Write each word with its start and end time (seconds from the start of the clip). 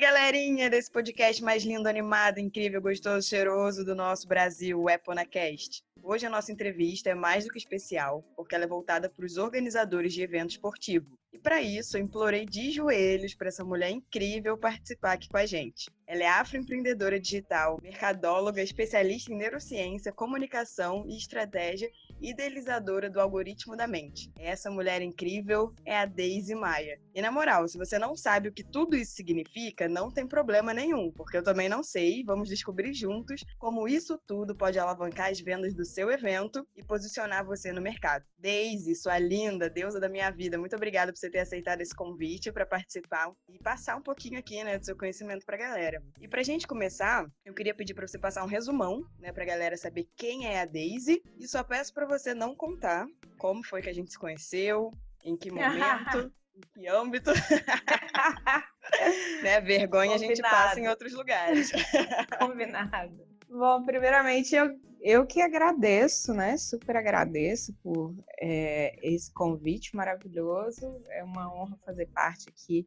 galerinha 0.00 0.70
desse 0.70 0.90
podcast 0.90 1.44
mais 1.44 1.62
lindo, 1.62 1.86
animado, 1.86 2.38
incrível, 2.38 2.80
gostoso, 2.80 3.28
cheiroso 3.28 3.84
do 3.84 3.94
nosso 3.94 4.26
Brasil, 4.26 4.80
o 4.80 4.88
EponaCast. 4.88 5.84
Hoje 6.02 6.24
a 6.24 6.30
nossa 6.30 6.50
entrevista 6.50 7.10
é 7.10 7.14
mais 7.14 7.44
do 7.44 7.50
que 7.50 7.58
especial, 7.58 8.24
porque 8.34 8.54
ela 8.54 8.64
é 8.64 8.66
voltada 8.66 9.10
para 9.10 9.26
os 9.26 9.36
organizadores 9.36 10.14
de 10.14 10.22
evento 10.22 10.52
esportivo. 10.52 11.18
E 11.30 11.38
para 11.38 11.60
isso, 11.60 11.98
eu 11.98 12.02
implorei 12.02 12.46
de 12.46 12.70
joelhos 12.70 13.34
para 13.34 13.48
essa 13.48 13.62
mulher 13.62 13.90
incrível 13.90 14.56
participar 14.56 15.12
aqui 15.12 15.28
com 15.28 15.36
a 15.36 15.44
gente. 15.44 15.90
Ela 16.06 16.22
é 16.24 16.28
afroempreendedora 16.28 17.20
digital, 17.20 17.78
mercadóloga, 17.82 18.62
especialista 18.62 19.30
em 19.30 19.36
neurociência, 19.36 20.10
comunicação 20.12 21.04
e 21.06 21.18
estratégia 21.18 21.90
idealizadora 22.20 23.10
do 23.10 23.20
algoritmo 23.20 23.76
da 23.76 23.86
mente. 23.86 24.30
Essa 24.38 24.70
mulher 24.70 25.02
incrível 25.02 25.72
é 25.84 25.96
a 25.96 26.06
Daisy 26.06 26.54
Maia. 26.54 27.00
E 27.14 27.20
na 27.20 27.30
moral, 27.30 27.66
se 27.66 27.78
você 27.78 27.98
não 27.98 28.16
sabe 28.16 28.48
o 28.48 28.52
que 28.52 28.62
tudo 28.62 28.96
isso 28.96 29.12
significa, 29.14 29.88
não 29.88 30.10
tem 30.10 30.26
problema 30.26 30.72
nenhum, 30.72 31.10
porque 31.12 31.36
eu 31.36 31.42
também 31.42 31.68
não 31.68 31.82
sei. 31.82 32.22
Vamos 32.24 32.48
descobrir 32.48 32.92
juntos 32.94 33.42
como 33.58 33.88
isso 33.88 34.18
tudo 34.26 34.54
pode 34.54 34.78
alavancar 34.78 35.30
as 35.30 35.40
vendas 35.40 35.74
do 35.74 35.84
seu 35.84 36.10
evento 36.10 36.66
e 36.76 36.82
posicionar 36.82 37.44
você 37.44 37.72
no 37.72 37.80
mercado. 37.80 38.24
Daisy, 38.38 38.94
sua 38.94 39.18
linda, 39.18 39.68
deusa 39.68 40.00
da 40.00 40.08
minha 40.08 40.30
vida, 40.30 40.58
muito 40.58 40.76
obrigada 40.76 41.12
por 41.12 41.18
você 41.18 41.30
ter 41.30 41.40
aceitado 41.40 41.80
esse 41.80 41.94
convite 41.94 42.52
para 42.52 42.66
participar 42.66 43.32
e 43.48 43.58
passar 43.58 43.96
um 43.96 44.02
pouquinho 44.02 44.38
aqui, 44.38 44.62
né, 44.64 44.78
do 44.78 44.84
seu 44.84 44.96
conhecimento 44.96 45.44
para 45.44 45.56
a 45.56 45.58
galera. 45.58 46.02
E 46.20 46.28
para 46.28 46.40
a 46.40 46.44
gente 46.44 46.66
começar, 46.66 47.26
eu 47.44 47.54
queria 47.54 47.74
pedir 47.74 47.94
para 47.94 48.06
você 48.06 48.18
passar 48.18 48.44
um 48.44 48.48
resumão, 48.48 49.04
né, 49.18 49.32
para 49.32 49.42
a 49.42 49.46
galera 49.46 49.76
saber 49.76 50.08
quem 50.16 50.46
é 50.46 50.60
a 50.60 50.64
Daisy 50.64 51.22
e 51.38 51.46
só 51.46 51.62
peço 51.62 51.92
para 51.92 52.06
você 52.10 52.34
não 52.34 52.54
contar 52.54 53.06
como 53.38 53.64
foi 53.64 53.80
que 53.80 53.88
a 53.88 53.92
gente 53.92 54.10
se 54.10 54.18
conheceu, 54.18 54.92
em 55.24 55.36
que 55.36 55.50
momento, 55.50 56.32
em 56.54 56.60
que 56.74 56.88
âmbito. 56.88 57.30
né? 59.42 59.60
Vergonha 59.60 60.10
Combinado. 60.10 60.14
a 60.14 60.18
gente 60.18 60.42
passa 60.42 60.80
em 60.80 60.88
outros 60.88 61.12
lugares. 61.12 61.70
Combinado. 62.38 63.26
Bom, 63.48 63.84
primeiramente 63.84 64.54
eu, 64.54 64.78
eu 65.00 65.26
que 65.26 65.40
agradeço, 65.40 66.34
né? 66.34 66.56
Super 66.56 66.96
agradeço 66.96 67.72
por 67.82 68.14
é, 68.40 68.96
esse 69.02 69.32
convite 69.32 69.94
maravilhoso. 69.94 71.00
É 71.10 71.22
uma 71.22 71.52
honra 71.54 71.78
fazer 71.84 72.06
parte 72.06 72.48
aqui 72.48 72.86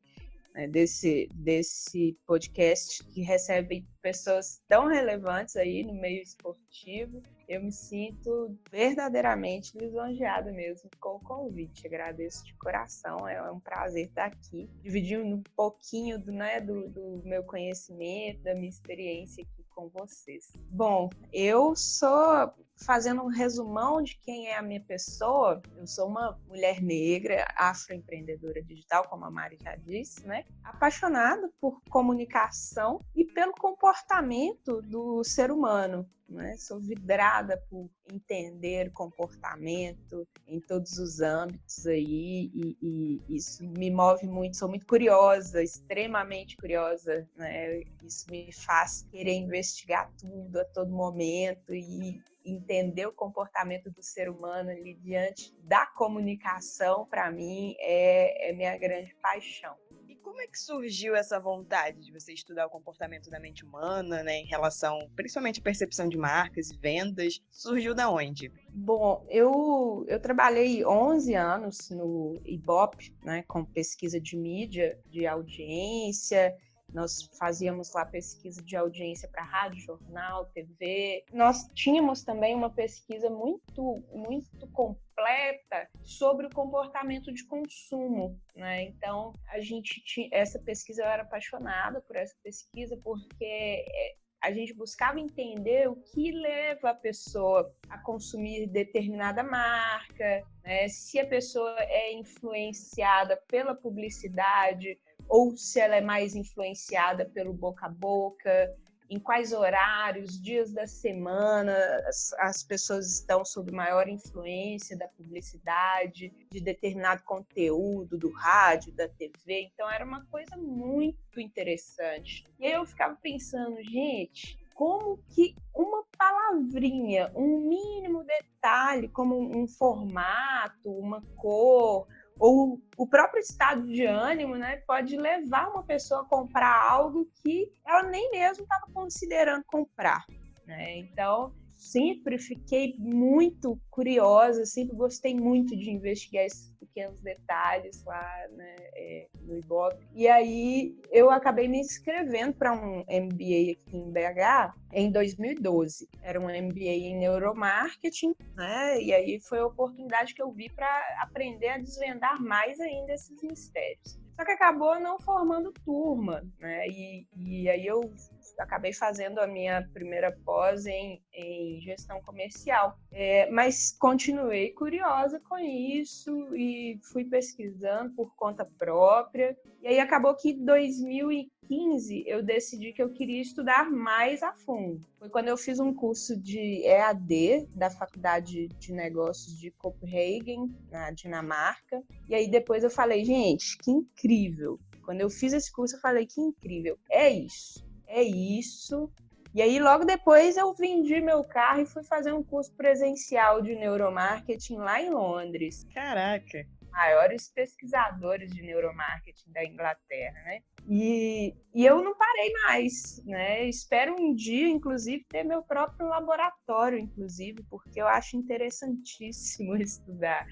né, 0.54 0.68
desse, 0.68 1.28
desse 1.34 2.18
podcast 2.26 3.04
que 3.06 3.22
recebe 3.22 3.86
pessoas 4.02 4.62
tão 4.68 4.88
relevantes 4.88 5.56
aí 5.56 5.84
no 5.84 5.94
meio 5.94 6.22
esportivo. 6.22 7.22
Eu 7.48 7.64
me 7.64 7.72
sinto 7.72 8.58
verdadeiramente 8.72 9.78
lisonjeada 9.78 10.52
mesmo 10.52 10.90
com 11.00 11.16
o 11.16 11.20
convite. 11.20 11.88
Agradeço 11.88 12.46
de 12.46 12.54
coração, 12.56 13.28
é 13.28 13.52
um 13.52 13.60
prazer 13.60 14.08
estar 14.08 14.26
aqui, 14.26 14.70
dividindo 14.82 15.26
um 15.26 15.44
pouquinho 15.56 16.20
do, 16.20 16.32
né, 16.32 16.62
do, 16.62 16.90
do 16.90 17.22
meu 17.26 17.44
conhecimento, 17.44 18.42
da 18.44 18.54
minha 18.54 18.70
experiência 18.70 19.44
aqui 19.44 19.63
com 19.74 19.90
vocês. 19.90 20.52
Bom, 20.70 21.10
eu 21.32 21.76
sou 21.76 22.54
fazendo 22.76 23.22
um 23.24 23.28
resumão 23.28 24.02
de 24.02 24.18
quem 24.18 24.48
é 24.48 24.58
a 24.58 24.62
minha 24.62 24.82
pessoa, 24.82 25.62
eu 25.78 25.88
sou 25.88 26.08
uma 26.08 26.38
mulher 26.48 26.82
negra, 26.82 27.46
afroempreendedora 27.56 28.62
digital, 28.64 29.08
como 29.08 29.26
a 29.26 29.32
Mari 29.32 29.58
já 29.62 29.76
disse, 29.76 30.26
né? 30.26 30.46
Apaixonada 30.64 31.50
por 31.62 31.82
comunicação 31.90 33.00
e 33.16 33.23
pelo 33.34 33.54
comportamento 33.54 34.82
do 34.82 35.24
ser 35.24 35.52
humano. 35.52 36.10
Né? 36.30 36.56
Sou 36.58 36.80
vidrada 36.80 37.62
por 37.70 37.90
entender 38.12 38.92
comportamento 38.92 40.28
em 40.48 40.60
todos 40.60 40.98
os 40.98 41.20
âmbitos 41.22 41.86
aí 41.86 42.50
e, 42.54 42.78
e, 42.82 43.36
isso 43.36 43.64
me 43.64 43.92
move 43.92 44.26
muito. 44.26 44.58
Sou 44.58 44.70
muito 44.70 44.86
curiosa, 44.88 45.62
extremamente 45.62 46.58
curiosa. 46.58 47.28
Né? 47.36 47.82
Isso 48.04 48.26
me 48.32 48.52
faz 48.52 49.04
querer 49.12 49.34
investigar 49.34 50.12
tudo 50.18 50.60
a 50.60 50.66
todo 50.66 50.92
momento 50.92 51.74
e 51.74 52.22
entender 52.46 53.06
o 53.06 53.14
comportamento 53.14 53.90
do 53.92 54.02
ser 54.02 54.30
humano 54.30 54.70
ali 54.70 54.96
diante 54.96 55.56
da 55.62 55.86
comunicação, 55.86 57.06
para 57.06 57.32
mim, 57.32 57.76
é, 57.80 58.50
é 58.50 58.54
minha 58.54 58.78
grande 58.78 59.16
paixão. 59.22 59.76
Como 60.34 60.42
é 60.42 60.48
que 60.48 60.60
surgiu 60.60 61.16
essa 61.16 61.40
vontade 61.40 62.02
de 62.02 62.12
você 62.12 62.34
estudar 62.34 62.66
o 62.66 62.70
comportamento 62.70 63.30
da 63.30 63.40
mente 63.40 63.64
humana, 63.64 64.24
né, 64.24 64.40
em 64.40 64.48
relação, 64.48 65.08
principalmente 65.16 65.60
à 65.60 65.64
percepção 65.64 66.10
de 66.10 66.18
marcas 66.18 66.72
e 66.72 66.76
vendas? 66.76 67.40
Surgiu 67.52 67.94
da 67.94 68.10
onde? 68.10 68.52
Bom, 68.68 69.24
eu, 69.30 70.04
eu 70.08 70.20
trabalhei 70.20 70.84
11 70.84 71.36
anos 71.36 71.92
no 71.92 72.42
Ibope, 72.44 73.16
né, 73.24 73.44
com 73.48 73.64
pesquisa 73.64 74.20
de 74.20 74.36
mídia, 74.36 75.00
de 75.06 75.28
audiência, 75.28 76.58
nós 76.94 77.30
fazíamos 77.40 77.92
lá 77.94 78.06
pesquisa 78.06 78.62
de 78.62 78.76
audiência 78.76 79.28
para 79.28 79.44
rádio, 79.44 79.82
jornal, 79.82 80.46
TV. 80.54 81.26
Nós 81.34 81.68
tínhamos 81.74 82.24
também 82.24 82.56
uma 82.56 82.70
pesquisa 82.70 83.30
muito, 83.30 84.04
muito 84.14 84.68
completa 84.72 85.90
sobre 86.04 86.46
o 86.46 86.54
comportamento 86.54 87.34
de 87.34 87.46
consumo, 87.46 88.40
né? 88.56 88.84
Então, 88.84 89.34
a 89.50 89.60
gente 89.60 90.04
tinha 90.04 90.30
essa 90.32 90.60
pesquisa 90.60 91.04
eu 91.04 91.08
era 91.08 91.24
apaixonada 91.24 92.02
por 92.02 92.16
essa 92.16 92.36
pesquisa 92.44 92.98
porque 93.04 93.44
é, 93.46 94.16
a 94.44 94.52
gente 94.52 94.74
buscava 94.74 95.22
entender 95.22 95.90
o 95.90 95.96
que 95.96 96.32
leva 96.32 96.90
a 96.90 96.94
pessoa 96.94 97.74
a 97.90 97.98
consumir 98.00 98.68
determinada 98.68 99.42
marca, 99.42 100.46
né? 100.62 100.88
se 100.90 101.18
a 101.18 101.26
pessoa 101.26 101.74
é 101.80 102.14
influenciada 102.14 103.42
pela 103.48 103.74
publicidade 103.74 105.00
ou 105.28 105.56
se 105.58 105.80
ela 105.80 105.96
é 105.96 106.02
mais 106.02 106.36
influenciada 106.36 107.26
pelo 107.26 107.54
boca 107.54 107.86
a 107.86 107.90
boca, 107.90 108.76
em 109.10 109.20
quais 109.20 109.54
horários, 109.54 110.42
dias 110.42 110.74
da 110.74 110.88
semana 110.88 111.74
as, 112.08 112.34
as, 112.40 112.64
pessoas 112.64 113.12
estão 113.12 113.46
sob 113.46 113.72
maior 113.72 114.08
influência 114.08 114.98
da 114.98 115.08
publicidade, 115.08 116.34
de 116.52 116.60
determinado 116.60 117.24
conteúdo, 117.24 118.18
do 118.18 118.32
rádio, 118.32 118.92
da 118.94 119.08
TV. 119.08 119.70
Então 119.72 119.90
era 119.90 120.04
uma 120.04 120.26
coisa 120.26 120.58
muito 120.58 121.40
interessante. 121.40 122.44
E 122.60 122.66
aí 122.66 122.74
eu 122.74 122.86
ficava 122.86 123.16
pensando, 123.22 123.84
gente, 123.84 124.58
como 124.74 125.20
que 125.30 125.56
uma 125.76 126.04
palavrinha, 126.18 127.32
um 127.36 127.60
mínimo 127.60 128.24
detalhe, 128.24 129.08
como 129.10 129.40
um 129.40 129.68
formato, 129.68 130.90
uma 130.90 131.22
cor, 131.36 132.08
ou 132.40 132.82
o 132.98 133.08
próprio 133.08 133.40
estado 133.40 133.86
de 133.88 134.06
ânimo, 134.06 134.56
né, 134.56 134.78
pode 134.88 135.16
levar 135.18 135.70
uma 135.70 135.84
pessoa 135.84 136.22
a 136.22 136.26
comprar 136.26 136.90
algo 136.90 137.30
que 137.42 137.72
ela 137.86 138.04
nem 138.04 138.30
mesmo 138.32 138.64
estava 138.64 138.86
considerando 138.94 139.64
comprar. 139.66 140.26
Né? 140.66 140.98
Então, 140.98 141.54
sempre 141.76 142.38
fiquei 142.38 142.96
muito 142.98 143.80
curiosa, 143.90 144.66
sempre 144.66 144.96
gostei 144.96 145.36
muito 145.36 145.76
de 145.76 145.90
investigar 145.90 146.46
esses 146.46 146.74
pequenos 146.80 147.20
detalhes 147.22 148.04
lá 148.06 148.48
né, 148.52 148.76
é, 148.96 149.28
no 149.42 149.58
Ibope. 149.58 150.06
E 150.14 150.28
aí 150.28 150.96
eu 151.12 151.30
acabei 151.30 151.68
me 151.68 151.80
inscrevendo 151.80 152.54
para 152.54 152.74
um 152.74 153.00
MBA 153.00 153.72
aqui 153.72 153.98
em 153.98 154.12
BH 154.12 154.74
em 154.94 155.12
2012. 155.12 156.08
Era 156.22 156.40
um 156.40 156.46
MBA 156.46 156.82
em 156.82 157.18
neuromarketing, 157.18 158.36
né? 158.56 159.02
E 159.02 159.14
aí 159.14 159.40
foi 159.40 159.60
a 159.60 159.66
oportunidade 159.66 160.34
que 160.34 160.42
eu 160.42 160.52
vi 160.52 160.70
para 160.70 160.88
aprender 161.22 161.70
a 161.70 161.78
desvendar 161.78 162.42
mais 162.42 162.80
ainda 162.80 163.14
esses 163.14 163.42
mistérios. 163.42 164.23
Só 164.36 164.44
que 164.44 164.52
acabou 164.52 165.00
não 165.00 165.20
formando 165.20 165.72
turma, 165.86 166.44
né? 166.60 166.88
E, 166.88 167.28
e 167.36 167.70
aí 167.70 167.86
eu 167.86 168.02
acabei 168.60 168.94
fazendo 168.94 169.40
a 169.40 169.48
minha 169.48 169.88
primeira 169.94 170.32
pós 170.44 170.86
em, 170.86 171.22
em 171.34 171.80
gestão 171.82 172.22
comercial. 172.22 172.98
É, 173.12 173.50
mas 173.52 173.96
continuei 173.98 174.72
curiosa 174.72 175.40
com 175.40 175.58
isso 175.58 176.56
e 176.56 177.00
fui 177.12 177.26
pesquisando 177.26 178.14
por 178.16 178.36
conta 178.36 178.66
própria. 178.78 179.56
E 179.82 179.88
aí 179.88 180.00
acabou 180.00 180.36
que 180.36 180.54
em 181.32 181.52
2015 181.70 182.24
eu 182.28 182.44
decidi 182.44 182.94
que 182.94 183.02
eu 183.02 183.10
queria 183.10 183.42
estudar 183.42 183.90
mais 183.90 184.42
a 184.44 184.54
fundo. 184.54 185.02
Foi 185.20 185.30
quando 185.30 185.48
eu 185.48 185.58
fiz 185.58 185.80
um 185.80 185.94
curso 185.94 186.36
de 186.38 186.84
EAD 186.86 187.68
da 187.76 187.90
Faculdade 187.90 188.68
de 188.68 188.94
Negócios 188.94 189.58
de 189.58 189.72
Copenhagen, 189.72 190.74
na 190.92 191.12
Dinamarca. 191.12 192.02
E 192.30 192.36
aí 192.36 192.50
depois 192.50 192.84
eu 192.84 192.90
falei, 192.90 193.24
gente, 193.26 193.78
que 193.80 193.92
incrível. 193.92 194.80
Quando 195.04 195.22
eu 195.22 195.30
fiz 195.30 195.54
esse 195.54 195.72
curso, 195.72 195.96
eu 195.96 196.00
falei 196.00 196.26
que 196.26 196.40
incrível. 196.40 196.98
É 197.10 197.30
isso 197.30 197.84
é 198.14 198.22
isso. 198.22 199.12
E 199.54 199.62
aí, 199.62 199.80
logo 199.80 200.06
depois, 200.06 200.58
eu 200.58 200.74
vendi 200.74 201.20
meu 201.22 201.44
carro 201.44 201.82
e 201.82 201.86
fui 201.86 202.04
fazer 202.04 202.34
um 202.34 202.44
curso 202.44 202.72
presencial 202.74 203.62
de 203.62 203.76
neuromarketing 203.76 204.78
lá 204.78 205.02
em 205.02 205.10
Londres. 205.10 205.86
Caraca! 205.94 206.66
Maiores 206.94 207.50
pesquisadores 207.50 208.54
de 208.54 208.62
neuromarketing 208.62 209.52
da 209.52 209.66
Inglaterra, 209.66 210.42
né? 210.46 210.62
E, 210.88 211.56
e 211.74 211.86
eu 211.86 212.04
não 212.04 212.16
parei 212.16 212.52
mais, 212.66 213.24
né? 213.26 213.68
Espero 213.68 214.16
um 214.18 214.34
dia, 214.34 214.68
inclusive, 214.68 215.26
ter 215.30 215.44
meu 215.44 215.64
próprio 215.64 216.08
laboratório, 216.08 217.00
inclusive, 217.00 217.64
porque 217.70 218.02
eu 218.02 218.08
acho 218.08 218.38
interessantíssimo 218.38 219.76
estudar 219.82 220.46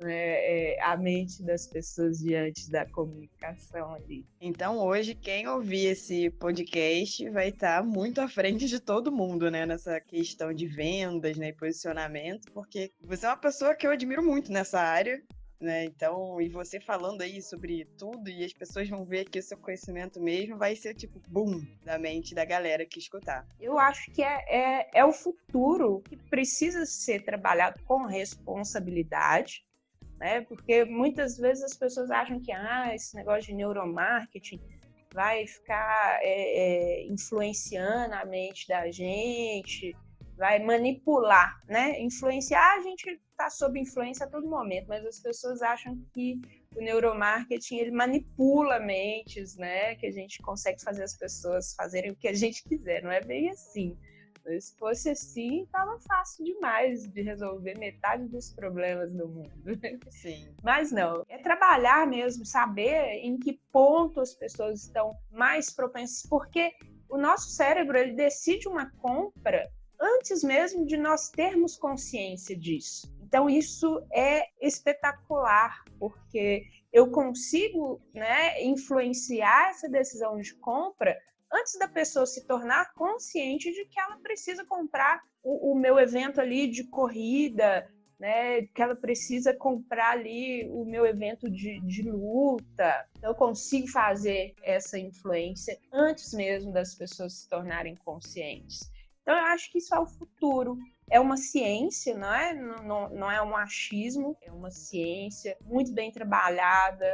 né, 0.00 0.74
é, 0.74 0.82
a 0.82 0.96
mente 0.96 1.42
das 1.42 1.66
pessoas 1.66 2.18
diante 2.18 2.70
da 2.70 2.86
comunicação 2.86 3.94
ali. 3.94 4.26
Então, 4.40 4.78
hoje, 4.78 5.14
quem 5.14 5.48
ouvir 5.48 5.86
esse 5.86 6.30
podcast 6.30 7.28
vai 7.30 7.48
estar 7.48 7.82
muito 7.82 8.20
à 8.20 8.28
frente 8.28 8.66
de 8.66 8.80
todo 8.80 9.12
mundo, 9.12 9.50
né, 9.50 9.66
nessa 9.66 10.00
questão 10.00 10.52
de 10.52 10.66
vendas, 10.66 11.36
né, 11.36 11.48
e 11.48 11.52
posicionamento, 11.52 12.50
porque 12.52 12.92
você 13.00 13.26
é 13.26 13.30
uma 13.30 13.36
pessoa 13.36 13.74
que 13.74 13.86
eu 13.86 13.90
admiro 13.90 14.22
muito 14.22 14.52
nessa 14.52 14.80
área, 14.80 15.20
né? 15.60 15.84
Então, 15.84 16.40
e 16.40 16.48
você 16.48 16.78
falando 16.80 17.22
aí 17.22 17.42
sobre 17.42 17.84
tudo, 17.98 18.28
e 18.28 18.44
as 18.44 18.52
pessoas 18.52 18.88
vão 18.88 19.04
ver 19.04 19.28
que 19.28 19.38
o 19.38 19.42
seu 19.42 19.58
conhecimento 19.58 20.20
mesmo 20.20 20.56
vai 20.56 20.76
ser 20.76 20.94
tipo 20.94 21.20
boom 21.28 21.64
da 21.84 21.98
mente 21.98 22.34
da 22.34 22.44
galera 22.44 22.86
que 22.86 22.98
escutar. 22.98 23.46
Eu 23.60 23.78
acho 23.78 24.10
que 24.12 24.22
é, 24.22 24.44
é, 24.48 24.90
é 24.94 25.04
o 25.04 25.12
futuro 25.12 26.00
que 26.02 26.16
precisa 26.16 26.86
ser 26.86 27.24
trabalhado 27.24 27.82
com 27.84 28.06
responsabilidade, 28.06 29.64
né? 30.18 30.42
Porque 30.42 30.84
muitas 30.84 31.36
vezes 31.36 31.64
as 31.64 31.76
pessoas 31.76 32.10
acham 32.10 32.40
que 32.40 32.52
ah, 32.52 32.94
esse 32.94 33.16
negócio 33.16 33.46
de 33.46 33.54
neuromarketing 33.54 34.60
vai 35.12 35.46
ficar 35.46 36.18
é, 36.22 37.02
é, 37.02 37.06
influenciando 37.06 38.14
a 38.14 38.24
mente 38.24 38.68
da 38.68 38.90
gente, 38.90 39.96
vai 40.38 40.60
manipular, 40.60 41.60
né? 41.66 42.00
Influenciar, 42.00 42.76
a 42.76 42.80
gente 42.80 43.20
está 43.30 43.50
sob 43.50 43.78
influência 43.78 44.24
a 44.24 44.30
todo 44.30 44.48
momento, 44.48 44.86
mas 44.88 45.04
as 45.04 45.18
pessoas 45.18 45.60
acham 45.60 46.00
que 46.14 46.40
o 46.76 46.80
neuromarketing 46.80 47.78
ele 47.78 47.90
manipula 47.90 48.78
mentes, 48.78 49.56
né? 49.56 49.96
Que 49.96 50.06
a 50.06 50.12
gente 50.12 50.40
consegue 50.40 50.80
fazer 50.82 51.02
as 51.02 51.16
pessoas 51.16 51.74
fazerem 51.74 52.12
o 52.12 52.16
que 52.16 52.28
a 52.28 52.32
gente 52.32 52.62
quiser, 52.62 53.02
não 53.02 53.10
é 53.10 53.20
bem 53.20 53.50
assim. 53.50 53.98
Se 54.60 54.74
fosse 54.78 55.10
assim, 55.10 55.64
estava 55.64 55.98
fácil 55.98 56.42
demais 56.42 57.06
de 57.06 57.20
resolver 57.20 57.76
metade 57.76 58.26
dos 58.28 58.50
problemas 58.54 59.12
do 59.12 59.28
mundo. 59.28 59.52
Sim. 60.08 60.54
Mas 60.64 60.90
não, 60.90 61.22
é 61.28 61.36
trabalhar 61.36 62.06
mesmo, 62.06 62.46
saber 62.46 63.20
em 63.22 63.38
que 63.38 63.60
ponto 63.70 64.20
as 64.20 64.34
pessoas 64.34 64.84
estão 64.84 65.14
mais 65.30 65.70
propensas, 65.70 66.22
porque 66.22 66.72
o 67.10 67.18
nosso 67.18 67.50
cérebro 67.50 67.98
ele 67.98 68.12
decide 68.12 68.68
uma 68.68 68.90
compra 68.92 69.68
antes 70.00 70.42
mesmo 70.42 70.86
de 70.86 70.96
nós 70.96 71.28
termos 71.28 71.76
consciência 71.76 72.56
disso. 72.56 73.12
Então, 73.22 73.48
isso 73.48 74.02
é 74.12 74.48
espetacular, 74.60 75.84
porque 75.98 76.64
eu 76.92 77.10
consigo 77.10 78.00
né, 78.14 78.62
influenciar 78.64 79.70
essa 79.70 79.88
decisão 79.88 80.38
de 80.38 80.54
compra 80.54 81.18
antes 81.52 81.78
da 81.78 81.88
pessoa 81.88 82.26
se 82.26 82.46
tornar 82.46 82.92
consciente 82.94 83.70
de 83.72 83.84
que 83.86 84.00
ela 84.00 84.18
precisa 84.18 84.64
comprar 84.64 85.22
o, 85.42 85.72
o 85.72 85.74
meu 85.74 85.98
evento 85.98 86.40
ali 86.40 86.66
de 86.66 86.84
corrida, 86.84 87.86
né, 88.18 88.62
que 88.62 88.82
ela 88.82 88.96
precisa 88.96 89.54
comprar 89.54 90.12
ali 90.12 90.68
o 90.70 90.84
meu 90.84 91.06
evento 91.06 91.50
de, 91.50 91.80
de 91.80 92.02
luta. 92.10 93.06
Então, 93.16 93.30
eu 93.30 93.36
consigo 93.36 93.88
fazer 93.88 94.54
essa 94.62 94.98
influência 94.98 95.78
antes 95.92 96.32
mesmo 96.32 96.72
das 96.72 96.94
pessoas 96.94 97.40
se 97.40 97.48
tornarem 97.48 97.94
conscientes. 97.96 98.90
Então, 99.28 99.36
eu 99.40 99.44
acho 99.48 99.70
que 99.70 99.76
isso 99.76 99.94
é 99.94 100.00
o 100.00 100.06
futuro. 100.06 100.78
É 101.10 101.20
uma 101.20 101.36
ciência, 101.36 102.16
não 102.16 102.32
é? 102.32 102.54
Não, 102.54 103.10
não, 103.10 103.30
é 103.30 103.42
um 103.42 103.54
achismo, 103.54 104.34
é 104.40 104.50
uma 104.50 104.70
ciência 104.70 105.54
muito 105.60 105.92
bem 105.92 106.10
trabalhada. 106.10 107.06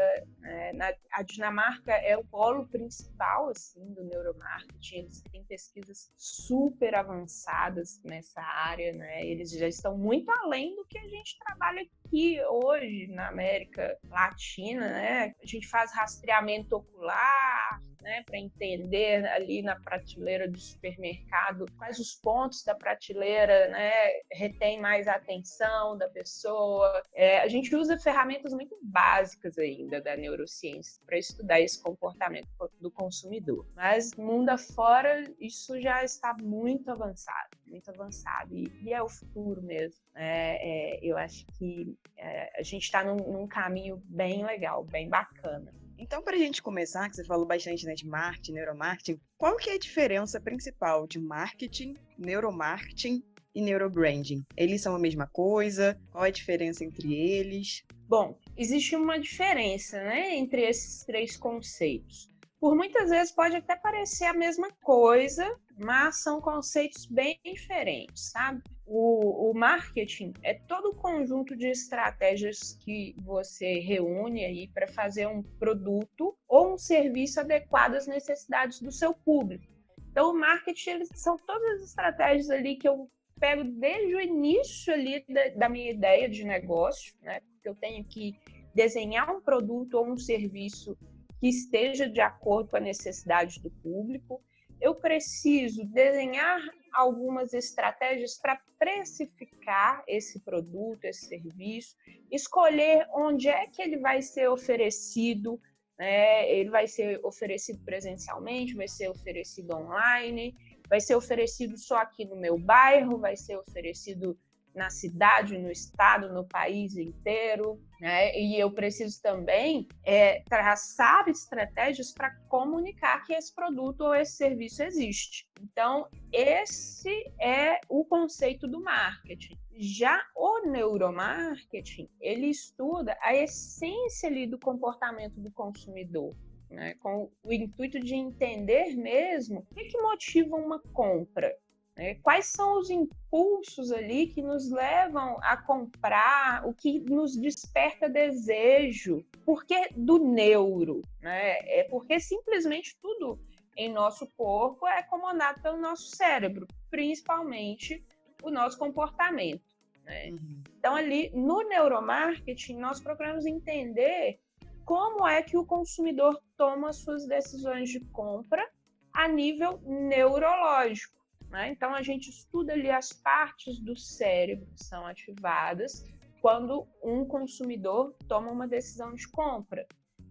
É, 0.44 0.72
na, 0.74 0.92
a 1.12 1.22
Dinamarca 1.24 1.90
é 1.90 2.16
o 2.16 2.24
polo 2.24 2.68
principal 2.68 3.48
assim, 3.48 3.92
do 3.94 4.04
neuromarketing. 4.04 4.98
Eles 4.98 5.22
têm 5.22 5.42
pesquisas 5.42 6.12
super 6.16 6.94
avançadas 6.94 8.00
nessa 8.04 8.40
área, 8.40 8.92
né? 8.92 9.26
Eles 9.26 9.50
já 9.50 9.66
estão 9.66 9.98
muito 9.98 10.30
além 10.30 10.76
do 10.76 10.84
que 10.84 10.98
a 10.98 11.08
gente 11.08 11.36
trabalha 11.40 11.82
aqui 11.82 12.40
hoje 12.48 13.08
na 13.08 13.26
América 13.26 13.98
Latina, 14.08 14.88
né? 14.88 15.34
A 15.42 15.46
gente 15.46 15.66
faz 15.66 15.92
rastreamento 15.92 16.76
ocular, 16.76 17.80
né, 18.04 18.22
para 18.24 18.38
entender 18.38 19.26
ali 19.28 19.62
na 19.62 19.74
prateleira 19.76 20.46
do 20.46 20.58
supermercado 20.58 21.64
quais 21.78 21.98
os 21.98 22.14
pontos 22.14 22.62
da 22.62 22.74
prateleira 22.74 23.68
né, 23.68 23.90
retém 24.30 24.78
mais 24.78 25.08
a 25.08 25.14
atenção 25.14 25.96
da 25.96 26.08
pessoa. 26.08 27.02
É, 27.14 27.40
a 27.40 27.48
gente 27.48 27.74
usa 27.74 27.98
ferramentas 27.98 28.52
muito 28.52 28.78
básicas 28.82 29.58
ainda 29.58 30.00
da 30.00 30.16
neurociência 30.16 31.02
para 31.06 31.18
estudar 31.18 31.60
esse 31.60 31.82
comportamento 31.82 32.46
do 32.78 32.90
consumidor. 32.90 33.66
Mas 33.74 34.14
mundo 34.14 34.50
afora, 34.50 35.24
isso 35.40 35.80
já 35.80 36.04
está 36.04 36.36
muito 36.42 36.90
avançado, 36.90 37.56
muito 37.66 37.88
avançado. 37.88 38.54
E, 38.54 38.70
e 38.82 38.92
é 38.92 39.02
o 39.02 39.08
futuro 39.08 39.62
mesmo. 39.62 40.04
É, 40.14 40.96
é, 40.96 41.00
eu 41.02 41.16
acho 41.16 41.46
que 41.58 41.96
é, 42.18 42.60
a 42.60 42.62
gente 42.62 42.82
está 42.82 43.02
num, 43.02 43.16
num 43.16 43.48
caminho 43.48 44.02
bem 44.04 44.44
legal, 44.44 44.84
bem 44.84 45.08
bacana. 45.08 45.72
Então, 45.98 46.22
para 46.22 46.36
a 46.36 46.38
gente 46.38 46.62
começar, 46.62 47.08
que 47.08 47.16
você 47.16 47.24
falou 47.24 47.46
bastante 47.46 47.86
né, 47.86 47.94
de 47.94 48.06
marketing, 48.06 48.52
neuromarketing, 48.52 49.20
qual 49.38 49.56
que 49.56 49.70
é 49.70 49.74
a 49.74 49.78
diferença 49.78 50.40
principal 50.40 51.06
de 51.06 51.20
marketing, 51.20 51.94
neuromarketing 52.18 53.22
e 53.54 53.62
neurobranding? 53.62 54.44
Eles 54.56 54.82
são 54.82 54.94
a 54.94 54.98
mesma 54.98 55.26
coisa? 55.26 55.98
Qual 56.10 56.24
é 56.24 56.28
a 56.28 56.32
diferença 56.32 56.84
entre 56.84 57.14
eles? 57.14 57.84
Bom, 58.08 58.38
existe 58.56 58.96
uma 58.96 59.18
diferença 59.18 60.02
né, 60.02 60.36
entre 60.36 60.62
esses 60.62 61.04
três 61.04 61.36
conceitos. 61.36 62.28
Por 62.60 62.74
muitas 62.74 63.10
vezes 63.10 63.32
pode 63.32 63.56
até 63.56 63.76
parecer 63.76 64.24
a 64.24 64.34
mesma 64.34 64.70
coisa, 64.82 65.44
mas 65.78 66.22
são 66.22 66.40
conceitos 66.40 67.06
bem 67.06 67.38
diferentes, 67.44 68.30
sabe? 68.30 68.62
O, 68.86 69.50
o, 69.50 69.54
marketing 69.54 70.34
é 70.42 70.54
todo 70.54 70.90
o 70.90 70.94
conjunto 70.94 71.56
de 71.56 71.68
estratégias 71.68 72.76
que 72.84 73.14
você 73.18 73.78
reúne 73.80 74.44
aí 74.44 74.68
para 74.68 74.86
fazer 74.86 75.26
um 75.26 75.42
produto 75.42 76.36
ou 76.46 76.74
um 76.74 76.78
serviço 76.78 77.40
adequado 77.40 77.94
às 77.94 78.06
necessidades 78.06 78.80
do 78.80 78.92
seu 78.92 79.14
público. 79.14 79.64
Então, 80.10 80.30
o 80.30 80.38
marketing 80.38 80.90
eles 80.90 81.08
são 81.14 81.38
todas 81.38 81.80
as 81.80 81.88
estratégias 81.88 82.50
ali 82.50 82.76
que 82.76 82.86
eu 82.86 83.10
pego 83.40 83.64
desde 83.64 84.14
o 84.14 84.20
início 84.20 84.92
ali 84.92 85.24
da, 85.28 85.48
da 85.48 85.68
minha 85.68 85.90
ideia 85.90 86.28
de 86.28 86.44
negócio, 86.44 87.14
né? 87.22 87.40
Porque 87.40 87.68
eu 87.68 87.74
tenho 87.74 88.04
que 88.04 88.34
desenhar 88.74 89.34
um 89.34 89.40
produto 89.40 89.94
ou 89.94 90.06
um 90.06 90.18
serviço 90.18 90.96
que 91.40 91.48
esteja 91.48 92.08
de 92.08 92.20
acordo 92.20 92.68
com 92.68 92.76
a 92.76 92.80
necessidade 92.80 93.60
do 93.60 93.70
público 93.70 94.42
eu 94.84 94.94
preciso 94.94 95.84
desenhar 95.86 96.60
algumas 96.94 97.52
estratégias 97.52 98.38
para 98.38 98.60
precificar 98.78 100.02
esse 100.06 100.40
produto, 100.40 101.04
esse 101.04 101.26
serviço, 101.26 101.96
escolher 102.30 103.06
onde 103.12 103.48
é 103.48 103.66
que 103.66 103.82
ele 103.82 103.98
vai 103.98 104.22
ser 104.22 104.48
oferecido. 104.48 105.60
Né? 105.98 106.50
Ele 106.50 106.70
vai 106.70 106.86
ser 106.86 107.20
oferecido 107.24 107.84
presencialmente, 107.84 108.74
vai 108.74 108.88
ser 108.88 109.08
oferecido 109.08 109.74
online, 109.76 110.56
vai 110.88 111.00
ser 111.00 111.14
oferecido 111.14 111.76
só 111.76 111.96
aqui 111.96 112.24
no 112.24 112.36
meu 112.36 112.58
bairro, 112.58 113.18
vai 113.18 113.36
ser 113.36 113.56
oferecido 113.56 114.38
na 114.74 114.90
cidade, 114.90 115.56
no 115.56 115.70
estado, 115.70 116.32
no 116.32 116.44
país 116.44 116.96
inteiro, 116.96 117.80
né? 118.00 118.36
E 118.36 118.58
eu 118.58 118.70
preciso 118.70 119.22
também 119.22 119.86
é, 120.04 120.42
traçar 120.42 121.28
estratégias 121.28 122.12
para 122.12 122.34
comunicar 122.48 123.22
que 123.24 123.32
esse 123.32 123.54
produto 123.54 124.02
ou 124.02 124.14
esse 124.14 124.36
serviço 124.36 124.82
existe. 124.82 125.48
Então, 125.62 126.08
esse 126.32 127.32
é 127.40 127.80
o 127.88 128.04
conceito 128.04 128.66
do 128.66 128.82
marketing. 128.82 129.56
Já 129.76 130.20
o 130.36 130.66
neuromarketing, 130.66 132.08
ele 132.20 132.46
estuda 132.46 133.16
a 133.20 133.34
essência 133.34 134.28
ali 134.28 134.46
do 134.46 134.58
comportamento 134.58 135.40
do 135.40 135.50
consumidor. 135.52 136.34
Né, 136.70 136.94
com 136.94 137.30
o 137.44 137.52
intuito 137.52 138.00
de 138.00 138.16
entender 138.16 138.96
mesmo 138.96 139.60
o 139.60 139.74
que, 139.74 139.84
que 139.84 140.00
motiva 140.00 140.56
uma 140.56 140.80
compra, 140.92 141.54
né? 141.96 142.16
Quais 142.16 142.46
são 142.46 142.78
os 142.78 142.90
impulsos 142.90 143.92
ali 143.92 144.26
que 144.26 144.42
nos 144.42 144.70
levam 144.70 145.38
a 145.42 145.56
comprar, 145.56 146.66
o 146.66 146.74
que 146.74 146.98
nos 147.00 147.36
desperta 147.36 148.08
desejo? 148.08 149.24
Por 149.44 149.64
que 149.64 149.90
do 149.94 150.18
neuro? 150.18 151.02
Né? 151.20 151.58
É 151.60 151.84
porque 151.84 152.18
simplesmente 152.18 152.96
tudo 153.00 153.38
em 153.76 153.92
nosso 153.92 154.26
corpo 154.36 154.86
é 154.86 155.02
comandado 155.02 155.60
pelo 155.62 155.78
nosso 155.78 156.16
cérebro, 156.16 156.66
principalmente 156.90 158.04
o 158.42 158.50
nosso 158.50 158.78
comportamento. 158.78 159.62
Né? 160.04 160.30
Uhum. 160.30 160.62
Então, 160.78 160.94
ali 160.94 161.30
no 161.34 161.62
neuromarketing, 161.62 162.76
nós 162.76 163.00
procuramos 163.00 163.46
entender 163.46 164.38
como 164.84 165.26
é 165.26 165.42
que 165.42 165.56
o 165.56 165.64
consumidor 165.64 166.40
toma 166.56 166.92
suas 166.92 167.26
decisões 167.26 167.88
de 167.88 168.00
compra 168.00 168.68
a 169.12 169.26
nível 169.28 169.80
neurológico. 169.84 171.23
Né? 171.54 171.68
Então, 171.68 171.94
a 171.94 172.02
gente 172.02 172.30
estuda 172.30 172.72
ali 172.72 172.90
as 172.90 173.12
partes 173.12 173.78
do 173.78 173.96
cérebro 173.96 174.66
que 174.74 174.82
são 174.82 175.06
ativadas 175.06 176.04
quando 176.40 176.84
um 177.00 177.24
consumidor 177.24 178.12
toma 178.26 178.50
uma 178.50 178.66
decisão 178.66 179.14
de 179.14 179.28
compra. 179.28 179.86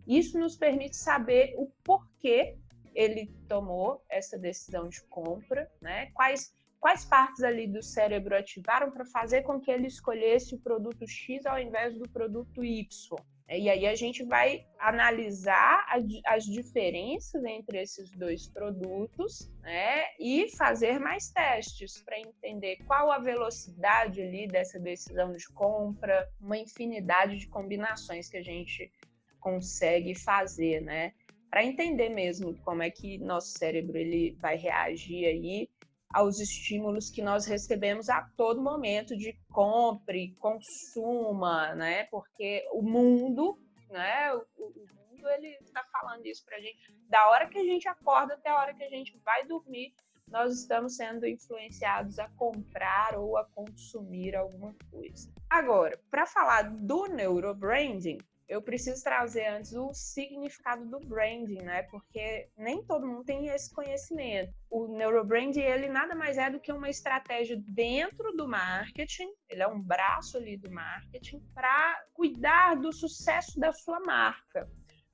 Isso 0.06 0.38
nos 0.38 0.58
permite 0.58 0.98
saber 0.98 1.56
o 1.58 1.72
porquê 1.82 2.58
ele 2.94 3.34
tomou 3.48 4.04
essa 4.10 4.38
decisão 4.38 4.90
de 4.90 5.02
compra, 5.04 5.72
né? 5.82 6.12
quais 6.12 6.54
quais 6.78 7.06
partes 7.06 7.42
ali 7.42 7.66
do 7.66 7.82
cérebro 7.82 8.36
ativaram 8.36 8.92
para 8.92 9.06
fazer 9.06 9.44
com 9.44 9.62
que 9.62 9.72
ele 9.72 9.88
escolhesse 9.88 10.54
o 10.54 10.60
produto 10.60 11.08
X 11.08 11.46
ao 11.46 11.58
invés 11.58 11.98
do 11.98 12.10
produto 12.10 12.66
Y. 12.66 13.18
E 13.50 13.70
aí 13.70 13.86
a 13.86 13.96
gente 13.96 14.24
vai 14.24 14.66
analisar 14.80 15.86
as 16.26 16.46
diferenças 16.46 17.44
entre 17.44 17.82
esses 17.82 18.10
dois 18.12 18.48
produtos 18.48 19.52
né, 19.62 20.06
e 20.20 20.50
fazer 20.58 21.00
mais 21.00 21.30
testes 21.30 22.02
para 22.04 22.20
entender 22.20 22.78
qual 22.88 23.12
a 23.12 23.20
velocidade 23.20 24.22
ali 24.22 24.48
dessa 24.48 24.80
decisão 24.80 25.34
de 25.34 25.48
compra, 25.50 26.30
uma 26.40 26.58
infinidade 26.58 27.38
de 27.38 27.48
combinações 27.48 28.30
que 28.30 28.38
a 28.38 28.44
gente 28.44 28.92
consegue 29.40 30.16
fazer, 30.16 30.82
né? 30.82 31.14
Para 31.50 31.64
entender 31.64 32.10
mesmo 32.10 32.58
como 32.62 32.82
é 32.82 32.90
que 32.90 33.20
nosso 33.20 33.50
cérebro 33.60 33.98
ele 33.98 34.36
vai 34.40 34.56
reagir 34.56 35.26
aí 35.26 35.70
aos 36.14 36.40
estímulos 36.40 37.10
que 37.10 37.22
nós 37.22 37.46
recebemos 37.46 38.10
a 38.10 38.22
todo 38.38 38.62
momento 38.62 39.18
de 39.18 39.34
compre, 39.52 40.36
consuma, 40.36 41.74
né? 41.74 42.04
Porque 42.06 42.66
o 42.72 42.82
mundo, 42.82 43.60
né? 43.90 44.34
O, 44.34 44.46
o 44.58 44.88
mundo 45.12 45.28
ele 45.30 45.58
está 45.62 45.84
falando 45.92 46.26
isso 46.26 46.46
para 46.46 46.60
gente. 46.60 46.96
Da 47.10 47.30
hora 47.30 47.48
que 47.48 47.58
a 47.58 47.64
gente 47.64 47.88
acorda 47.88 48.36
até 48.36 48.50
a 48.50 48.58
hora 48.58 48.74
que 48.74 48.84
a 48.84 48.90
gente 48.90 49.18
vai 49.26 49.46
dormir, 49.46 49.94
nós 50.28 50.54
estamos 50.60 50.96
sendo 50.96 51.28
influenciados 51.28 52.18
a 52.20 52.30
comprar 52.30 53.18
ou 53.18 53.38
a 53.38 53.46
consumir 53.46 54.36
alguma 54.36 54.76
coisa. 54.90 55.32
Agora, 55.50 56.00
para 56.10 56.26
falar 56.26 56.64
do 56.64 57.08
neurobranding, 57.08 58.18
eu 58.48 58.62
preciso 58.62 59.04
trazer 59.04 59.48
antes 59.48 59.74
o 59.74 59.94
significado 59.94 60.86
do 60.86 61.00
branding, 61.00 61.62
né? 61.62 61.84
Porque 61.84 62.50
nem 62.58 62.84
todo 62.84 63.08
mundo 63.08 63.24
tem 63.24 63.48
esse 63.48 63.74
conhecimento. 63.74 64.54
O 64.70 64.88
neurobranding, 64.88 65.62
ele 65.62 65.88
nada 65.88 66.16
mais 66.16 66.38
é 66.38 66.50
do 66.50 66.60
que 66.60 66.72
uma 66.72 66.90
estratégia 66.90 67.62
dentro 67.68 68.32
do 68.34 68.48
marketing, 68.48 69.30
ele 69.50 69.64
é 69.64 69.68
um 69.68 69.82
braço 69.82 70.38
ali 70.38 70.58
do 70.58 70.72
marketing 70.72 71.40
para 71.54 72.04
cuidar 72.14 72.76
do 72.76 72.92
sucesso 72.92 73.60
da 73.60 73.72
sua 73.72 74.00
marca. 74.00 74.70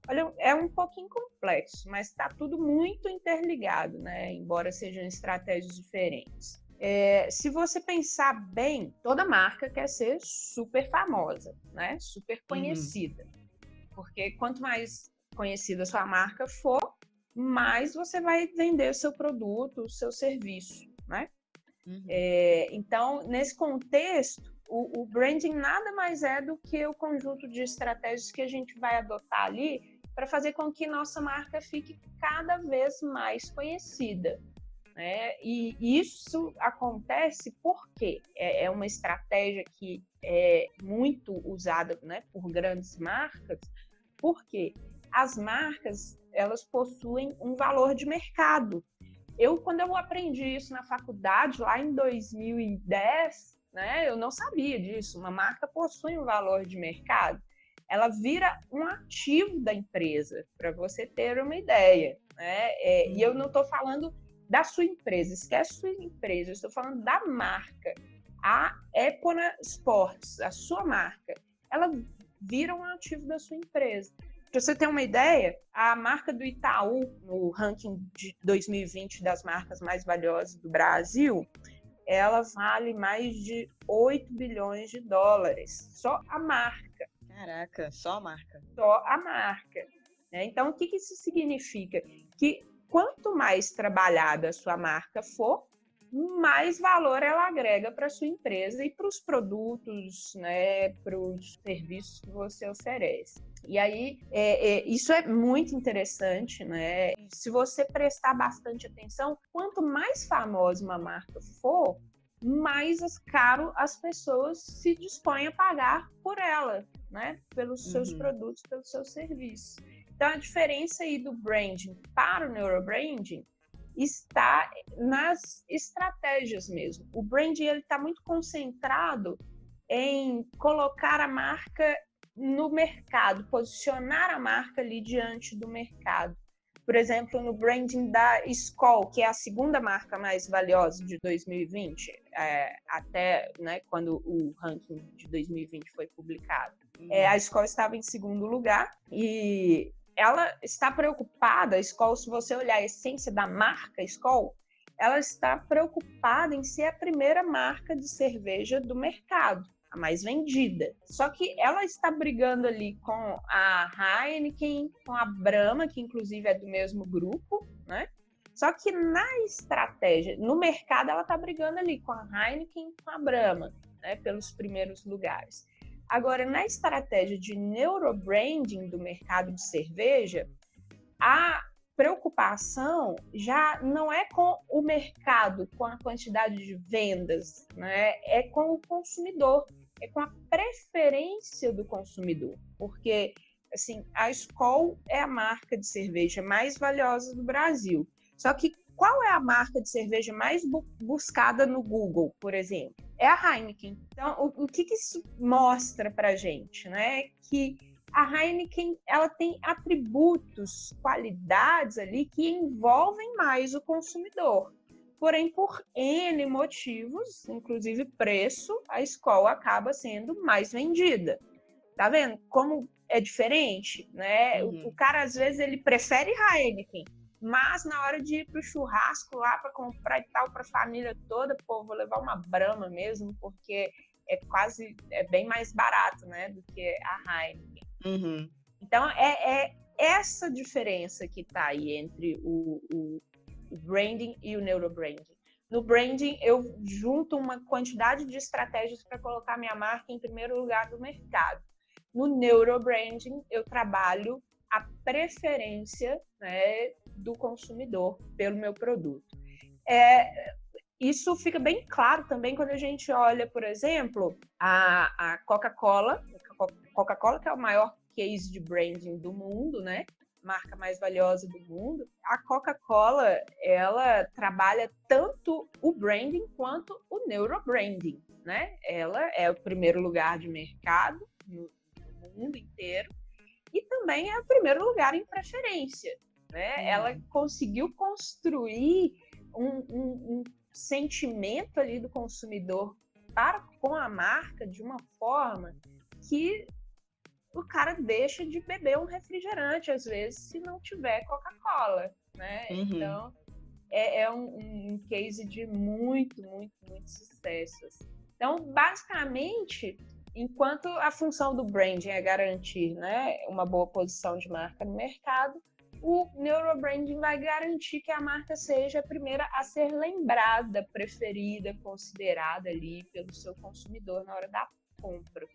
Olha, 0.07 0.33
é 0.39 0.55
um 0.55 0.67
pouquinho 0.67 1.07
complexo, 1.07 1.87
mas 1.87 2.07
está 2.07 2.29
tudo 2.29 2.57
muito 2.57 3.07
interligado, 3.07 3.99
né? 3.99 4.33
Embora 4.33 4.71
sejam 4.71 5.03
estratégias 5.03 5.75
diferentes. 5.75 6.59
É, 6.79 7.29
se 7.29 7.49
você 7.49 7.81
pensar 7.81 8.33
bem, 8.53 8.95
toda 9.03 9.25
marca 9.25 9.69
quer 9.69 9.87
ser 9.87 10.17
super 10.21 10.89
famosa, 10.89 11.53
né? 11.73 11.97
Super 11.99 12.37
uhum. 12.37 12.43
conhecida. 12.47 13.23
Uhum. 13.25 13.87
Porque 13.95 14.31
quanto 14.31 14.61
mais 14.61 15.11
conhecida 15.35 15.85
sua 15.85 16.05
marca 16.05 16.47
for, 16.47 16.95
mais 17.35 17.93
você 17.93 18.21
vai 18.21 18.47
vender 18.47 18.91
o 18.91 18.93
seu 18.93 19.11
produto, 19.11 19.83
o 19.83 19.89
seu 19.89 20.11
serviço, 20.11 20.85
né? 21.07 21.29
Uhum. 21.85 22.05
É, 22.07 22.67
então, 22.71 23.27
nesse 23.27 23.55
contexto, 23.55 24.41
o, 24.69 25.01
o, 25.01 25.05
branding 25.05 25.55
nada 25.55 25.91
mais 25.93 26.23
é 26.23 26.41
do 26.41 26.57
que 26.57 26.85
o 26.85 26.93
conjunto 26.93 27.47
de 27.47 27.61
estratégias 27.61 28.31
que 28.31 28.41
a 28.41 28.47
gente 28.47 28.79
vai 28.79 28.97
adotar 28.97 29.45
ali 29.45 29.99
para 30.15 30.27
fazer 30.27 30.53
com 30.53 30.71
que 30.71 30.85
nossa 30.85 31.19
marca 31.19 31.59
fique 31.59 31.99
cada 32.19 32.57
vez 32.57 33.01
mais 33.01 33.49
conhecida. 33.49 34.39
Né? 34.99 35.35
E 35.41 35.97
isso 35.97 36.53
acontece 36.59 37.55
porque 37.63 38.21
é, 38.35 38.65
é 38.65 38.69
uma 38.69 38.85
estratégia 38.85 39.63
que 39.77 40.03
é 40.21 40.67
muito 40.83 41.41
usada 41.49 41.97
né, 42.03 42.25
por 42.33 42.51
grandes 42.51 42.97
marcas, 42.97 43.61
porque 44.17 44.73
as 45.09 45.37
marcas 45.37 46.19
elas 46.33 46.65
possuem 46.65 47.33
um 47.39 47.55
valor 47.55 47.95
de 47.95 48.05
mercado. 48.05 48.83
Eu, 49.37 49.61
quando 49.61 49.79
eu 49.79 49.95
aprendi 49.95 50.43
isso 50.43 50.73
na 50.73 50.83
faculdade, 50.83 51.61
lá 51.61 51.79
em 51.79 51.95
2010, 51.95 53.57
né, 53.71 54.09
eu 54.09 54.17
não 54.17 54.29
sabia 54.29 54.81
disso. 54.81 55.17
Uma 55.17 55.31
marca 55.31 55.65
possui 55.65 56.19
um 56.19 56.25
valor 56.25 56.65
de 56.65 56.75
mercado. 56.75 57.41
Ela 57.89 58.09
vira 58.09 58.59
um 58.69 58.83
ativo 58.83 59.61
da 59.61 59.73
empresa, 59.73 60.45
para 60.57 60.73
você 60.73 61.07
ter 61.07 61.41
uma 61.41 61.55
ideia. 61.55 62.17
Né? 62.35 62.71
É, 62.81 63.09
e 63.09 63.21
eu 63.21 63.33
não 63.33 63.45
estou 63.45 63.63
falando 63.63 64.13
da 64.49 64.63
sua 64.63 64.83
empresa, 64.83 65.33
esquece 65.33 65.75
sua 65.75 65.91
empresa, 65.91 66.49
eu 66.49 66.53
estou 66.53 66.71
falando 66.71 67.03
da 67.03 67.25
marca. 67.25 67.93
A 68.43 68.75
Epona 68.95 69.53
Sports, 69.61 70.39
a 70.41 70.49
sua 70.49 70.83
marca, 70.83 71.35
ela 71.71 71.91
vira 72.41 72.73
um 72.73 72.83
ativo 72.83 73.27
da 73.27 73.37
sua 73.37 73.57
empresa. 73.57 74.11
Para 74.51 74.61
você 74.61 74.75
ter 74.75 74.87
uma 74.87 75.03
ideia, 75.03 75.55
a 75.71 75.95
marca 75.95 76.33
do 76.33 76.43
Itaú, 76.43 77.01
no 77.23 77.51
ranking 77.51 78.03
de 78.15 78.35
2020 78.43 79.21
das 79.21 79.43
marcas 79.43 79.79
mais 79.79 80.03
valiosas 80.03 80.55
do 80.55 80.69
Brasil, 80.69 81.45
ela 82.07 82.41
vale 82.41 82.93
mais 82.95 83.35
de 83.35 83.69
8 83.87 84.33
bilhões 84.33 84.89
de 84.89 85.01
dólares. 85.01 85.89
Só 85.91 86.19
a 86.27 86.39
marca. 86.39 87.07
Caraca, 87.27 87.91
só 87.91 88.13
a 88.13 88.21
marca. 88.21 88.59
Só 88.73 89.03
a 89.05 89.17
marca. 89.19 89.85
Né? 90.31 90.45
Então, 90.45 90.69
o 90.69 90.73
que, 90.73 90.87
que 90.87 90.95
isso 90.95 91.15
significa? 91.15 92.01
Que 92.37 92.67
quanto 92.89 93.35
mais 93.35 93.71
trabalhada 93.71 94.49
a 94.49 94.53
sua 94.53 94.75
marca 94.75 95.21
for, 95.21 95.67
mais 96.11 96.79
valor 96.79 97.21
ela 97.21 97.47
agrega 97.47 97.91
para 97.91 98.09
sua 98.09 98.27
empresa 98.27 98.83
e 98.83 98.89
para 98.89 99.07
os 99.07 99.19
produtos, 99.19 100.33
né, 100.35 100.89
para 101.03 101.17
os 101.17 101.59
serviços 101.63 102.19
que 102.21 102.31
você 102.31 102.67
oferece. 102.67 103.43
E 103.67 103.77
aí, 103.77 104.19
é, 104.31 104.69
é, 104.69 104.87
isso 104.87 105.11
é 105.11 105.27
muito 105.27 105.75
interessante, 105.75 106.63
né? 106.63 107.11
Se 107.31 107.49
você 107.49 107.85
prestar 107.85 108.33
bastante 108.33 108.87
atenção, 108.87 109.37
quanto 109.51 109.81
mais 109.81 110.25
famosa 110.25 110.83
uma 110.83 110.97
marca 110.97 111.39
for, 111.61 111.99
mais 112.41 113.17
caro 113.19 113.71
as 113.75 113.97
pessoas 113.97 114.59
se 114.59 114.95
dispõem 114.95 115.47
a 115.47 115.51
pagar 115.51 116.09
por 116.23 116.37
ela, 116.37 116.87
né? 117.11 117.41
Pelos 117.53 117.91
seus 117.91 118.11
uhum. 118.11 118.17
produtos, 118.17 118.63
pelos 118.67 118.89
seus 118.89 119.11
serviços. 119.11 119.75
Então, 120.19 120.31
a 120.31 120.35
diferença 120.35 121.03
aí 121.03 121.17
do 121.17 121.31
branding 121.31 121.97
para 122.13 122.49
o 122.49 122.51
neurobranding 122.51 123.47
está 123.95 124.69
nas 124.97 125.63
estratégias 125.69 126.67
mesmo. 126.67 127.07
O 127.13 127.23
branding 127.23 127.67
ele 127.67 127.79
está 127.79 127.97
muito 127.97 128.21
concentrado 128.21 129.39
em 129.87 130.43
colocar 130.57 131.21
a 131.21 131.27
marca 131.27 131.97
no 132.35 132.69
mercado, 132.69 133.45
posicionar 133.45 134.31
a 134.31 134.37
marca 134.37 134.81
ali 134.81 134.99
diante 134.99 135.57
do 135.57 135.69
mercado. 135.69 136.35
Por 136.85 136.97
exemplo, 136.97 137.41
no 137.41 137.53
branding 137.53 138.11
da 138.11 138.45
Skoll, 138.47 139.09
que 139.11 139.21
é 139.21 139.25
a 139.25 139.33
segunda 139.33 139.79
marca 139.79 140.19
mais 140.19 140.49
valiosa 140.49 141.05
de 141.05 141.17
2020, 141.23 142.11
é, 142.37 142.75
até 142.89 143.53
né, 143.57 143.79
quando 143.89 144.21
o 144.25 144.53
ranking 144.59 144.99
de 145.15 145.29
2020 145.29 145.89
foi 145.91 146.07
publicado. 146.07 146.75
É, 147.09 147.25
a 147.25 147.37
Skoll 147.37 147.63
estava 147.63 147.95
em 147.95 148.01
segundo 148.01 148.45
lugar 148.45 148.91
e 149.09 149.93
ela 150.19 150.53
está 150.61 150.91
preocupada, 150.91 151.77
a 151.77 151.79
Skoll, 151.79 152.17
se 152.17 152.29
você 152.29 152.53
olhar 152.53 152.75
a 152.75 152.83
essência 152.83 153.31
da 153.31 153.47
marca 153.47 154.03
Skoll, 154.03 154.53
ela 154.99 155.17
está 155.17 155.57
preocupada 155.57 156.53
em 156.53 156.61
ser 156.61 156.83
a 156.83 156.93
primeira 156.93 157.41
marca 157.41 157.95
de 157.95 158.05
cerveja 158.05 158.81
do 158.81 158.93
mercado, 158.93 159.63
a 159.89 159.97
mais 159.97 160.21
vendida. 160.21 160.93
Só 161.05 161.29
que 161.29 161.57
ela 161.57 161.85
está 161.85 162.11
brigando 162.11 162.67
ali 162.67 162.97
com 162.97 163.39
a 163.47 164.25
Heineken, 164.27 164.91
com 165.05 165.13
a 165.13 165.23
Brahma, 165.23 165.87
que 165.87 166.01
inclusive 166.01 166.49
é 166.49 166.53
do 166.53 166.67
mesmo 166.67 167.05
grupo, 167.05 167.65
né? 167.87 168.09
Só 168.53 168.73
que 168.73 168.91
na 168.91 169.25
estratégia, 169.45 170.35
no 170.37 170.59
mercado, 170.59 171.11
ela 171.11 171.21
está 171.21 171.37
brigando 171.37 171.79
ali 171.79 172.01
com 172.01 172.11
a 172.11 172.27
Heineken 172.33 172.93
com 173.05 173.09
a 173.09 173.17
Brahma, 173.17 173.73
né? 174.01 174.17
Pelos 174.17 174.51
primeiros 174.51 175.05
lugares. 175.05 175.65
Agora, 176.09 176.43
na 176.43 176.65
estratégia 176.65 177.37
de 177.37 177.55
neurobranding 177.55 178.89
do 178.89 178.97
mercado 178.97 179.51
de 179.51 179.61
cerveja, 179.61 180.49
a 181.21 181.63
preocupação 181.95 183.15
já 183.33 183.79
não 183.83 184.11
é 184.11 184.25
com 184.25 184.57
o 184.69 184.81
mercado, 184.81 185.69
com 185.77 185.85
a 185.85 185.99
quantidade 185.99 186.57
de 186.57 186.75
vendas, 186.75 187.67
né? 187.75 188.13
é 188.23 188.43
com 188.51 188.71
o 188.71 188.81
consumidor, 188.87 189.67
é 190.01 190.07
com 190.07 190.21
a 190.21 190.33
preferência 190.49 191.71
do 191.71 191.85
consumidor. 191.85 192.57
Porque, 192.77 193.35
assim, 193.71 194.03
a 194.15 194.31
Skol 194.31 194.97
é 195.09 195.19
a 195.19 195.27
marca 195.27 195.77
de 195.77 195.85
cerveja 195.85 196.41
mais 196.41 196.77
valiosa 196.77 197.35
do 197.35 197.43
Brasil. 197.43 198.07
Só 198.35 198.53
que 198.53 198.71
qual 198.99 199.23
é 199.23 199.29
a 199.29 199.39
marca 199.39 199.81
de 199.81 199.89
cerveja 199.89 200.33
mais 200.33 200.65
bu 200.69 200.85
buscada 200.99 201.65
no 201.65 201.81
Google, 201.81 202.35
por 202.37 202.53
exemplo? 202.53 202.93
É 203.17 203.27
a 203.27 203.55
Heineken. 203.55 203.97
Então, 204.11 204.35
o, 204.37 204.63
o 204.65 204.67
que, 204.67 204.83
que 204.83 204.93
isso 204.93 205.23
mostra 205.39 206.11
para 206.11 206.35
gente, 206.35 206.89
né? 206.89 207.29
Que 207.49 207.77
a 208.11 208.29
Heineken 208.29 208.97
ela 209.07 209.29
tem 209.29 209.57
atributos, 209.61 210.93
qualidades 211.01 211.97
ali 211.97 212.25
que 212.25 212.49
envolvem 212.49 213.37
mais 213.37 213.73
o 213.73 213.79
consumidor. 213.79 214.73
Porém, 215.17 215.49
por 215.49 215.81
N 215.95 216.45
motivos, 216.45 217.47
inclusive 217.47 218.03
preço, 218.03 218.77
a 218.89 219.01
escola 219.01 219.51
acaba 219.51 219.93
sendo 219.93 220.43
mais 220.43 220.73
vendida. 220.73 221.39
Tá 221.95 222.09
vendo 222.09 222.37
como 222.49 222.89
é 223.07 223.21
diferente, 223.21 224.09
né? 224.13 224.61
Uhum. 224.61 224.83
O, 224.83 224.89
o, 224.89 224.91
cara 224.93 225.23
às 225.23 225.35
vezes 225.35 225.61
ele 225.61 225.77
prefere 225.77 226.31
Heineken, 226.31 227.05
Mas 227.41 227.85
na 227.85 228.03
hora 228.03 228.21
de 228.21 228.41
ir 228.41 228.45
pro 228.51 228.61
churrasco 228.61 229.37
lá 229.37 229.57
para 229.59 229.71
comprar 229.71 230.19
e 230.19 230.23
tal 230.31 230.51
para 230.51 230.61
a 230.61 230.65
família 230.65 231.15
toda, 231.27 231.55
pô, 231.65 231.83
vou 231.83 231.95
levar 231.95 232.19
uma 232.19 232.35
Brahma 232.35 232.89
mesmo, 232.89 233.33
porque 233.39 233.91
é 234.27 234.37
quase 234.47 234.95
é 235.11 235.23
bem 235.27 235.45
mais 235.45 235.71
barato, 235.71 236.25
né, 236.27 236.49
do 236.49 236.61
que 236.73 236.97
a 237.03 237.47
Heineken. 237.47 237.83
Uhum. 238.05 238.49
Então 238.81 239.09
é, 239.11 239.65
é, 239.65 239.75
essa 239.97 240.51
diferença 240.51 241.27
que 241.27 241.41
está 241.41 241.67
aí 241.67 241.91
entre 241.91 242.39
o, 242.43 242.81
o, 242.93 243.21
o 243.71 243.77
branding 243.77 244.37
e 244.43 244.55
o 244.57 244.61
neurobranding. 244.61 245.25
No 245.69 245.83
branding, 245.83 246.37
eu 246.41 246.63
junto 246.83 247.37
uma 247.37 247.63
quantidade 247.65 248.25
de 248.25 248.35
estratégias 248.35 249.03
para 249.03 249.19
colocar 249.19 249.57
minha 249.57 249.75
marca 249.75 250.11
em 250.11 250.19
primeiro 250.19 250.59
lugar 250.59 250.89
do 250.89 250.99
mercado. 250.99 251.63
No 252.13 252.37
neurobranding, 252.37 253.43
eu 253.51 253.63
trabalho 253.63 254.41
a 254.71 254.85
preferência 255.03 256.19
né, 256.39 256.91
do 257.15 257.33
consumidor 257.33 258.19
pelo 258.37 258.57
meu 258.57 258.73
produto. 258.73 259.37
É, 259.87 260.53
isso 260.99 261.35
fica 261.37 261.57
bem 261.57 261.85
claro 261.87 262.27
também 262.27 262.55
quando 262.55 262.69
a 262.69 262.77
gente 262.77 263.11
olha, 263.11 263.47
por 263.47 263.63
exemplo, 263.63 264.37
a, 264.59 265.33
a 265.33 265.37
Coca-Cola, 265.39 266.23
Coca-Cola 266.93 267.39
que 267.39 267.47
é 267.47 267.53
o 267.53 267.57
maior 267.57 267.95
case 268.15 268.51
de 268.51 268.59
branding 268.59 269.17
do 269.17 269.31
mundo, 269.31 269.81
né? 269.81 270.05
Marca 270.43 270.75
mais 270.75 270.99
valiosa 270.99 271.47
do 271.47 271.59
mundo. 271.61 272.07
A 272.23 272.37
Coca-Cola, 272.37 273.37
ela 273.61 274.25
trabalha 274.35 274.91
tanto 275.07 275.69
o 275.81 275.93
branding 275.93 276.45
quanto 276.55 276.99
o 277.09 277.25
neurobranding, 277.27 278.21
né? 278.43 278.77
Ela 278.83 279.21
é 279.35 279.49
o 279.49 279.55
primeiro 279.55 280.01
lugar 280.01 280.37
de 280.37 280.49
mercado 280.49 281.25
no, 281.47 281.71
no 282.21 282.29
mundo 282.35 282.57
inteiro 282.57 283.09
e 283.73 283.81
também 283.83 284.29
é 284.29 284.39
o 284.39 284.45
primeiro 284.45 284.83
lugar 284.83 285.13
em 285.13 285.25
preferência, 285.25 286.15
né? 286.51 286.77
Hum. 286.77 286.87
Ela 286.87 287.21
conseguiu 287.29 287.93
construir 287.93 289.13
um, 289.55 289.85
um, 289.89 290.39
um 290.39 290.43
sentimento 290.71 291.79
ali 291.79 291.99
do 291.99 292.09
consumidor 292.09 292.95
para 293.33 293.59
com 293.81 293.95
a 293.95 294.09
marca 294.09 294.65
de 294.67 294.81
uma 294.81 294.97
forma 295.17 295.75
que 296.27 296.67
o 297.53 297.63
cara 297.63 297.93
deixa 297.93 298.45
de 298.45 298.59
beber 298.61 298.97
um 298.97 299.05
refrigerante, 299.05 299.91
às 299.91 300.05
vezes, 300.05 300.39
se 300.49 300.59
não 300.59 300.79
tiver 300.81 301.25
Coca-Cola, 301.25 302.11
né? 302.35 302.67
Uhum. 302.69 302.81
Então, 302.81 303.33
é, 303.91 304.21
é 304.21 304.31
um, 304.31 304.45
um, 304.45 305.03
case 305.09 305.47
de 305.47 305.65
muito, 305.65 306.41
muito, 306.43 306.73
muito 306.87 307.09
sucesso. 307.09 307.85
Assim. 307.87 308.07
Então, 308.35 308.57
basicamente, 308.71 309.97
enquanto 310.35 310.87
a 310.87 311.11
função 311.11 311.55
do 311.55 311.63
branding 311.63 312.09
é 312.09 312.21
garantir 312.21 312.93
né, 312.95 313.37
uma 313.47 313.65
boa 313.65 313.87
posição 313.87 314.37
de 314.37 314.49
marca 314.49 314.85
no 314.85 314.95
mercado, 314.95 315.61
o 316.01 316.29
neurobranding 316.35 317.19
vai 317.19 317.37
garantir 317.37 317.99
que 318.01 318.11
a 318.11 318.21
marca 318.21 318.55
seja 318.55 318.99
a 318.99 319.03
primeira 319.03 319.49
a 319.53 319.63
ser 319.63 319.91
lembrada, 319.91 320.87
preferida, 320.93 321.75
considerada 321.83 322.69
ali 322.69 323.03
pelo 323.11 323.33
seu 323.33 323.53
consumidor 323.55 324.23
na 324.23 324.33
hora 324.35 324.47
da 324.47 324.67
compra. 325.01 325.47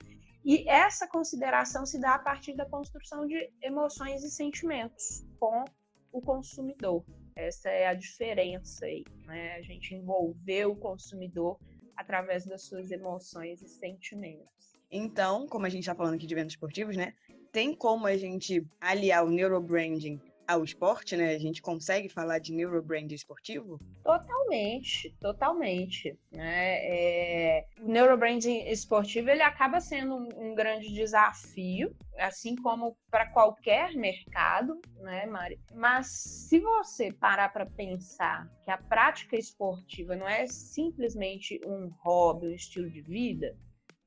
E 0.44 0.68
essa 0.68 1.08
consideração 1.08 1.86
se 1.86 1.98
dá 1.98 2.14
a 2.14 2.18
partir 2.18 2.54
da 2.54 2.66
construção 2.66 3.26
de 3.26 3.50
emoções 3.62 4.22
e 4.22 4.30
sentimentos 4.30 5.24
com 5.38 5.64
o 6.12 6.20
consumidor. 6.20 7.04
Essa 7.34 7.70
é 7.70 7.86
a 7.86 7.94
diferença 7.94 8.84
aí, 8.84 9.04
né? 9.26 9.54
A 9.54 9.62
gente 9.62 9.94
envolver 9.94 10.66
o 10.66 10.76
consumidor 10.76 11.58
através 11.96 12.44
das 12.46 12.62
suas 12.62 12.90
emoções 12.90 13.62
e 13.62 13.68
sentimentos. 13.68 14.74
Então, 14.90 15.46
como 15.46 15.66
a 15.66 15.68
gente 15.68 15.82
está 15.82 15.94
falando 15.94 16.14
aqui 16.14 16.26
de 16.26 16.34
eventos 16.34 16.54
esportivos, 16.54 16.96
né? 16.96 17.14
Tem 17.52 17.74
como 17.74 18.06
a 18.06 18.16
gente 18.16 18.66
aliar 18.80 19.24
o 19.24 19.30
neurobranding 19.30 20.20
ao 20.46 20.64
esporte, 20.64 21.16
né? 21.16 21.34
A 21.34 21.38
gente 21.38 21.62
consegue 21.62 22.08
falar 22.08 22.38
de 22.38 22.52
neurobranding 22.52 23.14
esportivo? 23.14 23.80
Totalmente, 24.02 25.14
totalmente. 25.20 26.18
Né? 26.30 26.76
É... 26.86 27.66
O 27.80 27.88
neurobranding 27.88 28.68
esportivo 28.68 29.30
ele 29.30 29.42
acaba 29.42 29.80
sendo 29.80 30.16
um, 30.16 30.28
um 30.36 30.54
grande 30.54 30.92
desafio, 30.92 31.94
assim 32.18 32.56
como 32.56 32.96
para 33.10 33.30
qualquer 33.30 33.94
mercado, 33.94 34.80
né, 35.00 35.26
Mari? 35.26 35.60
Mas 35.74 36.06
se 36.48 36.60
você 36.60 37.12
parar 37.12 37.52
para 37.52 37.66
pensar 37.66 38.48
que 38.64 38.70
a 38.70 38.78
prática 38.78 39.37
esportiva 39.37 40.16
não 40.16 40.28
é 40.28 40.46
simplesmente 40.46 41.61
um 41.66 41.90
hobby, 42.02 42.48
um 42.48 42.54
estilo 42.54 42.90
de 42.90 43.00
vida, 43.00 43.57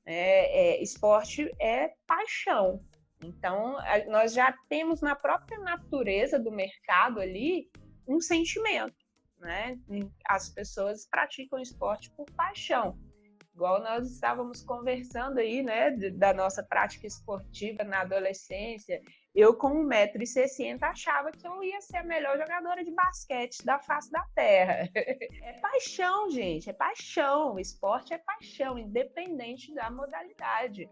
é, 0.06 0.78
é, 0.78 0.82
esporte 0.82 1.54
é 1.60 1.94
paixão, 2.08 2.82
então, 3.24 3.78
nós 4.08 4.34
já 4.34 4.54
temos 4.70 5.02
na 5.02 5.16
própria 5.16 5.60
natureza 5.60 6.38
do 6.38 6.52
mercado 6.52 7.20
ali 7.20 7.70
um 8.08 8.22
sentimento, 8.22 8.96
né? 9.40 9.78
As 10.26 10.50
pessoas 10.50 11.08
praticam 11.10 11.60
esporte 11.60 12.12
por 12.12 12.26
paixão. 12.32 12.98
Igual 13.54 13.82
nós 13.82 14.12
estávamos 14.12 14.62
conversando 14.62 15.40
aí, 15.40 15.64
né, 15.64 15.90
da 16.12 16.32
nossa 16.32 16.62
prática 16.62 17.08
esportiva 17.08 17.84
na 17.84 18.02
adolescência. 18.02 19.02
Eu, 19.34 19.58
com 19.58 19.84
1,60m, 19.84 20.78
achava 20.84 21.32
que 21.32 21.48
eu 21.48 21.64
ia 21.64 21.82
ser 21.82 21.98
a 21.98 22.04
melhor 22.04 22.38
jogadora 22.38 22.86
de 22.86 22.92
basquete 22.92 23.66
da 23.66 23.80
face 23.80 24.12
da 24.12 24.24
terra. 24.36 24.88
É 25.42 25.54
paixão, 25.60 26.30
gente, 26.30 26.70
é 26.70 26.74
paixão. 26.74 27.56
O 27.56 27.60
esporte 27.60 28.14
é 28.14 28.20
paixão, 28.20 28.78
independente 28.78 29.74
da 29.74 29.90
modalidade 29.90 30.88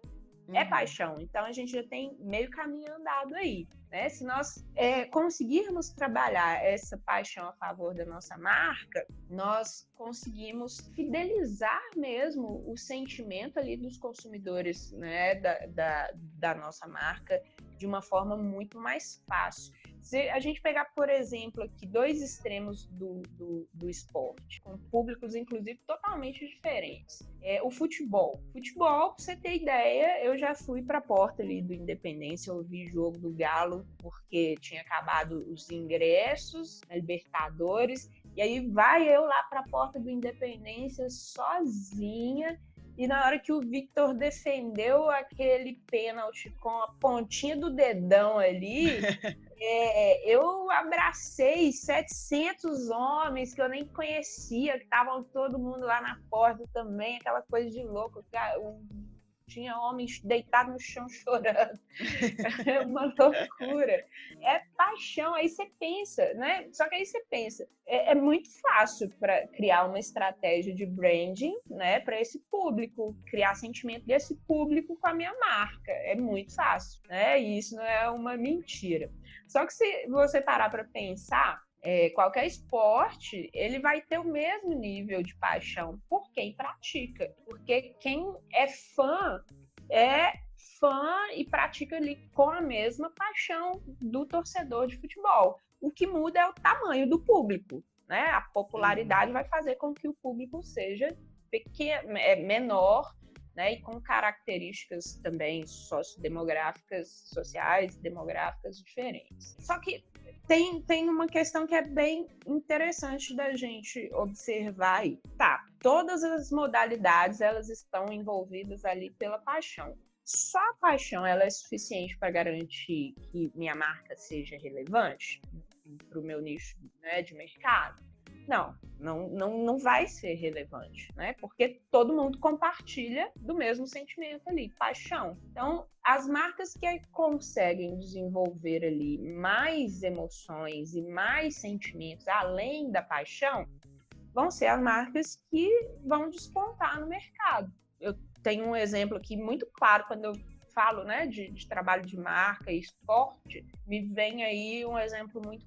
é 0.54 0.64
uhum. 0.64 0.70
paixão. 0.70 1.18
Então 1.20 1.46
a 1.46 1.52
gente 1.52 1.72
já 1.72 1.84
tem 1.84 2.16
meio 2.20 2.50
caminho 2.50 2.94
andado 2.94 3.36
aí. 3.36 3.68
Né? 3.92 4.10
Se 4.10 4.24
nós 4.24 4.66
é, 4.76 5.06
conseguirmos 5.06 5.90
trabalhar 5.90 6.64
essa 6.64 6.98
paixão 6.98 7.48
a 7.48 7.54
favor 7.54 7.96
da 7.96 8.06
nossa 8.06 8.38
marca, 8.38 9.06
nós 9.30 9.90
conseguimos 9.96 10.80
fidelizar 10.96 11.82
mesmo 11.96 12.64
o 12.70 12.78
sentimento 12.78 13.58
ali 13.60 13.78
dos 13.78 13.98
consumidores 13.98 14.92
né, 14.92 15.36
da, 15.36 15.66
da, 15.68 16.12
da 16.14 16.56
nossa 16.56 16.88
marca 16.88 17.42
de 17.78 17.86
uma 17.86 18.02
forma 18.02 18.38
muito 18.38 18.80
mais 18.80 19.24
fácil. 19.28 19.74
Se 20.02 20.30
a 20.30 20.40
gente 20.40 20.62
pegar, 20.62 20.86
por 20.94 21.10
exemplo, 21.10 21.64
aqui 21.64 21.86
dois 21.88 22.22
extremos 22.22 22.86
do, 22.88 23.24
do, 23.32 23.68
do 23.74 23.90
esporte, 23.90 24.62
com 24.62 24.78
públicos, 24.78 25.34
inclusive, 25.34 25.80
totalmente 25.88 26.46
diferentes. 26.46 27.28
É, 27.42 27.62
o 27.64 27.72
futebol. 27.72 28.40
Futebol, 28.54 29.14
pra 29.14 29.18
você 29.18 29.36
ter 29.36 29.56
ideia, 29.56 30.24
eu 30.24 30.38
já 30.38 30.54
fui 30.54 30.84
para 30.84 31.00
a 31.00 31.02
porta 31.02 31.42
ali 31.42 31.62
do 31.62 31.74
Independência, 31.74 32.52
eu 32.52 32.64
vi 32.64 32.88
jogo 32.88 33.18
do 33.18 33.34
Galo, 33.34 33.86
porque 33.98 34.56
tinha 34.62 34.82
acabado 34.82 35.44
os 35.52 35.70
ingressos 35.72 36.82
na 36.88 36.96
Libertadores, 36.96 38.10
e 38.36 38.42
aí 38.42 38.70
vai 38.70 39.10
eu 39.10 39.22
lá 39.22 39.44
para 39.44 39.62
a 39.62 39.68
porta 39.70 40.00
do 40.00 40.10
Independência 40.10 41.10
sozinha 41.10 42.60
e 42.98 43.08
na 43.08 43.26
hora 43.26 43.40
que 43.40 43.52
o 43.52 43.60
Victor 43.60 44.14
defendeu 44.14 45.10
aquele 45.10 45.74
pênalti 45.88 46.50
com 46.62 46.70
a 46.70 46.88
pontinha 47.00 47.58
do 47.58 47.70
dedão 47.70 48.38
ali, 48.40 48.88
é, 49.60 50.30
eu 50.30 50.72
abracei 50.72 51.72
700 51.74 52.90
homens 52.90 53.54
que 53.54 53.62
eu 53.62 53.68
nem 53.68 53.86
conhecia, 53.86 54.78
que 54.78 54.86
estavam 54.86 55.24
todo 55.24 55.60
mundo 55.60 55.86
lá 55.86 56.02
na 56.02 56.20
porta 56.30 56.64
também, 56.74 57.18
aquela 57.18 57.42
coisa 57.42 57.70
de 57.70 57.84
louco. 57.84 58.24
Um 58.60 59.15
tinha 59.48 59.78
homens 59.80 60.20
deitados 60.22 60.74
no 60.74 60.80
chão 60.80 61.08
chorando. 61.10 61.80
É 62.66 62.82
uma 62.82 63.06
loucura. 63.06 64.06
É 64.42 64.60
paixão. 64.76 65.34
Aí 65.34 65.48
você 65.48 65.66
pensa, 65.80 66.34
né? 66.34 66.68
Só 66.72 66.88
que 66.90 66.96
aí 66.96 67.06
você 67.06 67.24
pensa, 67.30 67.68
é, 67.86 68.12
é 68.12 68.16
muito 68.16 68.50
fácil 68.62 69.10
para 69.20 69.48
criar 69.50 69.86
uma 69.86 70.00
estratégia 70.00 70.74
de 70.74 70.86
branding, 70.86 71.56
né? 71.70 72.00
Para 72.00 72.20
esse 72.20 72.40
público, 72.52 73.16
criar 73.28 73.56
sentimento 73.56 74.06
desse 74.06 74.36
público 74.48 74.98
com 74.98 75.08
a 75.08 75.14
minha 75.14 75.34
marca. 75.40 75.92
É 75.92 76.16
muito 76.16 76.54
fácil, 76.54 77.02
né? 77.08 77.40
E 77.40 77.58
isso 77.58 77.76
não 77.76 77.86
é 77.86 78.10
uma 78.10 78.36
mentira. 78.36 79.12
Só 79.48 79.66
que 79.66 79.74
se 79.74 80.08
você 80.08 80.42
parar 80.42 80.70
para 80.70 80.84
pensar, 80.86 81.65
é, 81.86 82.10
qualquer 82.10 82.48
esporte, 82.48 83.48
ele 83.54 83.78
vai 83.78 84.02
ter 84.02 84.18
o 84.18 84.24
mesmo 84.24 84.74
nível 84.74 85.22
de 85.22 85.38
paixão 85.38 86.02
por 86.10 86.32
quem 86.32 86.56
pratica. 86.56 87.32
Porque 87.46 87.96
quem 88.00 88.26
é 88.52 88.68
fã 88.68 89.40
é 89.90 90.34
fã 90.80 91.32
e 91.36 91.46
pratica 91.46 91.96
ali 91.98 92.16
com 92.34 92.50
a 92.50 92.60
mesma 92.60 93.12
paixão 93.12 93.84
do 94.02 94.26
torcedor 94.26 94.88
de 94.88 94.98
futebol. 94.98 95.60
O 95.80 95.92
que 95.92 96.08
muda 96.08 96.40
é 96.40 96.48
o 96.48 96.54
tamanho 96.54 97.08
do 97.08 97.20
público. 97.20 97.84
Né? 98.08 98.22
A 98.32 98.42
popularidade 98.42 99.28
uhum. 99.28 99.34
vai 99.34 99.44
fazer 99.46 99.76
com 99.76 99.94
que 99.94 100.08
o 100.08 100.14
público 100.16 100.64
seja 100.64 101.16
pequeno, 101.52 102.18
é, 102.18 102.36
menor 102.36 103.14
né, 103.56 103.74
e 103.74 103.82
com 103.82 104.02
características 104.02 105.20
também 105.22 105.66
sociodemográficas, 105.66 107.30
sociais, 107.32 107.96
demográficas 107.98 108.78
diferentes. 108.78 109.56
Só 109.60 109.80
que 109.80 110.04
tem, 110.48 110.82
tem 110.82 111.10
uma 111.10 111.28
questão 111.28 111.66
que 111.66 111.76
é 111.76 111.82
bem 111.82 112.28
interessante 112.46 113.36
da 113.36 113.56
gente 113.56 114.10
observar 114.14 115.02
aí. 115.02 115.20
Tá, 115.38 115.66
todas 115.80 116.24
as 116.24 116.52
modalidades 116.52 117.42
elas 117.42 117.70
estão 117.70 118.12
envolvidas 118.12 118.86
ali 118.86 119.12
pela 119.12 119.38
paixão. 119.38 119.98
Só 120.24 120.60
a 120.60 120.74
paixão 120.76 121.26
ela 121.26 121.44
é 121.44 121.50
suficiente 121.50 122.18
para 122.18 122.32
garantir 122.32 123.14
que 123.32 123.52
minha 123.56 123.76
marca 123.76 124.16
seja 124.16 124.58
relevante? 124.58 125.42
para 126.10 126.20
o 126.20 126.24
meu 126.24 126.42
nicho 126.42 126.78
né, 127.02 127.22
de 127.22 127.34
mercado? 127.36 128.04
Não, 128.48 128.76
não, 129.00 129.30
não, 129.30 129.58
não 129.64 129.78
vai 129.78 130.08
ser 130.08 130.36
relevante, 130.36 131.12
né? 131.16 131.34
Porque 131.34 131.82
todo 131.92 132.16
mundo 132.16 132.40
compartilha 132.40 133.32
do 133.36 133.56
mesmo 133.56 133.88
sentimento 133.88 134.48
ali, 134.48 134.70
paixão. 134.78 135.38
Então, 135.52 135.88
as 136.04 136.28
marcas 136.28 136.74
que 136.74 137.00
conseguem 137.12 137.98
desenvolver 137.98 138.86
ali 138.86 139.18
mais 139.18 140.04
emoções 140.04 140.94
e 140.94 141.02
mais 141.02 141.56
sentimentos 141.58 142.28
além 142.28 142.92
da 142.92 143.02
paixão, 143.02 143.68
vão 144.34 144.52
ser 144.52 144.68
as 144.68 144.82
marcas 144.82 145.42
que 145.50 145.70
vão 146.06 146.30
despontar 146.30 147.00
no 147.00 147.08
mercado. 147.08 147.72
Eu 148.00 148.14
tenho 148.44 148.66
um 148.66 148.76
exemplo 148.76 149.18
aqui 149.18 149.36
muito 149.36 149.66
claro 149.74 150.06
quando 150.08 150.26
eu 150.26 150.34
falo 150.76 151.06
né, 151.06 151.26
de, 151.26 151.50
de, 151.50 151.68
trabalho 151.68 152.06
de 152.06 152.18
marca 152.18 152.72
e 152.72 152.80
esporte, 152.80 153.66
me 153.88 154.02
vem 154.14 154.44
aí 154.44 154.86
um 154.86 155.00
exemplo 155.00 155.42
muito 155.44 155.66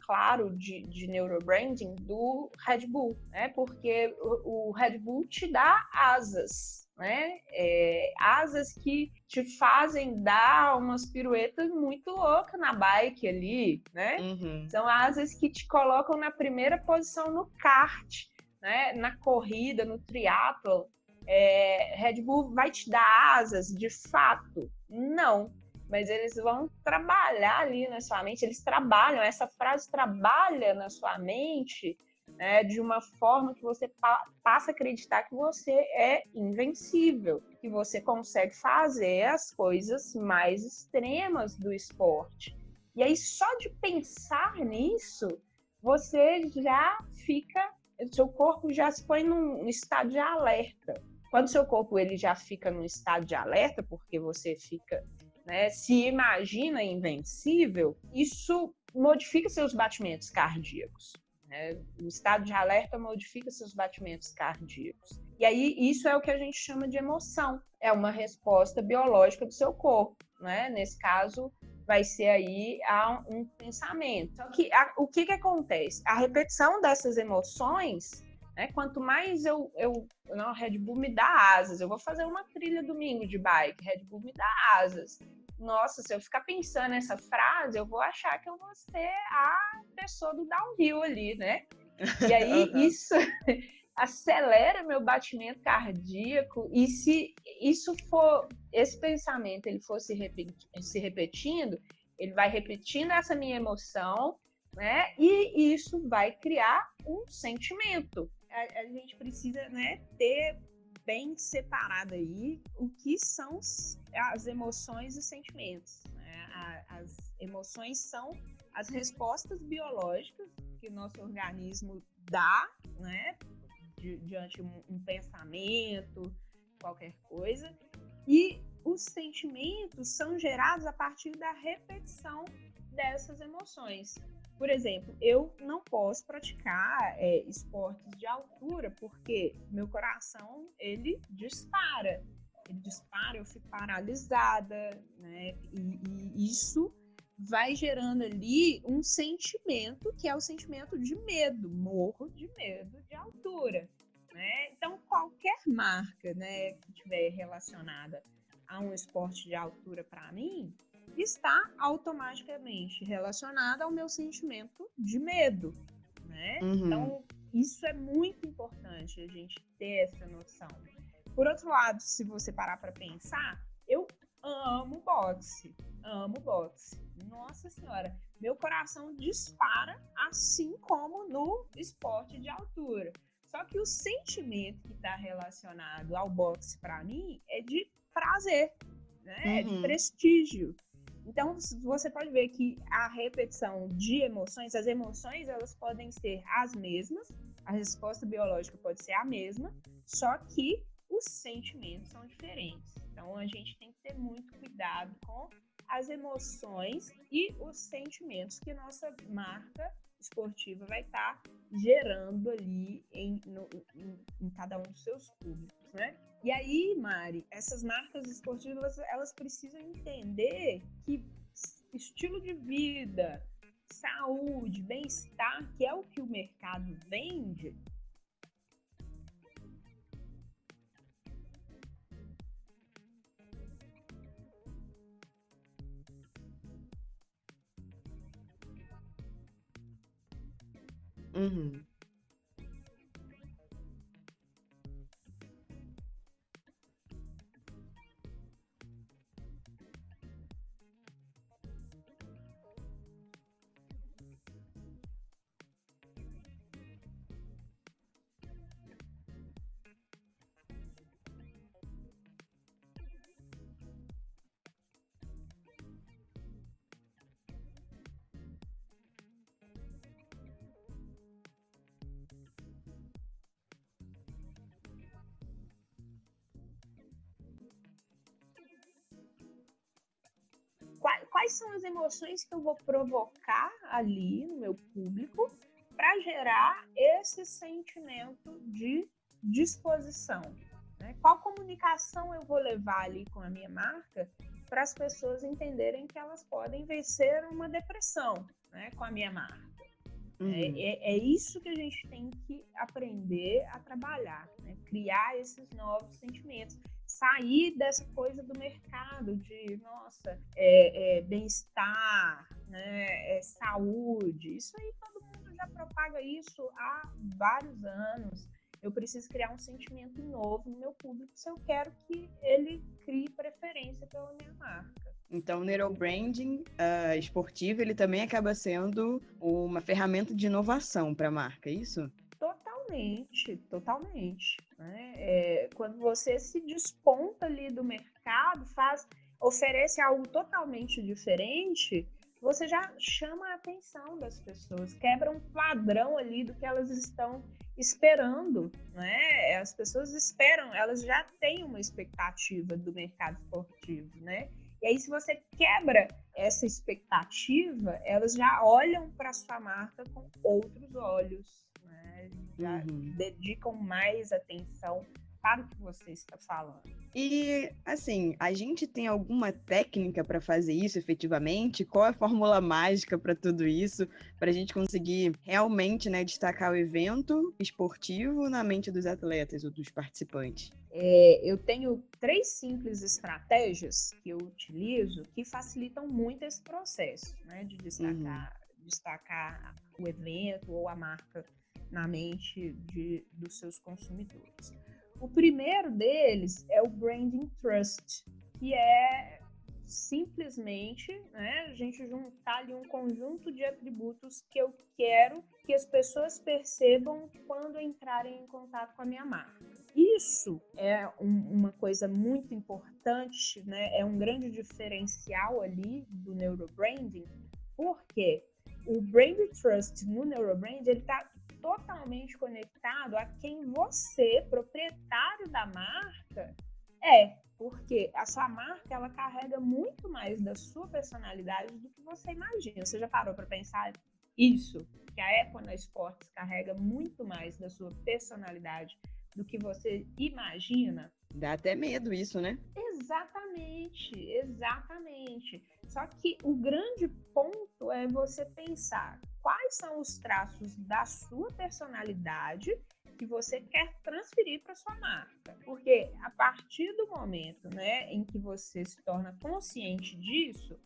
claro 0.00 0.56
de, 0.56 0.84
de 0.84 1.08
neurobranding 1.08 1.96
do 1.96 2.50
Red 2.64 2.86
Bull, 2.86 3.18
né? 3.30 3.48
Porque 3.48 4.16
o, 4.20 4.68
o 4.68 4.72
Red 4.72 4.98
Bull 4.98 5.26
te 5.26 5.50
dá 5.50 5.84
asas, 5.92 6.88
né? 6.96 7.40
É, 7.48 8.12
asas 8.20 8.72
que 8.72 9.12
te 9.26 9.44
fazem 9.58 10.22
dar 10.22 10.78
umas 10.78 11.04
piruetas 11.04 11.68
muito 11.68 12.10
loucas 12.10 12.58
na 12.60 12.72
bike 12.72 13.26
ali, 13.26 13.82
né? 13.92 14.16
Uhum. 14.20 14.68
São 14.70 14.86
asas 14.86 15.34
que 15.34 15.50
te 15.50 15.66
colocam 15.66 16.16
na 16.16 16.30
primeira 16.30 16.78
posição 16.78 17.32
no 17.32 17.46
kart, 17.58 18.26
né? 18.62 18.92
Na 18.92 19.16
corrida, 19.16 19.84
no 19.84 19.98
triatlo 19.98 20.88
é, 21.26 21.94
Red 21.96 22.22
Bull 22.22 22.52
vai 22.54 22.70
te 22.70 22.88
dar 22.88 23.36
asas 23.38 23.68
de 23.68 23.90
fato? 23.90 24.70
Não. 24.88 25.52
Mas 25.88 26.08
eles 26.08 26.34
vão 26.34 26.68
trabalhar 26.82 27.60
ali 27.60 27.88
na 27.88 28.00
sua 28.00 28.22
mente, 28.22 28.44
eles 28.44 28.62
trabalham, 28.62 29.22
essa 29.22 29.46
frase 29.46 29.88
trabalha 29.88 30.74
na 30.74 30.90
sua 30.90 31.16
mente 31.18 31.96
né, 32.36 32.64
de 32.64 32.80
uma 32.80 33.00
forma 33.00 33.54
que 33.54 33.62
você 33.62 33.88
pa 33.88 34.24
passa 34.42 34.70
a 34.70 34.74
acreditar 34.74 35.24
que 35.24 35.34
você 35.34 35.72
é 35.72 36.22
invencível, 36.34 37.42
que 37.60 37.68
você 37.68 38.00
consegue 38.00 38.54
fazer 38.54 39.24
as 39.24 39.52
coisas 39.52 40.14
mais 40.14 40.64
extremas 40.64 41.56
do 41.56 41.72
esporte. 41.72 42.56
E 42.94 43.02
aí, 43.02 43.16
só 43.16 43.46
de 43.58 43.70
pensar 43.80 44.56
nisso, 44.56 45.28
você 45.82 46.48
já 46.48 46.98
fica, 47.26 47.72
seu 48.10 48.28
corpo 48.28 48.72
já 48.72 48.90
se 48.90 49.04
põe 49.04 49.24
num 49.24 49.68
estado 49.68 50.10
de 50.10 50.18
alerta. 50.18 50.94
Quando 51.36 51.50
seu 51.50 51.66
corpo 51.66 51.98
ele 51.98 52.16
já 52.16 52.34
fica 52.34 52.70
num 52.70 52.82
estado 52.82 53.26
de 53.26 53.34
alerta, 53.34 53.82
porque 53.82 54.18
você 54.18 54.56
fica, 54.56 55.04
né, 55.44 55.68
se 55.68 56.06
imagina 56.06 56.82
invencível, 56.82 57.94
isso 58.14 58.74
modifica 58.94 59.50
seus 59.50 59.74
batimentos 59.74 60.30
cardíacos. 60.30 61.12
Né? 61.46 61.74
O 62.00 62.08
estado 62.08 62.42
de 62.42 62.54
alerta 62.54 62.98
modifica 62.98 63.50
seus 63.50 63.74
batimentos 63.74 64.32
cardíacos. 64.32 65.20
E 65.38 65.44
aí, 65.44 65.76
isso 65.78 66.08
é 66.08 66.16
o 66.16 66.22
que 66.22 66.30
a 66.30 66.38
gente 66.38 66.56
chama 66.56 66.88
de 66.88 66.96
emoção. 66.96 67.60
É 67.82 67.92
uma 67.92 68.10
resposta 68.10 68.80
biológica 68.80 69.44
do 69.44 69.52
seu 69.52 69.74
corpo. 69.74 70.16
Né? 70.40 70.70
Nesse 70.70 70.98
caso, 70.98 71.52
vai 71.86 72.02
ser 72.02 72.30
aí 72.30 72.78
um 73.28 73.44
pensamento. 73.44 74.36
Só 74.36 74.48
que 74.52 74.72
a, 74.72 74.94
o 74.96 75.06
que, 75.06 75.26
que 75.26 75.32
acontece? 75.32 76.02
A 76.06 76.14
repetição 76.14 76.80
dessas 76.80 77.18
emoções 77.18 78.24
né? 78.56 78.68
Quanto 78.72 79.00
mais 79.00 79.44
eu, 79.44 79.70
eu. 79.76 80.08
Não, 80.28 80.52
Red 80.54 80.78
Bull 80.78 80.96
me 80.96 81.14
dá 81.14 81.56
asas. 81.56 81.80
Eu 81.80 81.88
vou 81.88 81.98
fazer 81.98 82.24
uma 82.24 82.42
trilha 82.44 82.82
domingo 82.82 83.26
de 83.26 83.38
bike. 83.38 83.84
Red 83.84 84.04
Bull 84.04 84.20
me 84.20 84.32
dá 84.32 84.48
asas. 84.80 85.18
Nossa, 85.58 86.02
se 86.02 86.14
eu 86.14 86.20
ficar 86.20 86.40
pensando 86.40 86.90
nessa 86.90 87.16
frase, 87.16 87.78
eu 87.78 87.86
vou 87.86 88.00
achar 88.00 88.38
que 88.40 88.48
eu 88.48 88.56
vou 88.56 88.74
ser 88.74 89.12
a 89.30 89.82
pessoa 89.94 90.34
do 90.34 90.46
downhill 90.46 91.02
ali, 91.02 91.36
né? 91.36 91.66
E 92.28 92.32
aí 92.32 92.64
uhum. 92.72 92.78
isso 92.78 93.14
acelera 93.94 94.82
meu 94.82 95.02
batimento 95.02 95.60
cardíaco. 95.60 96.68
E 96.72 96.86
se 96.86 97.34
isso 97.60 97.94
for, 98.08 98.48
esse 98.72 98.98
pensamento 98.98 99.66
ele 99.66 99.80
for 99.80 100.00
se, 100.00 100.14
repeti 100.14 100.56
se 100.80 100.98
repetindo, 100.98 101.78
ele 102.18 102.32
vai 102.32 102.48
repetindo 102.48 103.10
essa 103.10 103.34
minha 103.34 103.56
emoção, 103.56 104.38
né? 104.74 105.14
E 105.18 105.72
isso 105.74 106.06
vai 106.08 106.32
criar 106.32 106.90
um 107.06 107.26
sentimento 107.28 108.30
a, 108.50 108.80
a 108.80 108.86
gente 108.86 109.16
precisa 109.16 109.68
né, 109.68 109.98
ter 110.18 110.58
bem 111.04 111.36
separado 111.38 112.14
aí 112.14 112.60
o 112.76 112.88
que 112.88 113.16
são 113.18 113.60
as 114.32 114.46
emoções 114.46 115.14
e 115.14 115.18
os 115.20 115.24
sentimentos. 115.26 116.02
Né? 116.12 116.48
A, 116.52 116.98
as 116.98 117.16
emoções 117.38 117.98
são 117.98 118.32
as 118.74 118.88
respostas 118.88 119.62
biológicas 119.62 120.50
que 120.80 120.88
o 120.88 120.92
nosso 120.92 121.20
organismo 121.20 122.02
dá, 122.30 122.68
né, 122.98 123.38
diante 123.98 124.56
de 124.56 124.62
um, 124.62 124.84
um 124.88 124.98
pensamento, 125.04 126.34
qualquer 126.80 127.14
coisa, 127.28 127.74
e 128.26 128.60
os 128.84 129.02
sentimentos 129.02 130.08
são 130.08 130.38
gerados 130.38 130.86
a 130.86 130.92
partir 130.92 131.30
da 131.32 131.52
repetição 131.52 132.44
dessas 132.92 133.40
emoções. 133.40 134.14
Por 134.58 134.70
exemplo, 134.70 135.14
eu 135.20 135.54
não 135.60 135.82
posso 135.82 136.24
praticar 136.26 137.14
é, 137.18 137.42
esportes 137.46 138.16
de 138.16 138.26
altura 138.26 138.90
porque 138.92 139.54
meu 139.70 139.86
coração 139.88 140.68
ele 140.78 141.20
dispara, 141.30 142.24
ele 142.68 142.80
dispara, 142.80 143.36
eu 143.36 143.44
fico 143.44 143.68
paralisada, 143.68 144.98
né? 145.18 145.54
E, 145.72 146.00
e 146.34 146.46
isso 146.46 146.92
vai 147.38 147.76
gerando 147.76 148.22
ali 148.22 148.80
um 148.84 149.02
sentimento 149.02 150.12
que 150.18 150.26
é 150.26 150.34
o 150.34 150.40
sentimento 150.40 150.98
de 150.98 151.14
medo, 151.16 151.68
morro 151.68 152.30
de 152.30 152.48
medo 152.54 153.02
de 153.02 153.14
altura, 153.14 153.88
né? 154.32 154.72
Então 154.72 154.98
qualquer 155.06 155.58
marca, 155.66 156.32
né, 156.34 156.72
que 156.72 156.92
tiver 156.92 157.28
relacionada 157.30 158.22
a 158.66 158.80
um 158.80 158.92
esporte 158.92 159.44
de 159.44 159.54
altura 159.54 160.02
para 160.02 160.32
mim, 160.32 160.74
está 161.16 161.70
automaticamente 161.78 163.04
relacionada 163.04 163.84
ao 163.84 163.90
meu 163.90 164.08
sentimento 164.08 164.88
de 164.98 165.18
medo, 165.18 165.74
né? 166.24 166.60
Uhum. 166.62 166.74
Então, 166.74 167.24
isso 167.52 167.86
é 167.86 167.92
muito 167.92 168.46
importante 168.46 169.22
a 169.22 169.26
gente 169.26 169.62
ter 169.78 170.04
essa 170.04 170.26
noção. 170.26 170.68
Por 171.34 171.46
outro 171.46 171.68
lado, 171.68 172.00
se 172.00 172.24
você 172.24 172.52
parar 172.52 172.78
para 172.78 172.92
pensar, 172.92 173.62
eu 173.86 174.06
amo 174.42 175.00
boxe, 175.00 175.74
amo 176.02 176.40
boxe. 176.40 176.98
Nossa 177.28 177.68
senhora, 177.70 178.14
meu 178.40 178.56
coração 178.56 179.14
dispara 179.16 180.00
assim 180.28 180.76
como 180.78 181.28
no 181.28 181.66
esporte 181.76 182.38
de 182.38 182.48
altura. 182.48 183.12
Só 183.44 183.64
que 183.64 183.78
o 183.78 183.86
sentimento 183.86 184.82
que 184.86 184.92
está 184.92 185.16
relacionado 185.16 186.14
ao 186.16 186.28
boxe 186.28 186.78
para 186.78 187.02
mim 187.04 187.40
é 187.48 187.62
de 187.62 187.90
prazer, 188.12 188.72
né? 189.22 189.42
Uhum. 189.44 189.50
É 189.50 189.62
de 189.62 189.74
uhum. 189.74 189.82
prestígio. 189.82 190.76
Então, 191.26 191.56
você 191.82 192.08
pode 192.08 192.30
ver 192.30 192.48
que 192.48 192.78
a 192.90 193.08
repetição 193.08 193.88
de 193.88 194.22
emoções, 194.22 194.74
as 194.74 194.86
emoções, 194.86 195.48
elas 195.48 195.74
podem 195.74 196.10
ser 196.12 196.42
as 196.46 196.74
mesmas, 196.74 197.28
a 197.64 197.72
resposta 197.72 198.24
biológica 198.24 198.78
pode 198.78 199.02
ser 199.02 199.12
a 199.14 199.24
mesma, 199.24 199.74
só 200.06 200.38
que 200.38 200.82
os 201.10 201.24
sentimentos 201.24 202.10
são 202.10 202.24
diferentes. 202.26 202.94
Então, 203.10 203.36
a 203.36 203.46
gente 203.46 203.76
tem 203.78 203.92
que 203.92 203.98
ter 204.02 204.14
muito 204.14 204.52
cuidado 204.58 205.14
com 205.26 205.48
as 205.88 206.08
emoções 206.08 207.12
e 207.30 207.54
os 207.60 207.76
sentimentos 207.76 208.58
que 208.60 208.72
nossa 208.74 209.14
marca 209.28 209.92
esportiva 210.20 210.86
vai 210.86 211.02
estar 211.02 211.42
tá 211.42 211.50
gerando 211.72 212.50
ali 212.50 213.04
em, 213.12 213.40
no, 213.46 213.68
em, 213.94 214.18
em 214.40 214.50
cada 214.50 214.78
um 214.78 214.82
dos 214.82 215.02
seus 215.02 215.30
públicos, 215.40 215.92
né? 215.92 216.16
E 216.44 216.52
aí, 216.52 216.94
Mari, 216.96 217.46
essas 217.50 217.82
marcas 217.82 218.28
esportivas, 218.28 218.98
elas 219.10 219.32
precisam 219.32 219.80
entender 219.80 220.82
que 221.04 221.24
estilo 221.92 222.40
de 222.40 222.52
vida, 222.52 223.42
saúde, 223.90 224.82
bem-estar, 224.82 225.68
que 225.76 225.84
é 225.84 225.94
o 225.94 226.04
que 226.04 226.20
o 226.20 226.26
mercado 226.26 226.94
vende, 227.08 227.74
Uhum. 241.36 241.86
Emoções 281.86 282.44
que 282.44 282.54
eu 282.54 282.60
vou 282.60 282.74
provocar 282.74 283.72
ali 283.90 284.46
no 284.46 284.56
meu 284.56 284.74
público 284.92 285.50
para 285.96 286.20
gerar 286.20 286.86
esse 286.94 287.44
sentimento 287.46 288.60
de 288.66 289.08
disposição. 289.42 290.42
Né? 290.98 291.16
Qual 291.20 291.38
comunicação 291.38 292.34
eu 292.34 292.44
vou 292.44 292.58
levar 292.58 293.04
ali 293.04 293.24
com 293.26 293.40
a 293.40 293.50
minha 293.50 293.68
marca 293.68 294.28
para 294.68 294.82
as 294.82 294.92
pessoas 294.92 295.42
entenderem 295.42 296.06
que 296.06 296.18
elas 296.18 296.42
podem 296.44 296.84
vencer 296.84 297.44
uma 297.48 297.68
depressão 297.68 298.34
né, 298.72 298.90
com 298.96 299.04
a 299.04 299.10
minha 299.10 299.30
marca? 299.30 299.66
É, 300.38 300.44
uhum. 300.44 300.52
É, 300.52 301.14
é, 301.14 301.16
isso 301.16 301.60
que 301.60 301.68
a 301.68 301.74
gente 301.74 302.06
tem 302.08 302.30
que 302.30 302.64
aprender 302.74 303.64
a 303.70 303.78
trabalhar, 303.80 304.46
né? 304.58 304.76
criar 304.84 305.38
esses 305.38 305.70
novos 305.70 306.14
sentimentos, 306.16 306.78
sair 307.18 307.74
dessa 307.76 308.04
coisa 308.14 308.42
do 308.42 308.58
mercado 308.58 309.36
de, 309.36 309.76
nossa, 309.82 310.38
é, 310.54 311.18
é 311.18 311.22
bem-estar, 311.22 312.48
né? 312.68 313.36
É 313.36 313.40
saúde. 313.42 314.56
Isso 314.56 314.74
aí 314.78 314.92
todo 315.00 315.24
mundo 315.24 315.54
já 315.56 315.66
propaga 315.68 316.20
isso 316.20 316.68
há 316.76 317.10
vários 317.36 317.84
anos. 317.84 318.48
Eu 318.82 318.92
preciso 318.92 319.28
criar 319.28 319.52
um 319.52 319.58
sentimento 319.58 320.22
novo 320.22 320.68
no 320.70 320.78
meu 320.78 320.92
público 320.92 321.32
se 321.34 321.48
eu 321.48 321.58
quero 321.66 321.90
que 322.06 322.28
ele 322.42 322.84
crie 323.04 323.28
preferência 323.30 324.06
pela 324.06 324.32
minha 324.34 324.52
marca. 324.54 325.06
Então, 325.28 325.60
o 325.60 325.64
neurobranding 325.64 326.60
uh, 326.60 327.18
esportivo, 327.18 327.82
ele 327.82 327.94
também 327.94 328.22
acaba 328.22 328.54
sendo 328.54 329.20
uma 329.40 329.80
ferramenta 329.80 330.32
de 330.32 330.46
inovação 330.46 331.14
para 331.14 331.28
a 331.28 331.32
marca, 331.32 331.68
é 331.68 331.72
isso? 331.72 332.08
Totalmente, 332.86 333.56
totalmente. 333.68 334.56
Né? 334.78 335.14
É, 335.16 335.68
quando 335.74 335.98
você 335.98 336.38
se 336.38 336.60
desponta 336.60 337.46
ali 337.46 337.70
do 337.70 337.82
mercado, 337.82 338.64
faz, 338.66 339.06
oferece 339.40 340.00
algo 340.00 340.26
totalmente 340.28 341.02
diferente, 341.02 342.06
você 342.40 342.66
já 342.68 342.92
chama 342.98 343.48
a 343.48 343.54
atenção 343.54 344.18
das 344.18 344.38
pessoas, 344.40 344.94
quebra 344.94 345.30
um 345.30 345.40
padrão 345.52 346.16
ali 346.16 346.44
do 346.44 346.54
que 346.54 346.64
elas 346.64 346.90
estão 346.90 347.42
esperando, 347.76 348.70
né? 348.92 349.56
As 349.56 349.74
pessoas 349.74 350.14
esperam, 350.14 350.74
elas 350.74 351.02
já 351.02 351.24
têm 351.40 351.64
uma 351.64 351.80
expectativa 351.80 352.76
do 352.76 352.92
mercado 352.92 353.38
esportivo, 353.42 354.10
né? 354.20 354.48
E 354.80 354.86
aí, 354.86 354.98
se 354.98 355.08
você 355.08 355.42
quebra 355.56 356.06
essa 356.34 356.66
expectativa, 356.66 357.98
elas 358.04 358.34
já 358.34 358.62
olham 358.62 359.10
para 359.12 359.32
sua 359.32 359.58
marca 359.58 360.04
com 360.14 360.30
outros 360.44 360.94
olhos, 360.94 361.65
né? 361.86 362.30
Já 362.58 362.76
uhum. 362.76 363.14
dedicam 363.16 363.72
mais 363.72 364.32
atenção 364.32 365.04
para 365.46 365.62
o 365.62 365.68
que 365.68 365.80
você 365.80 366.10
está 366.10 366.36
falando. 366.38 366.82
E, 367.14 367.72
assim, 367.84 368.34
a 368.38 368.52
gente 368.52 368.84
tem 368.84 369.06
alguma 369.06 369.52
técnica 369.52 370.24
para 370.24 370.40
fazer 370.40 370.72
isso 370.72 370.98
efetivamente? 370.98 371.84
Qual 371.84 372.04
é 372.04 372.08
a 372.08 372.12
fórmula 372.12 372.60
mágica 372.60 373.16
para 373.16 373.34
tudo 373.34 373.64
isso? 373.64 374.08
Para 374.38 374.50
a 374.50 374.52
gente 374.52 374.74
conseguir 374.74 375.38
realmente 375.42 376.10
né, 376.10 376.24
destacar 376.24 376.72
o 376.72 376.76
evento 376.76 377.54
esportivo 377.60 378.50
na 378.50 378.64
mente 378.64 378.90
dos 378.90 379.06
atletas 379.06 379.62
ou 379.62 379.70
dos 379.70 379.88
participantes? 379.88 380.70
É, 380.90 381.40
eu 381.48 381.56
tenho 381.56 382.02
três 382.18 382.48
simples 382.48 383.02
estratégias 383.02 384.10
que 384.22 384.30
eu 384.30 384.38
utilizo 384.38 385.22
que 385.32 385.44
facilitam 385.44 386.08
muito 386.08 386.42
esse 386.42 386.60
processo 386.60 387.36
né, 387.44 387.62
de 387.62 387.76
destacar, 387.76 388.52
uhum. 388.78 388.84
destacar 388.84 389.76
o 389.96 390.08
evento 390.08 390.72
ou 390.72 390.88
a 390.88 390.96
marca 390.96 391.46
na 391.90 392.06
mente 392.06 392.72
de, 392.92 393.24
dos 393.32 393.58
seus 393.58 393.78
consumidores. 393.78 394.72
O 395.20 395.28
primeiro 395.28 395.90
deles 395.90 396.66
é 396.70 396.82
o 396.82 396.88
branding 396.88 397.50
trust, 397.60 398.24
que 398.58 398.74
é 398.74 399.40
simplesmente 399.86 401.12
né, 401.32 401.66
a 401.68 401.74
gente 401.74 402.06
juntar 402.06 402.58
ali 402.58 402.74
um 402.74 402.82
conjunto 402.82 403.52
de 403.52 403.64
atributos 403.64 404.42
que 404.50 404.58
eu 404.58 404.74
quero 404.96 405.42
que 405.64 405.72
as 405.74 405.86
pessoas 405.86 406.38
percebam 406.38 407.30
quando 407.46 407.80
entrarem 407.80 408.42
em 408.42 408.46
contato 408.46 408.94
com 408.96 409.02
a 409.02 409.06
minha 409.06 409.24
marca. 409.24 409.64
Isso 409.94 410.60
é 410.76 411.08
um, 411.20 411.52
uma 411.52 411.72
coisa 411.72 412.06
muito 412.08 412.52
importante, 412.52 413.62
né? 413.64 413.96
é 413.98 414.04
um 414.04 414.18
grande 414.18 414.50
diferencial 414.50 415.62
ali 415.62 416.06
do 416.10 416.34
neurobranding, 416.34 417.26
porque 417.76 418.42
o 418.86 419.00
brand 419.00 419.36
trust 419.60 420.04
no 420.06 420.24
neurobrand 420.24 420.86
ele 420.86 421.00
está 421.00 421.28
totalmente 421.66 422.38
conectado 422.38 423.16
a 423.16 423.26
quem 423.40 423.64
você, 423.66 424.46
proprietário 424.48 425.48
da 425.48 425.66
marca, 425.66 426.54
é. 427.02 427.36
Porque 427.58 428.10
a 428.14 428.26
sua 428.26 428.48
marca, 428.48 428.94
ela 428.94 429.08
carrega 429.10 429.58
muito 429.58 430.08
mais 430.10 430.40
da 430.42 430.54
sua 430.54 430.86
personalidade 430.88 431.74
do 431.78 431.88
que 431.88 432.02
você 432.02 432.30
imagina. 432.30 432.84
Você 432.84 432.98
já 432.98 433.08
parou 433.08 433.34
para 433.34 433.46
pensar 433.46 433.92
isso? 434.36 434.86
Que 435.14 435.20
a 435.20 435.42
Epona 435.42 435.74
Sports 435.74 436.28
carrega 436.34 436.74
muito 436.74 437.24
mais 437.24 437.56
da 437.56 437.70
sua 437.70 437.90
personalidade 438.04 438.98
do 439.34 439.42
que 439.42 439.58
você 439.58 440.06
imagina? 440.18 441.10
Dá 441.34 441.54
até 441.54 441.74
medo 441.74 442.12
isso, 442.12 442.40
né? 442.40 442.58
Exatamente, 442.76 444.14
exatamente. 444.32 445.64
Só 445.88 446.06
que 446.06 446.36
o 446.42 446.54
grande 446.54 447.08
ponto 447.32 447.90
é 447.90 448.06
você 448.06 448.44
pensar 448.44 449.18
quais 449.46 449.76
são 449.76 450.00
os 450.00 450.18
traços 450.18 450.74
da 450.76 451.06
sua 451.06 451.52
personalidade 451.52 452.76
que 453.16 453.24
você 453.24 453.60
quer 453.60 453.94
transferir 454.02 454.60
para 454.60 454.74
sua 454.74 454.92
marca. 454.96 455.56
Porque 455.64 456.12
a 456.24 456.30
partir 456.30 456.92
do 456.96 457.06
momento, 457.06 457.72
né, 457.72 458.12
em 458.12 458.24
que 458.24 458.38
você 458.38 458.84
se 458.84 459.00
torna 459.04 459.38
consciente 459.40 460.16
disso, 460.16 460.76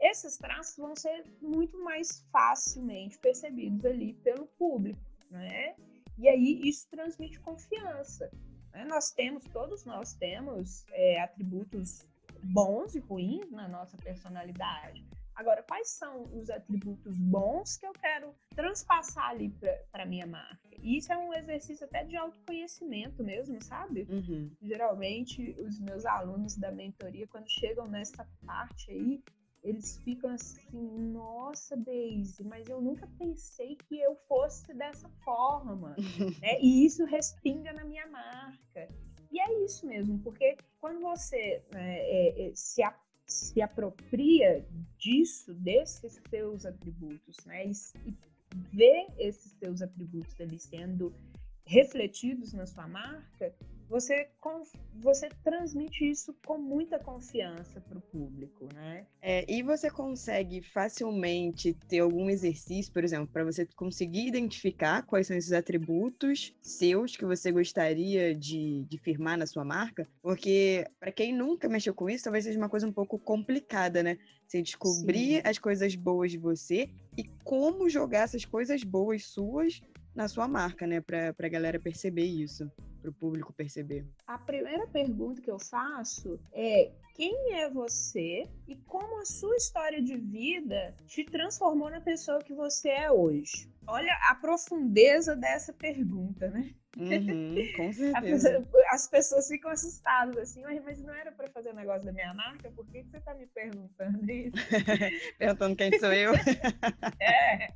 esses 0.00 0.36
traços 0.36 0.76
vão 0.78 0.96
ser 0.96 1.32
muito 1.40 1.78
mais 1.78 2.26
facilmente 2.32 3.16
percebidos 3.20 3.84
ali 3.84 4.14
pelo 4.14 4.48
público, 4.48 5.00
né? 5.30 5.76
E 6.18 6.28
aí 6.28 6.60
isso 6.68 6.88
transmite 6.90 7.38
confiança. 7.38 8.28
Né? 8.72 8.84
Nós 8.84 9.12
temos, 9.12 9.44
todos 9.44 9.84
nós 9.84 10.14
temos 10.14 10.84
é, 10.90 11.20
atributos 11.20 12.04
bons 12.42 12.96
e 12.96 12.98
ruins 12.98 13.48
na 13.52 13.68
nossa 13.68 13.96
personalidade. 13.96 15.06
Agora, 15.38 15.62
quais 15.62 15.90
são 15.90 16.24
os 16.36 16.50
atributos 16.50 17.16
bons 17.16 17.76
que 17.76 17.86
eu 17.86 17.92
quero 17.92 18.34
transpassar 18.56 19.28
ali 19.28 19.54
para 19.92 20.04
minha 20.04 20.26
marca? 20.26 20.68
E 20.82 20.96
isso 20.96 21.12
é 21.12 21.16
um 21.16 21.32
exercício 21.32 21.86
até 21.86 22.02
de 22.02 22.16
autoconhecimento 22.16 23.22
mesmo, 23.22 23.62
sabe? 23.62 24.04
Uhum. 24.10 24.50
Geralmente, 24.60 25.54
os 25.60 25.78
meus 25.78 26.04
alunos 26.04 26.56
da 26.56 26.72
mentoria, 26.72 27.28
quando 27.28 27.48
chegam 27.48 27.86
nessa 27.86 28.28
parte 28.44 28.90
aí, 28.90 29.22
eles 29.62 29.98
ficam 29.98 30.30
assim, 30.30 31.12
nossa, 31.12 31.76
Daisy, 31.76 32.42
mas 32.42 32.68
eu 32.68 32.80
nunca 32.80 33.06
pensei 33.16 33.76
que 33.76 33.96
eu 33.96 34.16
fosse 34.26 34.74
dessa 34.74 35.08
forma. 35.24 35.94
né? 36.42 36.58
E 36.60 36.84
isso 36.84 37.04
respinga 37.04 37.72
na 37.72 37.84
minha 37.84 38.08
marca. 38.08 38.88
E 39.30 39.38
é 39.38 39.64
isso 39.64 39.86
mesmo, 39.86 40.18
porque 40.18 40.56
quando 40.80 41.00
você 41.00 41.62
né, 41.72 41.98
é, 42.00 42.48
é, 42.48 42.52
se 42.56 42.82
se 43.28 43.60
apropria 43.60 44.66
disso, 44.98 45.52
desses 45.54 46.20
seus 46.30 46.64
atributos, 46.64 47.36
né? 47.44 47.66
E, 47.66 47.72
e 48.06 48.16
vê 48.72 49.06
esses 49.18 49.52
seus 49.52 49.82
atributos 49.82 50.40
ali 50.40 50.58
sendo 50.58 51.14
refletidos 51.66 52.54
na 52.54 52.66
sua 52.66 52.88
marca, 52.88 53.54
você, 53.88 54.28
você 54.94 55.28
transmite 55.42 56.08
isso 56.08 56.34
com 56.44 56.58
muita 56.58 56.98
confiança 56.98 57.80
para 57.80 57.98
o 57.98 58.02
público, 58.02 58.68
né? 58.74 59.06
É, 59.22 59.50
e 59.50 59.62
você 59.62 59.90
consegue 59.90 60.60
facilmente 60.62 61.74
ter 61.88 62.00
algum 62.00 62.28
exercício, 62.28 62.92
por 62.92 63.02
exemplo, 63.02 63.28
para 63.28 63.44
você 63.44 63.66
conseguir 63.74 64.26
identificar 64.26 65.02
quais 65.02 65.26
são 65.26 65.36
esses 65.36 65.52
atributos 65.52 66.54
seus 66.60 67.16
que 67.16 67.24
você 67.24 67.50
gostaria 67.50 68.34
de, 68.34 68.84
de 68.84 68.98
firmar 68.98 69.38
na 69.38 69.46
sua 69.46 69.64
marca? 69.64 70.06
Porque, 70.20 70.86
para 71.00 71.10
quem 71.10 71.34
nunca 71.34 71.68
mexeu 71.68 71.94
com 71.94 72.10
isso, 72.10 72.24
talvez 72.24 72.44
seja 72.44 72.58
uma 72.58 72.68
coisa 72.68 72.86
um 72.86 72.92
pouco 72.92 73.18
complicada, 73.18 74.02
né? 74.02 74.18
Você 74.46 74.62
descobrir 74.62 75.36
Sim. 75.36 75.42
as 75.44 75.58
coisas 75.58 75.94
boas 75.94 76.30
de 76.30 76.38
você 76.38 76.90
e 77.16 77.24
como 77.44 77.88
jogar 77.88 78.20
essas 78.20 78.44
coisas 78.44 78.82
boas 78.82 79.24
suas 79.24 79.80
na 80.14 80.28
sua 80.28 80.48
marca, 80.48 80.86
né? 80.86 81.00
Para 81.00 81.34
a 81.38 81.48
galera 81.48 81.78
perceber 81.78 82.24
isso, 82.24 82.70
para 83.08 83.10
o 83.10 83.14
público 83.14 83.52
perceber. 83.52 84.06
A 84.26 84.38
primeira 84.38 84.86
pergunta 84.86 85.40
que 85.40 85.50
eu 85.50 85.58
faço 85.58 86.38
é 86.52 86.92
quem 87.14 87.54
é 87.54 87.70
você 87.70 88.48
e 88.66 88.76
como 88.76 89.20
a 89.20 89.24
sua 89.24 89.56
história 89.56 90.00
de 90.00 90.16
vida 90.16 90.94
te 91.06 91.24
transformou 91.24 91.90
na 91.90 92.00
pessoa 92.00 92.38
que 92.38 92.54
você 92.54 92.90
é 92.90 93.10
hoje. 93.10 93.68
Olha 93.86 94.12
a 94.28 94.34
profundeza 94.34 95.34
dessa 95.34 95.72
pergunta, 95.72 96.48
né? 96.50 96.74
Uhum, 96.96 97.56
com 97.76 97.92
certeza. 97.92 98.66
As 98.90 99.06
pessoas 99.08 99.46
ficam 99.46 99.70
assustadas 99.70 100.36
assim, 100.38 100.62
mas 100.84 101.02
não 101.02 101.14
era 101.14 101.30
para 101.30 101.48
fazer 101.48 101.70
o 101.70 101.72
um 101.72 101.76
negócio 101.76 102.04
da 102.04 102.12
minha 102.12 102.32
marca? 102.32 102.70
Por 102.70 102.86
que, 102.86 103.02
que 103.02 103.10
você 103.10 103.18
está 103.18 103.34
me 103.34 103.46
perguntando 103.46 104.18
isso? 104.30 104.56
Perguntando 105.38 105.76
quem 105.76 105.98
sou 105.98 106.12
eu. 106.12 106.32
é. 107.20 107.72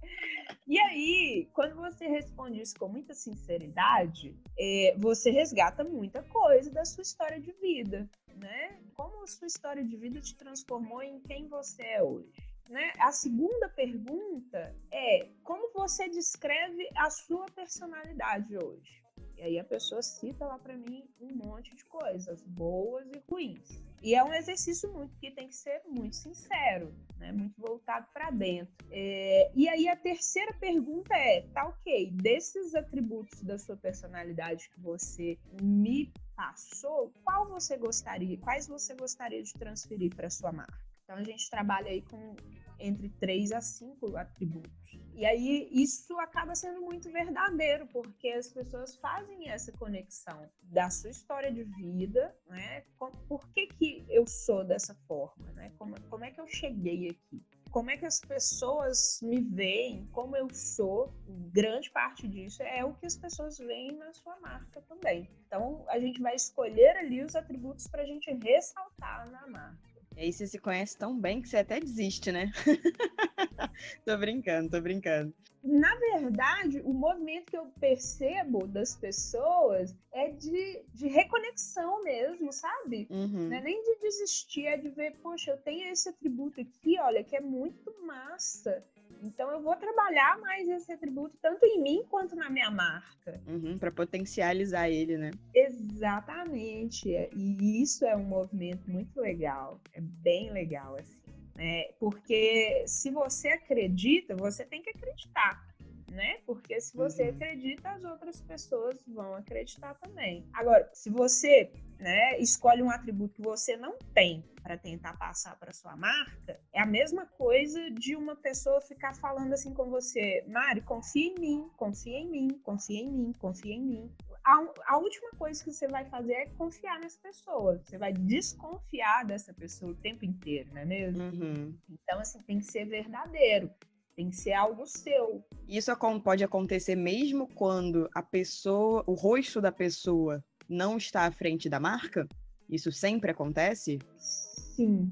E 0.67 0.79
aí, 0.81 1.49
quando 1.53 1.77
você 1.77 2.07
responde 2.07 2.61
isso 2.61 2.79
com 2.79 2.89
muita 2.89 3.15
sinceridade, 3.15 4.35
é, 4.59 4.95
você 4.97 5.31
resgata 5.31 5.85
muita 5.85 6.23
coisa 6.23 6.71
da 6.71 6.85
sua 6.85 7.03
história 7.03 7.39
de 7.41 7.53
vida. 7.53 8.09
né? 8.37 8.79
Como 8.95 9.23
a 9.23 9.27
sua 9.27 9.47
história 9.47 9.85
de 9.85 9.97
vida 9.97 10.21
te 10.21 10.35
transformou 10.35 11.03
em 11.03 11.21
quem 11.21 11.49
você 11.49 11.83
é 11.83 12.03
hoje? 12.03 12.33
Né? 12.69 12.93
A 12.99 13.13
segunda 13.13 13.69
pergunta 13.69 14.75
é 14.91 15.29
como 15.43 15.71
você 15.75 16.09
descreve 16.09 16.89
a 16.97 17.11
sua 17.11 17.45
personalidade 17.47 18.57
hoje? 18.57 19.02
E 19.43 19.45
aí 19.45 19.59
a 19.59 19.65
pessoa 19.65 20.01
cita 20.01 20.47
lá 20.47 20.57
para 20.57 20.77
mim 20.77 21.05
um 21.21 21.35
monte 21.35 21.75
de 21.75 21.85
coisas, 21.87 22.41
boas 22.43 23.05
e 23.11 23.21
ruins. 23.29 23.83
E 24.01 24.15
é 24.15 24.23
um 24.23 24.33
exercício 24.33 24.93
muito 24.93 25.17
que 25.19 25.33
tem 25.33 25.49
que 25.49 25.57
ser 25.57 25.83
muito 25.85 26.15
sincero, 26.15 26.95
né? 27.19 27.33
muito 27.33 27.61
voltado 27.61 28.07
para 28.15 28.31
dentro. 28.31 28.73
É, 28.89 29.51
e 29.53 29.69
aí 29.69 29.89
a 29.89 29.97
terceira 29.97 30.53
pergunta 30.53 31.13
é, 31.17 31.41
tá 31.53 31.67
ok, 31.67 32.13
desses 32.13 32.73
atributos 32.73 33.43
da 33.43 33.59
sua 33.59 33.77
personalidade 33.77 34.71
que 34.71 34.81
você 34.81 35.37
me 35.61 36.13
passou, 36.37 37.13
qual 37.25 37.49
você 37.49 37.77
gostaria, 37.77 38.39
quais 38.39 38.69
você 38.69 38.95
gostaria 38.95 39.43
de 39.43 39.53
transferir 39.55 40.15
para 40.15 40.31
sua 40.31 40.53
marca? 40.53 40.92
Então 41.13 41.21
a 41.21 41.25
gente 41.25 41.51
trabalha 41.51 41.91
aí 41.91 42.01
com 42.01 42.35
entre 42.81 43.11
três 43.21 43.53
a 43.53 43.61
cinco 43.61 44.17
atributos. 44.17 44.73
E 45.15 45.27
aí 45.27 45.69
isso 45.71 46.19
acaba 46.19 46.55
sendo 46.55 46.81
muito 46.81 47.13
verdadeiro, 47.13 47.87
porque 47.89 48.29
as 48.29 48.49
pessoas 48.49 48.97
fazem 48.97 49.51
essa 49.51 49.71
conexão 49.73 50.49
da 50.63 50.89
sua 50.89 51.11
história 51.11 51.53
de 51.53 51.65
vida, 51.65 52.35
né? 52.49 52.81
Por 53.29 53.47
que, 53.53 53.67
que 53.67 54.07
eu 54.09 54.27
sou 54.27 54.65
dessa 54.65 54.95
forma, 55.07 55.53
né? 55.53 55.71
Como, 55.79 56.01
como 56.09 56.25
é 56.25 56.31
que 56.31 56.41
eu 56.41 56.49
cheguei 56.49 57.11
aqui? 57.11 57.45
Como 57.71 57.91
é 57.91 57.97
que 57.97 58.07
as 58.07 58.21
pessoas 58.21 59.21
me 59.23 59.41
veem, 59.41 60.07
como 60.13 60.35
eu 60.35 60.49
sou, 60.53 61.13
grande 61.53 61.91
parte 61.91 62.27
disso 62.27 62.63
é 62.63 62.85
o 62.85 62.95
que 62.95 63.07
as 63.07 63.17
pessoas 63.17 63.59
veem 63.59 63.93
na 63.93 64.13
sua 64.15 64.39
marca 64.41 64.81
também. 64.83 65.31
Então, 65.47 65.85
a 65.89 65.99
gente 66.01 66.21
vai 66.21 66.35
escolher 66.35 66.97
ali 66.97 67.23
os 67.23 67.37
atributos 67.37 67.87
para 67.87 68.03
a 68.03 68.07
gente 68.07 68.31
ressaltar 68.33 69.31
na 69.31 69.47
marca. 69.47 69.92
E 70.17 70.21
aí 70.21 70.33
você 70.33 70.47
se 70.47 70.59
conhece 70.59 70.97
tão 70.97 71.19
bem 71.19 71.41
que 71.41 71.49
você 71.49 71.59
até 71.59 71.81
desiste, 71.81 72.31
né? 72.31 72.51
tô 74.05 74.17
brincando, 74.19 74.71
tô 74.71 74.81
brincando. 74.81 75.35
Na 75.63 75.95
verdade, 75.95 76.81
o 76.85 76.93
movimento 76.93 77.47
que 77.47 77.57
eu 77.57 77.67
percebo 77.79 78.67
das 78.67 78.97
pessoas 78.97 79.97
é 80.13 80.31
de, 80.31 80.85
de 80.93 81.07
reconexão 81.07 82.03
mesmo, 82.03 82.53
sabe? 82.53 83.07
Uhum. 83.09 83.49
Não 83.49 83.57
é 83.57 83.61
nem 83.61 83.81
de 83.81 84.01
desistir, 84.01 84.67
é 84.67 84.77
de 84.77 84.91
ver, 84.91 85.13
poxa, 85.23 85.53
eu 85.53 85.57
tenho 85.59 85.89
esse 85.93 86.09
atributo 86.09 86.61
aqui, 86.61 86.99
olha, 86.99 87.23
que 87.23 87.37
é 87.37 87.41
muito 87.41 87.95
massa. 88.05 88.85
Então 89.23 89.51
eu 89.51 89.63
vou 89.63 89.77
trabalhar 89.77 90.39
mais 90.41 90.69
esse 90.69 90.93
atributo 90.93 91.37
tanto 91.41 91.65
em 91.65 91.81
mim 91.81 92.05
quanto 92.11 92.35
na 92.35 92.51
minha 92.51 92.71
marca. 92.71 93.41
Uhum, 93.47 93.79
para 93.79 93.93
potencializar 93.93 94.91
ele, 94.91 95.17
né? 95.17 95.31
Exatamente. 95.55 97.09
E 97.35 97.83
isso 97.83 98.05
é 98.05 98.17
um 98.17 98.25
movimento 98.25 98.91
muito 98.91 99.21
legal. 99.21 99.81
É 99.93 100.01
bem 100.01 100.53
legal, 100.53 100.97
assim. 100.97 101.21
Né? 101.55 101.85
Porque 102.01 102.83
se 102.87 103.11
você 103.11 103.49
acredita, 103.49 104.35
você 104.35 104.65
tem 104.65 104.83
que 104.83 104.91
acreditar. 104.91 105.72
Né? 106.13 106.41
Porque 106.45 106.79
se 106.79 106.95
você 106.95 107.23
uhum. 107.23 107.31
acredita, 107.31 107.89
as 107.89 108.05
outras 108.05 108.39
pessoas 108.43 109.03
vão 109.07 109.35
acreditar 109.35 109.95
também. 109.95 110.47
Agora, 110.53 110.91
se 110.93 111.09
você 111.09 111.73
né, 111.99 112.39
escolhe 112.39 112.83
um 112.83 112.91
atributo 112.91 113.33
que 113.33 113.43
você 113.43 113.79
não 113.79 113.97
tem 114.13 114.45
para 114.63 114.77
tentar 114.77 115.17
passar 115.17 115.59
para 115.59 115.73
sua 115.73 115.97
marca, 115.97 116.61
é 116.71 116.83
a 116.83 116.87
mesma 116.87 117.25
coisa 117.25 117.91
de 117.91 118.15
uma 118.15 118.37
pessoa 118.37 118.81
ficar 118.83 119.15
falando 119.15 119.55
assim 119.55 119.73
com 119.73 119.89
você, 119.89 120.45
Mari, 120.47 120.83
confia 120.83 121.29
em 121.29 121.35
mim, 121.39 121.71
confia 121.79 122.19
em 122.19 122.29
mim, 122.29 122.61
confia 122.63 123.01
em 123.01 123.11
mim, 123.11 123.33
confia 123.33 123.75
em 123.75 123.81
mim. 123.81 124.13
A, 124.45 124.61
a 124.89 124.99
última 124.99 125.31
coisa 125.39 125.63
que 125.63 125.73
você 125.73 125.87
vai 125.87 126.05
fazer 126.07 126.33
é 126.33 126.47
confiar 126.59 126.99
nessa 127.01 127.19
pessoa. 127.21 127.81
Você 127.85 127.97
vai 127.97 128.13
desconfiar 128.13 129.25
dessa 129.25 129.55
pessoa 129.55 129.93
o 129.93 129.97
tempo 129.97 130.25
inteiro, 130.25 130.69
não 130.75 130.83
é 130.83 130.85
mesmo? 130.85 131.23
Uhum. 131.23 131.79
Então, 131.89 132.19
assim, 132.19 132.43
tem 132.43 132.59
que 132.59 132.67
ser 132.67 132.85
verdadeiro. 132.85 133.71
Tem 134.15 134.29
que 134.29 134.37
ser 134.37 134.53
algo 134.53 134.87
seu. 134.87 135.45
Isso 135.67 135.91
pode 136.23 136.45
acontecer 136.45 136.95
mesmo 136.95 137.49
quando 137.49 138.09
a 138.15 138.23
pessoa, 138.23 139.03
o 139.07 139.15
rosto 139.15 139.61
da 139.61 139.73
pessoa 139.73 140.45
não 140.69 140.97
está 140.97 141.27
à 141.27 141.33
frente 141.33 141.69
da 141.69 141.81
marca? 141.81 142.29
Isso 142.69 142.93
sempre 142.93 143.31
acontece? 143.31 143.99
Sim, 144.17 145.11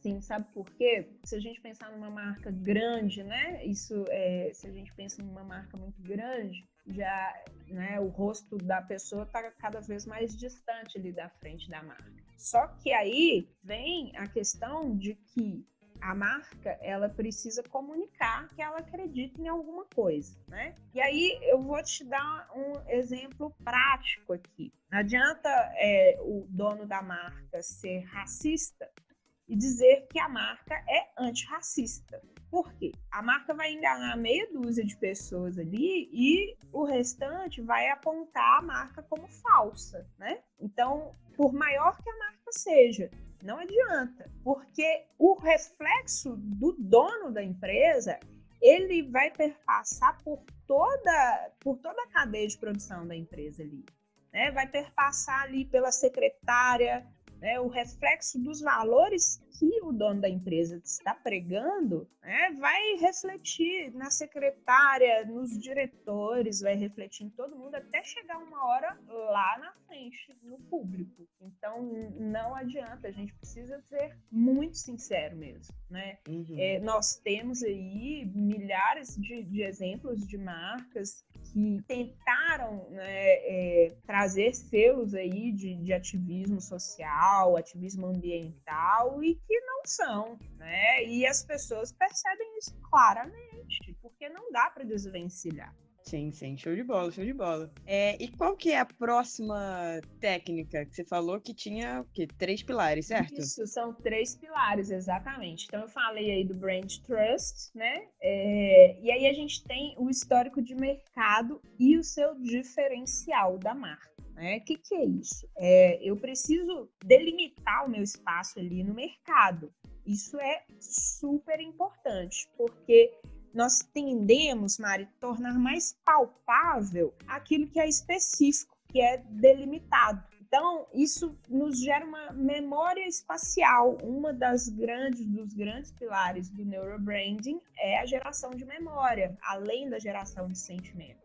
sim. 0.00 0.20
Sabe 0.20 0.46
por 0.52 0.66
quê? 0.70 1.08
Se 1.24 1.36
a 1.36 1.40
gente 1.40 1.60
pensar 1.60 1.90
numa 1.92 2.10
marca 2.10 2.50
grande, 2.50 3.22
né? 3.22 3.64
Isso 3.64 4.04
é, 4.08 4.50
se 4.52 4.66
a 4.66 4.70
gente 4.70 4.92
pensa 4.94 5.22
numa 5.22 5.44
marca 5.44 5.76
muito 5.76 6.00
grande, 6.02 6.66
já, 6.86 7.42
né, 7.68 8.00
o 8.00 8.08
rosto 8.08 8.56
da 8.56 8.82
pessoa 8.82 9.22
está 9.22 9.50
cada 9.52 9.80
vez 9.80 10.04
mais 10.06 10.36
distante 10.36 10.98
ali 10.98 11.12
da 11.12 11.28
frente 11.28 11.68
da 11.68 11.82
marca. 11.82 12.12
Só 12.36 12.66
que 12.66 12.92
aí 12.92 13.48
vem 13.62 14.12
a 14.16 14.26
questão 14.26 14.96
de 14.96 15.14
que 15.14 15.64
a 16.02 16.14
marca 16.14 16.76
ela 16.82 17.08
precisa 17.08 17.62
comunicar 17.62 18.48
que 18.48 18.60
ela 18.60 18.78
acredita 18.78 19.40
em 19.40 19.46
alguma 19.46 19.84
coisa, 19.94 20.36
né? 20.48 20.74
E 20.92 21.00
aí 21.00 21.38
eu 21.42 21.62
vou 21.62 21.80
te 21.82 22.04
dar 22.04 22.50
um 22.54 22.90
exemplo 22.90 23.54
prático 23.64 24.32
aqui. 24.32 24.72
Não 24.90 24.98
adianta 24.98 25.48
é, 25.76 26.18
o 26.20 26.44
dono 26.48 26.86
da 26.86 27.00
marca 27.00 27.62
ser 27.62 28.00
racista 28.00 28.90
e 29.48 29.56
dizer 29.56 30.06
que 30.10 30.18
a 30.18 30.28
marca 30.28 30.74
é 30.88 31.08
antirracista. 31.16 32.20
Por 32.50 32.72
quê? 32.74 32.92
A 33.10 33.22
marca 33.22 33.54
vai 33.54 33.72
enganar 33.72 34.16
meia 34.16 34.50
dúzia 34.52 34.84
de 34.84 34.96
pessoas 34.96 35.56
ali 35.56 36.10
e 36.12 36.56
o 36.72 36.84
restante 36.84 37.62
vai 37.62 37.88
apontar 37.90 38.58
a 38.58 38.62
marca 38.62 39.02
como 39.04 39.26
falsa, 39.28 40.06
né? 40.18 40.42
Então, 40.60 41.12
por 41.36 41.52
maior 41.52 41.96
que 42.02 42.10
a 42.10 42.18
marca 42.18 42.50
seja, 42.50 43.10
não 43.42 43.58
adianta, 43.58 44.30
porque 44.44 45.04
o 45.18 45.34
reflexo 45.34 46.36
do 46.36 46.72
dono 46.78 47.32
da 47.32 47.42
empresa 47.42 48.18
ele 48.60 49.02
vai 49.02 49.30
perpassar 49.30 50.22
por 50.22 50.44
toda, 50.66 51.50
por 51.58 51.76
toda 51.78 52.00
a 52.04 52.08
cadeia 52.08 52.46
de 52.46 52.56
produção 52.56 53.06
da 53.06 53.16
empresa 53.16 53.62
ali. 53.62 53.84
Né? 54.32 54.52
Vai 54.52 54.68
perpassar 54.68 55.42
ali 55.42 55.64
pela 55.64 55.90
secretária, 55.90 57.04
né, 57.42 57.58
o 57.58 57.66
reflexo 57.66 58.38
dos 58.38 58.60
valores 58.60 59.42
que 59.58 59.80
o 59.82 59.92
dono 59.92 60.20
da 60.20 60.28
empresa 60.28 60.80
está 60.84 61.12
pregando 61.12 62.08
né, 62.22 62.52
vai 62.60 62.94
refletir 63.00 63.92
na 63.92 64.10
secretária, 64.10 65.26
nos 65.26 65.50
diretores, 65.58 66.60
vai 66.60 66.76
refletir 66.76 67.24
em 67.24 67.30
todo 67.30 67.56
mundo 67.56 67.74
até 67.74 68.00
chegar 68.04 68.38
uma 68.38 68.64
hora 68.64 68.96
lá 69.08 69.58
na 69.58 69.72
frente, 69.88 70.38
no 70.40 70.56
público. 70.70 71.28
Então, 71.40 71.82
não 72.16 72.54
adianta, 72.54 73.08
a 73.08 73.12
gente 73.12 73.34
precisa 73.34 73.82
ser 73.88 74.16
muito 74.30 74.76
sincero 74.76 75.36
mesmo. 75.36 75.74
Né? 75.90 76.18
Uhum. 76.28 76.56
É, 76.56 76.78
nós 76.78 77.16
temos 77.16 77.60
aí 77.64 78.24
milhares 78.32 79.16
de, 79.16 79.42
de 79.42 79.62
exemplos 79.62 80.24
de 80.28 80.38
marcas 80.38 81.24
que 81.52 81.82
tentaram 81.86 82.88
né, 82.90 83.04
é, 83.04 83.96
trazer 84.06 84.54
selos 84.54 85.14
aí 85.14 85.52
de, 85.52 85.76
de, 85.76 85.92
ativismo 85.92 86.60
social, 86.60 87.56
ativismo 87.56 88.06
ambiental 88.06 89.22
e 89.22 89.34
que 89.34 89.60
não 89.60 89.82
são, 89.84 90.38
né? 90.56 91.04
E 91.04 91.26
as 91.26 91.44
pessoas 91.44 91.92
percebem 91.92 92.58
isso 92.58 92.74
claramente, 92.90 93.96
porque 94.00 94.28
não 94.30 94.50
dá 94.50 94.70
para 94.70 94.84
desvencilhar. 94.84 95.74
Sim, 96.04 96.30
sim, 96.32 96.56
show 96.56 96.74
de 96.74 96.82
bola, 96.82 97.10
show 97.10 97.24
de 97.24 97.32
bola. 97.32 97.70
É, 97.86 98.22
e 98.22 98.28
qual 98.28 98.56
que 98.56 98.72
é 98.72 98.78
a 98.78 98.84
próxima 98.84 100.00
técnica 100.20 100.84
que 100.84 100.94
você 100.94 101.04
falou 101.04 101.40
que 101.40 101.54
tinha 101.54 102.00
o 102.00 102.04
quê? 102.12 102.26
três 102.26 102.62
pilares, 102.62 103.06
certo? 103.06 103.40
Isso, 103.40 103.66
são 103.66 103.94
três 103.94 104.36
pilares, 104.36 104.90
exatamente. 104.90 105.66
Então 105.66 105.82
eu 105.82 105.88
falei 105.88 106.30
aí 106.30 106.44
do 106.44 106.54
brand 106.54 106.92
trust, 107.06 107.70
né? 107.74 108.08
É, 108.20 108.98
e 109.00 109.10
aí 109.10 109.26
a 109.26 109.32
gente 109.32 109.62
tem 109.64 109.94
o 109.98 110.10
histórico 110.10 110.60
de 110.60 110.74
mercado 110.74 111.60
e 111.78 111.96
o 111.96 112.02
seu 112.02 112.34
diferencial 112.40 113.58
da 113.58 113.74
marca. 113.74 114.12
O 114.32 114.34
né? 114.34 114.60
que, 114.60 114.76
que 114.76 114.94
é 114.94 115.04
isso? 115.04 115.46
É, 115.56 115.98
eu 116.02 116.16
preciso 116.16 116.90
delimitar 117.04 117.86
o 117.86 117.90
meu 117.90 118.02
espaço 118.02 118.58
ali 118.58 118.82
no 118.82 118.94
mercado. 118.94 119.72
Isso 120.06 120.38
é 120.40 120.64
super 120.80 121.60
importante, 121.60 122.48
porque 122.56 123.12
nós 123.54 123.80
tendemos, 123.92 124.78
Mari, 124.78 125.08
tornar 125.20 125.58
mais 125.58 125.96
palpável 126.04 127.14
aquilo 127.26 127.68
que 127.68 127.80
é 127.80 127.88
específico, 127.88 128.76
que 128.88 129.00
é 129.00 129.18
delimitado. 129.18 130.22
Então, 130.52 130.86
isso 130.92 131.34
nos 131.48 131.80
gera 131.80 132.04
uma 132.04 132.30
memória 132.32 133.06
espacial. 133.08 133.96
Uma 134.02 134.34
das 134.34 134.68
grandes 134.68 135.26
dos 135.26 135.54
grandes 135.54 135.92
pilares 135.92 136.50
do 136.50 136.62
neurobranding 136.62 137.58
é 137.78 137.98
a 137.98 138.04
geração 138.04 138.50
de 138.50 138.66
memória, 138.66 139.34
além 139.42 139.88
da 139.88 139.98
geração 139.98 140.48
de 140.48 140.58
sentimento? 140.58 141.21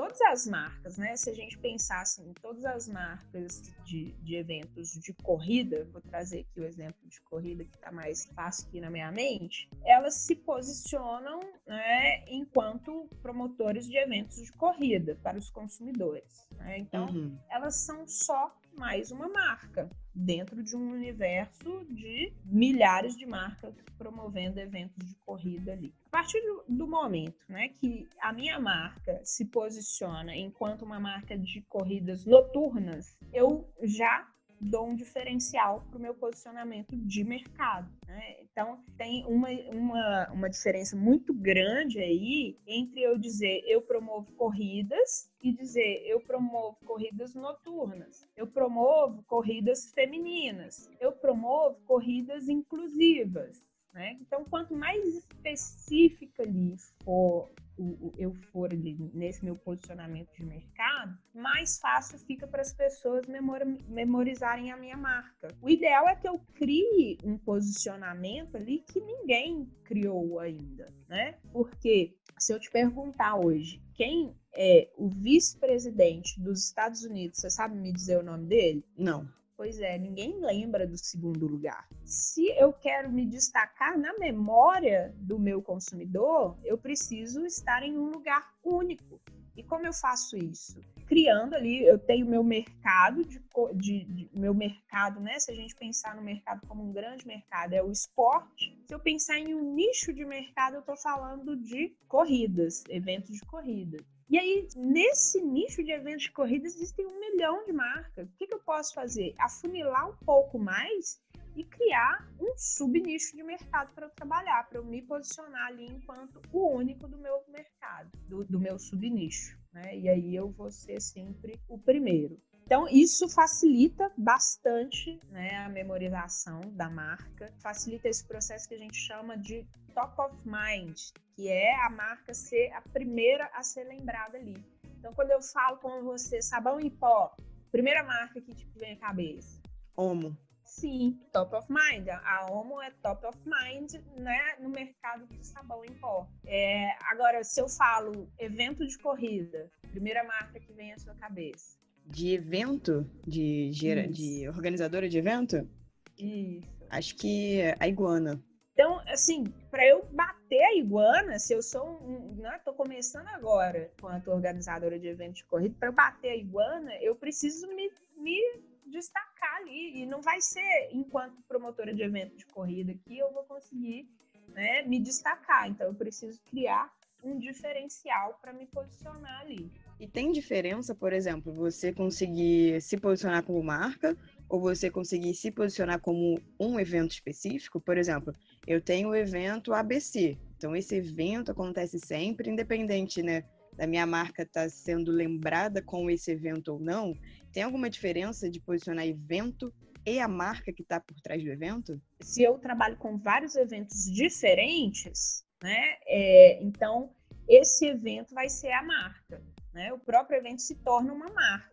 Todas 0.00 0.20
as 0.22 0.46
marcas, 0.46 0.96
né? 0.96 1.14
Se 1.14 1.28
a 1.28 1.34
gente 1.34 1.58
pensar 1.58 2.00
assim, 2.00 2.32
todas 2.40 2.64
as 2.64 2.88
marcas 2.88 3.62
de, 3.84 4.12
de 4.22 4.34
eventos 4.34 4.92
de 4.92 5.12
corrida, 5.12 5.86
vou 5.92 6.00
trazer 6.00 6.40
aqui 6.40 6.58
o 6.58 6.64
exemplo 6.64 7.06
de 7.06 7.20
corrida 7.20 7.66
que 7.66 7.76
está 7.76 7.92
mais 7.92 8.24
fácil 8.34 8.66
aqui 8.68 8.80
na 8.80 8.88
minha 8.88 9.12
mente, 9.12 9.68
elas 9.84 10.14
se 10.14 10.34
posicionam 10.34 11.40
né, 11.66 12.24
enquanto 12.28 13.10
promotores 13.20 13.86
de 13.86 13.98
eventos 13.98 14.38
de 14.38 14.50
corrida 14.52 15.18
para 15.22 15.36
os 15.36 15.50
consumidores. 15.50 16.48
Né? 16.52 16.78
Então, 16.78 17.04
uhum. 17.04 17.38
elas 17.50 17.76
são 17.76 18.08
só 18.08 18.56
mais 18.74 19.10
uma 19.10 19.28
marca 19.28 19.90
dentro 20.14 20.62
de 20.62 20.76
um 20.76 20.92
universo 20.92 21.84
de 21.86 22.32
milhares 22.44 23.16
de 23.16 23.26
marcas 23.26 23.74
promovendo 23.96 24.58
eventos 24.58 25.06
de 25.06 25.14
corrida 25.16 25.72
ali. 25.72 25.94
A 26.06 26.10
partir 26.10 26.40
do, 26.68 26.86
momento 26.86 27.44
né, 27.48 27.68
que 27.68 28.08
a 28.20 28.32
minha 28.32 28.58
marca 28.58 29.20
se 29.24 29.44
posiciona 29.44 30.34
enquanto 30.34 30.82
uma 30.82 30.98
marca 30.98 31.36
de 31.38 31.62
corridas 31.62 32.24
noturnas, 32.24 33.16
eu 33.32 33.68
já 33.82 34.26
dou 34.60 34.88
um 34.88 34.94
diferencial 34.94 35.86
para 35.88 35.98
o 35.98 36.00
meu 36.00 36.14
posicionamento 36.14 36.96
de 36.96 37.24
mercado. 37.24 37.90
Né? 38.06 38.39
Então, 38.52 38.82
tem 38.98 39.24
uma, 39.26 39.48
uma, 39.72 40.30
uma 40.32 40.50
diferença 40.50 40.96
muito 40.96 41.32
grande 41.32 42.00
aí 42.00 42.58
entre 42.66 43.00
eu 43.00 43.16
dizer 43.16 43.62
eu 43.64 43.80
promovo 43.80 44.30
corridas 44.32 45.30
e 45.40 45.52
dizer 45.52 46.02
eu 46.04 46.20
promovo 46.20 46.76
corridas 46.84 47.34
noturnas, 47.34 48.26
eu 48.36 48.46
promovo 48.46 49.22
corridas 49.22 49.92
femininas, 49.92 50.90
eu 51.00 51.12
promovo 51.12 51.80
corridas 51.86 52.48
inclusivas. 52.48 53.64
Né? 53.92 54.16
Então, 54.20 54.44
quanto 54.44 54.74
mais 54.74 55.04
específica 55.16 56.42
ali 56.42 56.76
for 57.04 57.50
eu 58.18 58.34
for 58.52 58.72
ali 58.72 58.96
nesse 59.14 59.44
meu 59.44 59.56
posicionamento 59.56 60.32
de 60.34 60.44
mercado, 60.44 61.16
mais 61.34 61.78
fácil 61.78 62.18
fica 62.18 62.46
para 62.46 62.62
as 62.62 62.72
pessoas 62.72 63.26
memorizarem 63.88 64.70
a 64.70 64.76
minha 64.76 64.96
marca. 64.96 65.48
O 65.60 65.68
ideal 65.68 66.08
é 66.08 66.14
que 66.14 66.28
eu 66.28 66.38
crie 66.54 67.18
um 67.24 67.38
posicionamento 67.38 68.56
ali 68.56 68.84
que 68.90 69.00
ninguém 69.00 69.70
criou 69.84 70.38
ainda, 70.38 70.86
né? 71.08 71.38
Porque 71.52 72.16
se 72.38 72.52
eu 72.52 72.60
te 72.60 72.70
perguntar 72.70 73.36
hoje 73.36 73.82
quem 73.94 74.34
é 74.54 74.90
o 74.96 75.08
vice-presidente 75.08 76.40
dos 76.40 76.66
Estados 76.66 77.04
Unidos, 77.04 77.38
você 77.38 77.50
sabe 77.50 77.76
me 77.76 77.92
dizer 77.92 78.18
o 78.18 78.22
nome 78.22 78.46
dele? 78.46 78.84
Não. 78.96 79.28
Pois 79.60 79.78
é, 79.78 79.98
ninguém 79.98 80.40
lembra 80.40 80.86
do 80.86 80.96
segundo 80.96 81.46
lugar. 81.46 81.86
Se 82.02 82.48
eu 82.58 82.72
quero 82.72 83.12
me 83.12 83.26
destacar 83.26 83.98
na 83.98 84.18
memória 84.18 85.14
do 85.18 85.38
meu 85.38 85.60
consumidor, 85.60 86.56
eu 86.64 86.78
preciso 86.78 87.44
estar 87.44 87.82
em 87.82 87.98
um 87.98 88.08
lugar 88.10 88.54
único. 88.64 89.20
E 89.54 89.62
como 89.62 89.86
eu 89.86 89.92
faço 89.92 90.34
isso? 90.34 90.80
Criando 91.06 91.52
ali, 91.52 91.84
eu 91.84 91.98
tenho 91.98 92.24
meu 92.24 92.42
mercado 92.42 93.22
de, 93.22 93.38
de, 93.74 94.04
de, 94.04 94.30
meu 94.32 94.54
mercado, 94.54 95.20
né? 95.20 95.38
Se 95.38 95.50
a 95.50 95.54
gente 95.54 95.76
pensar 95.76 96.16
no 96.16 96.22
mercado 96.22 96.66
como 96.66 96.82
um 96.82 96.90
grande 96.90 97.26
mercado, 97.26 97.74
é 97.74 97.82
o 97.82 97.92
esporte. 97.92 98.74
Se 98.86 98.94
eu 98.94 98.98
pensar 98.98 99.38
em 99.38 99.54
um 99.54 99.74
nicho 99.74 100.10
de 100.10 100.24
mercado, 100.24 100.76
eu 100.76 100.80
estou 100.80 100.96
falando 100.96 101.54
de 101.54 101.94
corridas, 102.08 102.82
eventos 102.88 103.34
de 103.36 103.42
corrida. 103.42 103.98
E 104.30 104.38
aí, 104.38 104.68
nesse 104.76 105.42
nicho 105.42 105.82
de 105.82 105.90
eventos 105.90 106.22
de 106.22 106.30
corrida, 106.30 106.64
existem 106.64 107.04
um 107.04 107.18
milhão 107.18 107.64
de 107.64 107.72
marcas. 107.72 108.28
O 108.28 108.36
que, 108.36 108.46
que 108.46 108.54
eu 108.54 108.60
posso 108.60 108.94
fazer? 108.94 109.34
Afunilar 109.36 110.08
um 110.08 110.16
pouco 110.24 110.56
mais 110.56 111.20
e 111.56 111.64
criar 111.64 112.30
um 112.40 112.56
subnicho 112.56 113.34
de 113.36 113.42
mercado 113.42 113.92
para 113.92 114.06
eu 114.06 114.10
trabalhar, 114.10 114.68
para 114.68 114.78
eu 114.78 114.84
me 114.84 115.02
posicionar 115.02 115.66
ali 115.66 115.84
enquanto 115.84 116.40
o 116.52 116.70
único 116.70 117.08
do 117.08 117.18
meu 117.18 117.42
mercado, 117.48 118.08
do, 118.28 118.44
do 118.44 118.60
meu 118.60 118.78
subnicho. 118.78 119.58
Né? 119.72 119.98
E 119.98 120.08
aí 120.08 120.36
eu 120.36 120.48
vou 120.52 120.70
ser 120.70 121.00
sempre 121.00 121.60
o 121.68 121.76
primeiro. 121.76 122.40
Então, 122.70 122.86
isso 122.86 123.28
facilita 123.28 124.12
bastante 124.16 125.18
né, 125.28 125.56
a 125.56 125.68
memorização 125.68 126.60
da 126.76 126.88
marca, 126.88 127.52
facilita 127.60 128.08
esse 128.08 128.24
processo 128.24 128.68
que 128.68 128.76
a 128.76 128.78
gente 128.78 128.94
chama 128.96 129.36
de 129.36 129.66
top 129.92 130.14
of 130.20 130.36
mind, 130.44 130.96
que 131.34 131.48
é 131.48 131.74
a 131.84 131.90
marca 131.90 132.32
ser 132.32 132.70
a 132.72 132.80
primeira 132.80 133.50
a 133.54 133.64
ser 133.64 133.82
lembrada 133.88 134.38
ali. 134.38 134.54
Então, 134.96 135.12
quando 135.14 135.32
eu 135.32 135.42
falo 135.42 135.78
com 135.78 136.04
você 136.04 136.40
sabão 136.40 136.78
em 136.78 136.88
pó, 136.88 137.34
primeira 137.72 138.04
marca 138.04 138.40
que 138.40 138.54
te 138.54 138.64
vem 138.76 138.92
à 138.92 139.00
cabeça? 139.00 139.60
Omo. 139.96 140.38
Sim, 140.64 141.20
top 141.32 141.56
of 141.56 141.66
mind. 141.68 142.08
A 142.08 142.52
Omo 142.52 142.80
é 142.80 142.92
top 143.02 143.26
of 143.26 143.38
mind 143.44 143.94
né, 144.14 144.54
no 144.60 144.68
mercado 144.68 145.26
de 145.26 145.44
sabão 145.44 145.84
em 145.84 145.92
pó. 145.94 146.28
É, 146.46 146.96
agora, 147.10 147.42
se 147.42 147.60
eu 147.60 147.68
falo 147.68 148.30
evento 148.38 148.86
de 148.86 148.96
corrida, 148.96 149.68
primeira 149.90 150.22
marca 150.22 150.60
que 150.60 150.72
vem 150.72 150.92
à 150.92 150.98
sua 151.00 151.16
cabeça? 151.16 151.79
De 152.06 152.34
evento? 152.34 153.08
De, 153.26 153.72
gera, 153.72 154.06
de 154.06 154.48
organizadora 154.48 155.08
de 155.08 155.18
evento? 155.18 155.68
Isso. 156.18 156.66
Acho 156.90 157.14
que 157.16 157.60
a 157.78 157.86
iguana. 157.86 158.42
Então, 158.72 159.00
assim, 159.08 159.44
para 159.70 159.86
eu 159.86 160.04
bater 160.06 160.62
a 160.62 160.74
iguana, 160.74 161.38
se 161.38 161.52
eu 161.52 161.62
sou 161.62 162.02
um. 162.02 162.36
Né, 162.36 162.58
tô 162.64 162.72
começando 162.72 163.28
agora, 163.28 163.92
quanto 164.00 164.30
organizadora 164.30 164.98
de 164.98 165.06
eventos 165.06 165.38
de 165.38 165.44
corrida, 165.44 165.76
para 165.78 165.88
eu 165.88 165.92
bater 165.92 166.30
a 166.30 166.36
iguana, 166.36 166.94
eu 167.00 167.14
preciso 167.14 167.68
me, 167.68 167.90
me 168.16 168.40
destacar 168.86 169.56
ali. 169.56 170.02
E 170.02 170.06
não 170.06 170.20
vai 170.20 170.40
ser 170.40 170.88
enquanto 170.92 171.42
promotora 171.42 171.94
de 171.94 172.02
evento 172.02 172.36
de 172.36 172.46
corrida 172.46 172.94
que 172.94 173.18
eu 173.18 173.32
vou 173.32 173.44
conseguir 173.44 174.08
né, 174.48 174.82
me 174.82 174.98
destacar. 174.98 175.68
Então, 175.68 175.86
eu 175.86 175.94
preciso 175.94 176.40
criar 176.44 176.90
um 177.22 177.38
diferencial 177.38 178.38
para 178.40 178.52
me 178.52 178.66
posicionar 178.66 179.42
ali. 179.42 179.70
E 180.00 180.08
tem 180.08 180.32
diferença, 180.32 180.94
por 180.94 181.12
exemplo, 181.12 181.52
você 181.52 181.92
conseguir 181.92 182.80
se 182.80 182.96
posicionar 182.96 183.42
como 183.42 183.62
marca 183.62 184.16
ou 184.48 184.58
você 184.58 184.90
conseguir 184.90 185.34
se 185.34 185.50
posicionar 185.50 186.00
como 186.00 186.40
um 186.58 186.80
evento 186.80 187.10
específico? 187.10 187.78
Por 187.78 187.98
exemplo, 187.98 188.34
eu 188.66 188.80
tenho 188.80 189.10
o 189.10 189.14
evento 189.14 189.74
ABC. 189.74 190.38
Então, 190.56 190.74
esse 190.74 190.96
evento 190.96 191.52
acontece 191.52 191.98
sempre, 191.98 192.48
independente, 192.48 193.22
né? 193.22 193.44
Da 193.76 193.86
minha 193.86 194.06
marca 194.06 194.42
estar 194.42 194.62
tá 194.62 194.68
sendo 194.70 195.12
lembrada 195.12 195.82
com 195.82 196.08
esse 196.08 196.30
evento 196.30 196.72
ou 196.72 196.80
não. 196.80 197.14
Tem 197.52 197.62
alguma 197.62 197.90
diferença 197.90 198.48
de 198.48 198.58
posicionar 198.58 199.06
evento 199.06 199.70
e 200.06 200.18
a 200.18 200.26
marca 200.26 200.72
que 200.72 200.80
está 200.80 200.98
por 200.98 201.20
trás 201.20 201.44
do 201.44 201.50
evento? 201.50 202.00
Se 202.22 202.42
eu 202.42 202.58
trabalho 202.58 202.96
com 202.96 203.18
vários 203.18 203.54
eventos 203.54 204.06
diferentes, 204.10 205.44
né? 205.62 205.98
É, 206.06 206.62
então, 206.62 207.10
esse 207.50 207.86
evento 207.86 208.32
vai 208.32 208.48
ser 208.48 208.70
a 208.70 208.82
marca. 208.82 209.42
Né? 209.72 209.92
O 209.92 209.98
próprio 209.98 210.38
evento 210.38 210.60
se 210.62 210.74
torna 210.76 211.12
uma 211.12 211.28
marca. 211.28 211.70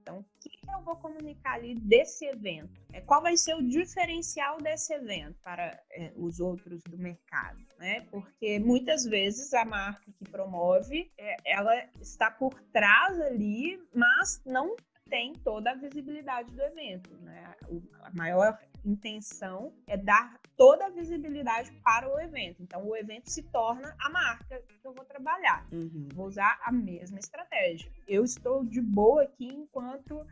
Então, 0.00 0.20
o 0.20 0.24
que, 0.40 0.50
eu 0.72 0.80
vou 0.82 0.96
comunicar 0.96 1.54
ali 1.54 1.74
desse 1.74 2.26
evento? 2.26 2.80
É, 2.92 3.00
qual 3.00 3.20
vai 3.20 3.36
ser 3.36 3.54
o 3.56 3.62
diferencial 3.62 4.58
desse 4.58 4.94
evento 4.94 5.36
para 5.42 5.80
é, 5.90 6.12
os 6.14 6.38
outros 6.38 6.80
do 6.84 6.96
mercado? 6.96 7.58
Né? 7.78 8.02
Porque 8.02 8.60
muitas 8.60 9.04
vezes 9.04 9.52
a 9.52 9.64
marca 9.64 10.04
que 10.12 10.30
promove, 10.30 11.10
é, 11.18 11.36
ela 11.44 11.74
está 12.00 12.30
por 12.30 12.54
trás 12.72 13.20
ali, 13.20 13.82
mas 13.92 14.40
não 14.46 14.76
tem 15.10 15.32
toda 15.34 15.72
a 15.72 15.74
visibilidade 15.74 16.52
do 16.52 16.62
evento. 16.62 17.16
Né? 17.16 17.54
a 18.02 18.10
maior 18.14 18.58
intenção 18.88 19.72
é 19.86 19.96
dar 19.96 20.40
toda 20.56 20.86
a 20.86 20.90
visibilidade 20.90 21.72
para 21.82 22.08
o 22.08 22.18
evento. 22.18 22.62
Então, 22.62 22.86
o 22.86 22.96
evento 22.96 23.28
se 23.28 23.42
torna 23.42 23.94
a 24.00 24.08
marca 24.10 24.62
que 24.80 24.86
eu 24.86 24.92
vou 24.92 25.04
trabalhar. 25.04 25.66
Uhum. 25.72 26.08
Vou 26.14 26.26
usar 26.26 26.58
a 26.62 26.72
mesma 26.72 27.18
estratégia. 27.18 27.90
Eu 28.06 28.24
estou 28.24 28.64
de 28.64 28.80
boa 28.80 29.24
aqui 29.24 29.46
enquanto 29.46 30.26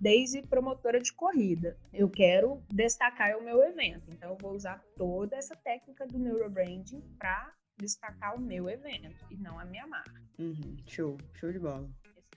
desde 0.00 0.42
promotora 0.42 1.00
de 1.00 1.12
corrida. 1.12 1.78
Eu 1.92 2.08
quero 2.08 2.62
destacar 2.70 3.36
o 3.38 3.44
meu 3.44 3.62
evento. 3.62 4.10
Então, 4.10 4.30
eu 4.30 4.36
vou 4.36 4.52
usar 4.52 4.82
toda 4.96 5.36
essa 5.36 5.54
técnica 5.56 6.06
do 6.06 6.18
neurobranding 6.18 7.00
para 7.18 7.52
destacar 7.78 8.36
o 8.36 8.40
meu 8.40 8.68
evento 8.68 9.24
e 9.30 9.36
não 9.36 9.58
a 9.58 9.64
minha 9.64 9.86
marca. 9.86 10.20
Uhum. 10.38 10.76
Show, 10.86 11.16
show 11.34 11.50
de 11.50 11.58
bola 11.58 11.88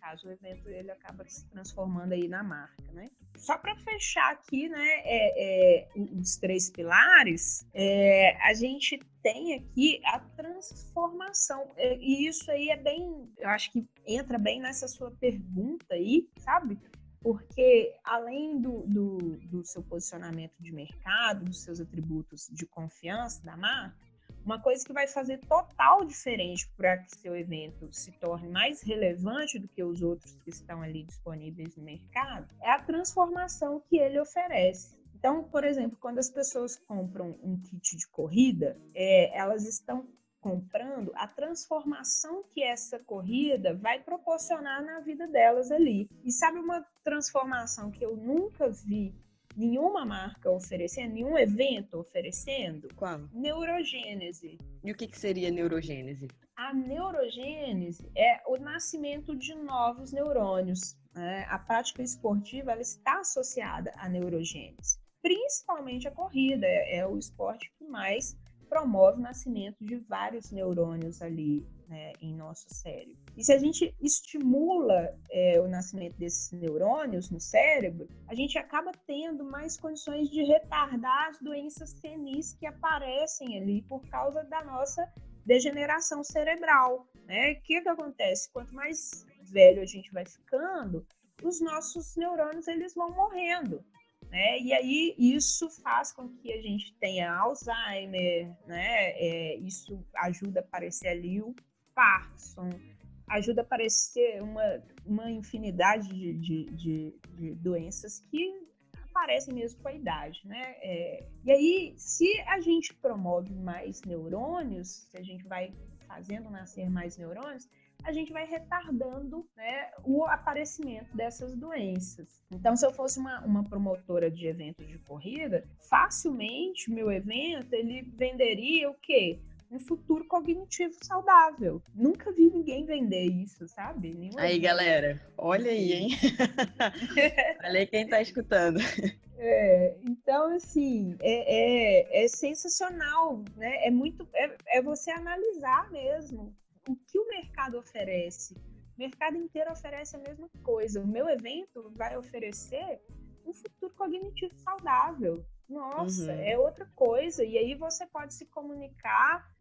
caso 0.03 0.27
o 0.27 0.31
evento 0.31 0.67
ele 0.67 0.91
acaba 0.91 1.23
se 1.25 1.45
transformando 1.47 2.11
aí 2.11 2.27
na 2.27 2.43
marca, 2.43 2.91
né? 2.91 3.09
Só 3.35 3.57
para 3.57 3.75
fechar 3.77 4.31
aqui, 4.31 4.69
né, 4.69 4.87
é, 5.03 5.85
é, 5.85 5.87
os 5.95 6.37
três 6.37 6.69
pilares, 6.69 7.65
é, 7.73 8.37
a 8.47 8.53
gente 8.53 8.99
tem 9.21 9.55
aqui 9.55 10.01
a 10.05 10.19
transformação 10.19 11.71
é, 11.75 11.97
e 11.97 12.27
isso 12.27 12.49
aí 12.51 12.69
é 12.69 12.77
bem, 12.77 13.29
eu 13.37 13.49
acho 13.49 13.71
que 13.71 13.87
entra 14.05 14.37
bem 14.37 14.59
nessa 14.59 14.87
sua 14.87 15.11
pergunta 15.11 15.95
aí, 15.95 16.29
sabe? 16.37 16.77
Porque 17.21 17.95
além 18.03 18.59
do, 18.59 18.81
do, 18.85 19.17
do 19.47 19.65
seu 19.65 19.81
posicionamento 19.81 20.55
de 20.59 20.71
mercado, 20.71 21.45
dos 21.45 21.63
seus 21.63 21.79
atributos 21.79 22.49
de 22.51 22.65
confiança 22.65 23.41
da 23.43 23.55
marca, 23.55 24.12
uma 24.45 24.59
coisa 24.59 24.85
que 24.85 24.93
vai 24.93 25.07
fazer 25.07 25.39
total 25.39 26.05
diferente 26.05 26.69
para 26.75 26.97
que 26.97 27.17
seu 27.17 27.35
evento 27.35 27.87
se 27.91 28.11
torne 28.13 28.49
mais 28.49 28.81
relevante 28.81 29.57
do 29.57 29.67
que 29.67 29.83
os 29.83 30.01
outros 30.01 30.35
que 30.43 30.49
estão 30.49 30.81
ali 30.81 31.03
disponíveis 31.03 31.75
no 31.75 31.83
mercado 31.83 32.53
é 32.61 32.71
a 32.71 32.81
transformação 32.81 33.81
que 33.89 33.97
ele 33.97 34.19
oferece. 34.19 34.97
Então, 35.15 35.43
por 35.45 35.63
exemplo, 35.63 35.97
quando 36.01 36.19
as 36.19 36.29
pessoas 36.29 36.75
compram 36.75 37.37
um 37.41 37.57
kit 37.61 37.95
de 37.95 38.07
corrida, 38.09 38.77
é, 38.93 39.37
elas 39.37 39.65
estão 39.65 40.05
comprando 40.41 41.13
a 41.15 41.25
transformação 41.25 42.43
que 42.51 42.61
essa 42.61 42.99
corrida 42.99 43.73
vai 43.73 44.03
proporcionar 44.03 44.83
na 44.83 44.99
vida 44.99 45.25
delas 45.25 45.71
ali. 45.71 46.09
E 46.25 46.31
sabe 46.33 46.59
uma 46.59 46.85
transformação 47.01 47.89
que 47.89 48.03
eu 48.03 48.17
nunca 48.17 48.69
vi 48.69 49.15
nenhuma 49.55 50.05
marca 50.05 50.49
oferecendo, 50.49 51.13
nenhum 51.13 51.37
evento 51.37 51.99
oferecendo? 51.99 52.87
Qual? 52.95 53.21
Neurogênese. 53.33 54.57
E 54.83 54.91
o 54.91 54.95
que, 54.95 55.07
que 55.07 55.17
seria 55.17 55.51
neurogênese? 55.51 56.27
A 56.55 56.73
neurogênese 56.73 58.09
é 58.15 58.41
o 58.47 58.57
nascimento 58.57 59.35
de 59.35 59.55
novos 59.55 60.11
neurônios. 60.11 60.97
Né? 61.13 61.45
A 61.49 61.59
prática 61.59 62.01
esportiva 62.01 62.71
ela 62.71 62.81
está 62.81 63.19
associada 63.19 63.91
à 63.97 64.09
neurogênese, 64.09 64.99
principalmente 65.21 66.07
a 66.07 66.11
corrida, 66.11 66.65
é, 66.65 66.97
é 66.97 67.07
o 67.07 67.17
esporte 67.17 67.71
que 67.77 67.85
mais 67.85 68.35
promove 68.67 69.19
o 69.19 69.21
nascimento 69.21 69.85
de 69.85 69.97
vários 69.97 70.51
neurônios 70.51 71.21
ali 71.21 71.63
né, 71.87 72.13
em 72.21 72.33
nosso 72.33 72.65
cérebro. 72.69 73.15
E 73.35 73.43
se 73.43 73.53
a 73.53 73.57
gente 73.57 73.95
estimula 74.01 75.13
é, 75.31 75.59
o 75.59 75.67
nascimento 75.67 76.17
desses 76.17 76.51
neurônios 76.51 77.29
no 77.29 77.39
cérebro, 77.39 78.07
a 78.27 78.35
gente 78.35 78.57
acaba 78.57 78.91
tendo 79.05 79.43
mais 79.43 79.77
condições 79.77 80.29
de 80.29 80.43
retardar 80.43 81.29
as 81.29 81.39
doenças 81.39 81.91
senis 81.91 82.53
que 82.53 82.65
aparecem 82.65 83.57
ali 83.59 83.81
por 83.83 84.01
causa 84.09 84.43
da 84.43 84.63
nossa 84.63 85.07
degeneração 85.45 86.23
cerebral. 86.23 87.07
Né? 87.25 87.53
O 87.53 87.61
que, 87.61 87.81
que 87.81 87.89
acontece? 87.89 88.51
Quanto 88.51 88.73
mais 88.73 89.25
velho 89.41 89.81
a 89.81 89.85
gente 89.85 90.11
vai 90.11 90.25
ficando, 90.25 91.05
os 91.43 91.59
nossos 91.61 92.15
neurônios 92.15 92.67
eles 92.67 92.93
vão 92.93 93.11
morrendo. 93.11 93.83
Né? 94.29 94.59
E 94.59 94.73
aí 94.73 95.15
isso 95.17 95.69
faz 95.69 96.11
com 96.11 96.27
que 96.27 96.51
a 96.51 96.61
gente 96.61 96.93
tenha 96.95 97.31
Alzheimer, 97.31 98.51
né? 98.65 99.11
É, 99.11 99.55
isso 99.57 100.03
ajuda 100.15 100.59
a 100.59 100.63
aparecer 100.63 101.09
ali 101.09 101.39
o 101.39 101.53
Parkinson, 101.95 102.69
ajuda 103.27 103.61
a 103.61 103.63
aparecer 103.63 104.41
uma, 104.41 104.83
uma 105.05 105.31
infinidade 105.31 106.09
de, 106.09 106.33
de, 106.33 106.65
de, 106.71 107.19
de 107.35 107.55
doenças 107.55 108.19
que 108.19 108.63
aparecem 109.09 109.53
mesmo 109.53 109.81
com 109.81 109.87
a 109.87 109.93
idade, 109.93 110.41
né? 110.45 110.75
É, 110.81 111.25
e 111.43 111.51
aí, 111.51 111.93
se 111.97 112.27
a 112.47 112.59
gente 112.59 112.93
promove 112.95 113.53
mais 113.53 114.01
neurônios, 114.01 115.07
se 115.09 115.17
a 115.17 115.21
gente 115.21 115.43
vai 115.47 115.71
fazendo 116.07 116.49
nascer 116.49 116.89
mais 116.89 117.17
neurônios, 117.17 117.67
a 118.03 118.11
gente 118.11 118.33
vai 118.33 118.45
retardando 118.45 119.47
né, 119.55 119.91
o 120.03 120.25
aparecimento 120.25 121.15
dessas 121.15 121.55
doenças. 121.55 122.43
Então, 122.51 122.75
se 122.75 122.85
eu 122.85 122.91
fosse 122.91 123.17
uma, 123.17 123.39
uma 123.45 123.63
promotora 123.63 124.29
de 124.29 124.45
eventos 124.45 124.85
de 124.87 124.99
corrida, 124.99 125.63
facilmente 125.89 126.91
meu 126.91 127.11
evento 127.11 127.73
ele 127.73 128.01
venderia 128.01 128.89
o 128.89 128.95
quê? 128.95 129.39
Um 129.73 129.79
futuro 129.79 130.25
cognitivo 130.27 130.93
saudável. 131.03 131.81
Nunca 131.95 132.31
vi 132.31 132.49
ninguém 132.49 132.85
vender 132.85 133.25
isso, 133.25 133.67
sabe? 133.67 134.13
Nenhum 134.13 134.37
aí, 134.37 134.59
galera, 134.59 135.19
olha 135.37 135.71
aí, 135.71 135.93
hein? 135.93 136.09
olha 137.65 137.79
aí 137.79 137.87
quem 137.87 138.07
tá 138.07 138.21
escutando. 138.21 138.79
É, 139.37 139.97
então, 140.03 140.55
assim, 140.55 141.17
é, 141.19 142.21
é, 142.21 142.23
é, 142.23 142.27
sensacional, 142.27 143.43
né? 143.57 143.85
É 143.85 143.91
muito. 143.91 144.27
É, 144.33 144.55
é 144.77 144.81
você 144.81 145.11
analisar 145.11 145.89
mesmo 145.91 146.55
o 146.87 146.95
que 146.95 147.19
o 147.19 147.27
mercado 147.27 147.77
oferece. 147.77 148.53
O 148.53 148.99
mercado 148.99 149.37
inteiro 149.37 149.71
oferece 149.71 150.15
a 150.15 150.19
mesma 150.19 150.47
coisa. 150.61 151.01
O 151.01 151.07
meu 151.07 151.27
evento 151.27 151.91
vai 151.95 152.15
oferecer 152.15 153.01
um 153.45 153.53
futuro 153.53 153.93
cognitivo 153.95 154.53
saudável. 154.59 155.43
Nossa, 155.73 156.31
uhum. 156.31 156.39
é 156.39 156.57
outra 156.57 156.85
coisa. 156.95 157.43
E 157.43 157.57
aí 157.57 157.75
você 157.75 158.05
pode 158.05 158.33
se 158.33 158.45
comunicar 158.45 159.51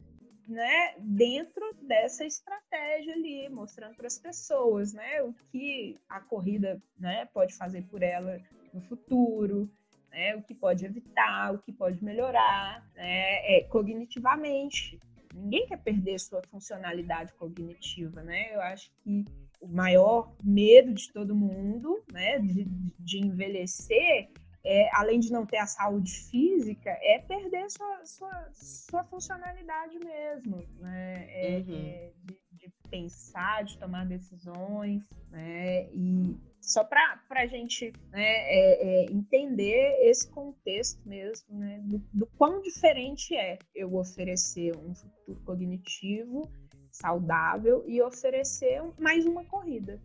né, 0.47 0.95
dentro 0.99 1.73
dessa 1.81 2.25
estratégia 2.25 3.13
ali, 3.13 3.49
mostrando 3.49 3.95
para 3.95 4.07
as 4.07 4.19
pessoas, 4.19 4.93
né, 4.93 5.21
o 5.21 5.33
que 5.33 5.97
a 6.07 6.19
corrida, 6.19 6.81
né, 6.99 7.25
pode 7.33 7.53
fazer 7.55 7.83
por 7.83 8.03
ela 8.03 8.41
no 8.73 8.81
futuro, 8.81 9.69
né, 10.11 10.35
o 10.35 10.43
que 10.43 10.53
pode 10.53 10.85
evitar, 10.85 11.53
o 11.53 11.59
que 11.59 11.71
pode 11.71 12.03
melhorar, 12.03 12.85
né, 12.93 13.57
é, 13.57 13.63
cognitivamente. 13.69 14.99
Ninguém 15.33 15.65
quer 15.65 15.77
perder 15.77 16.19
sua 16.19 16.41
funcionalidade 16.43 17.33
cognitiva, 17.33 18.21
né? 18.21 18.53
Eu 18.53 18.61
acho 18.61 18.91
que 19.03 19.25
o 19.59 19.67
maior 19.67 20.31
medo 20.43 20.93
de 20.93 21.11
todo 21.11 21.33
mundo, 21.33 22.03
né, 22.11 22.37
de, 22.37 22.65
de 22.99 23.17
envelhecer 23.17 24.29
é, 24.65 24.89
além 24.95 25.19
de 25.19 25.31
não 25.31 25.45
ter 25.45 25.57
a 25.57 25.67
saúde 25.67 26.11
física, 26.11 26.89
é 26.89 27.19
perder 27.19 27.69
sua, 27.69 28.05
sua, 28.05 28.49
sua 28.53 29.03
funcionalidade 29.03 29.99
mesmo, 29.99 30.65
né? 30.79 31.25
É, 31.29 31.57
uhum. 31.57 31.75
é 31.75 32.11
de, 32.23 32.41
de, 32.51 32.73
pensar, 32.89 33.63
de 33.63 33.77
tomar 33.77 34.05
decisões, 34.05 35.03
né? 35.29 35.89
E 35.91 36.37
só 36.61 36.83
para 36.83 37.19
a 37.31 37.45
gente 37.45 37.91
né, 38.09 38.23
é, 38.23 39.03
é, 39.03 39.11
entender 39.11 39.97
esse 40.07 40.29
contexto 40.29 41.05
mesmo, 41.05 41.59
né? 41.59 41.81
Do, 41.83 41.97
do 42.13 42.25
quão 42.37 42.61
diferente 42.61 43.35
é 43.35 43.59
eu 43.75 43.93
oferecer 43.95 44.77
um 44.77 44.95
futuro 44.95 45.41
cognitivo 45.43 46.49
saudável 46.89 47.83
e 47.87 48.01
oferecer 48.01 48.81
mais 48.97 49.25
uma 49.25 49.43
corrida. 49.43 49.99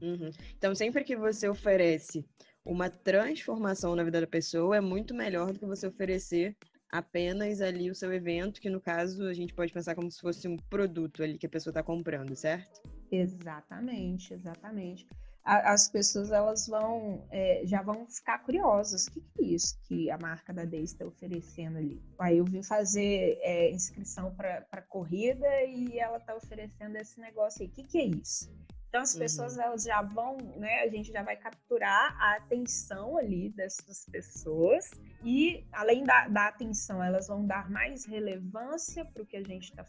Uhum. 0.00 0.30
Então, 0.56 0.74
sempre 0.74 1.02
que 1.02 1.16
você 1.16 1.48
oferece 1.48 2.24
uma 2.66 2.90
transformação 2.90 3.94
na 3.94 4.02
vida 4.02 4.20
da 4.20 4.26
pessoa 4.26 4.76
é 4.76 4.80
muito 4.80 5.14
melhor 5.14 5.52
do 5.52 5.58
que 5.58 5.64
você 5.64 5.86
oferecer 5.86 6.56
apenas 6.90 7.60
ali 7.60 7.90
o 7.90 7.94
seu 7.94 8.12
evento, 8.12 8.60
que 8.60 8.68
no 8.68 8.80
caso 8.80 9.24
a 9.24 9.32
gente 9.32 9.54
pode 9.54 9.72
pensar 9.72 9.94
como 9.94 10.10
se 10.10 10.20
fosse 10.20 10.48
um 10.48 10.56
produto 10.56 11.22
ali 11.22 11.38
que 11.38 11.46
a 11.46 11.48
pessoa 11.48 11.70
está 11.70 11.82
comprando, 11.82 12.34
certo? 12.34 12.82
Exatamente, 13.10 14.34
exatamente. 14.34 15.06
As 15.44 15.88
pessoas 15.88 16.32
elas 16.32 16.66
vão 16.66 17.24
é, 17.30 17.62
já 17.64 17.80
vão 17.80 18.04
ficar 18.08 18.40
curiosas. 18.40 19.06
O 19.06 19.12
que, 19.12 19.20
que, 19.20 19.44
é 19.44 19.46
isso 19.46 19.78
que 19.84 20.10
a 20.10 20.18
marca 20.18 20.52
da 20.52 20.64
Day 20.64 20.82
está 20.82 21.06
oferecendo 21.06 21.78
ali? 21.78 22.02
Aí 22.18 22.38
eu 22.38 22.44
vim 22.44 22.64
fazer 22.64 23.38
é, 23.42 23.70
inscrição 23.70 24.34
para 24.34 24.82
corrida 24.88 25.46
e 25.62 26.00
ela 26.00 26.16
está 26.16 26.34
oferecendo 26.34 26.96
esse 26.96 27.20
negócio 27.20 27.62
aí. 27.62 27.68
O 27.68 27.70
que, 27.70 27.84
que 27.84 27.98
é 27.98 28.06
isso? 28.06 28.50
Então 28.88 29.02
as 29.02 29.14
pessoas 29.14 29.56
uhum. 29.56 29.62
elas 29.62 29.82
já 29.82 30.00
vão, 30.02 30.36
né? 30.56 30.80
A 30.80 30.88
gente 30.88 31.12
já 31.12 31.22
vai 31.22 31.36
capturar 31.36 32.16
a 32.20 32.36
atenção 32.36 33.18
ali 33.18 33.50
dessas 33.50 34.06
pessoas 34.10 34.90
e 35.22 35.66
além 35.72 36.04
da, 36.04 36.28
da 36.28 36.48
atenção, 36.48 37.02
elas 37.02 37.28
vão 37.28 37.46
dar 37.46 37.70
mais 37.70 38.04
relevância 38.04 39.04
para 39.04 39.22
o 39.22 39.26
que 39.26 39.36
a 39.36 39.42
gente 39.42 39.70
está 39.70 39.84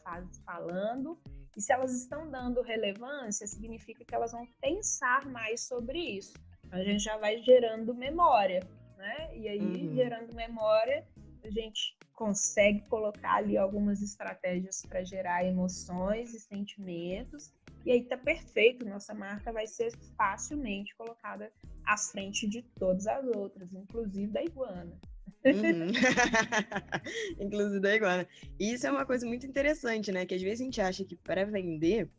falando. 0.45 1.17
E 1.55 1.61
se 1.61 1.73
elas 1.73 1.91
estão 1.93 2.29
dando 2.29 2.61
relevância, 2.61 3.47
significa 3.47 4.03
que 4.05 4.13
elas 4.13 4.31
vão 4.31 4.45
pensar 4.61 5.25
mais 5.25 5.61
sobre 5.67 5.99
isso. 5.99 6.33
A 6.71 6.83
gente 6.83 7.03
já 7.03 7.17
vai 7.17 7.41
gerando 7.43 7.95
memória, 7.95 8.61
né? 8.97 9.35
E 9.35 9.47
aí, 9.47 9.59
uhum. 9.59 9.95
gerando 9.95 10.33
memória, 10.33 11.07
a 11.43 11.49
gente 11.49 11.97
consegue 12.17 12.81
colocar 12.89 13.35
ali 13.35 13.55
algumas 13.57 14.01
estratégias 14.01 14.81
para 14.81 15.03
gerar 15.03 15.45
emoções 15.45 16.33
e 16.33 16.39
sentimentos 16.39 17.53
e 17.85 17.91
aí 17.91 18.03
tá 18.03 18.17
perfeito, 18.17 18.83
nossa 18.85 19.13
marca 19.13 19.53
vai 19.53 19.65
ser 19.65 19.93
facilmente 20.17 20.93
colocada 20.97 21.49
à 21.85 21.95
frente 21.95 22.45
de 22.45 22.61
todas 22.77 23.07
as 23.07 23.25
outras, 23.27 23.71
inclusive 23.71 24.27
da 24.27 24.43
iguana. 24.43 24.99
Uhum. 25.45 25.87
inclusive 27.39 27.79
da 27.79 27.95
iguana. 27.95 28.27
E 28.59 28.73
isso 28.73 28.85
é 28.87 28.91
uma 28.91 29.05
coisa 29.05 29.25
muito 29.25 29.45
interessante, 29.45 30.11
né? 30.11 30.25
Que 30.25 30.35
às 30.35 30.41
vezes 30.41 30.59
a 30.59 30.63
gente 30.65 30.81
acha 30.81 31.05
que 31.05 31.15
para 31.15 31.45
vender 31.45 32.09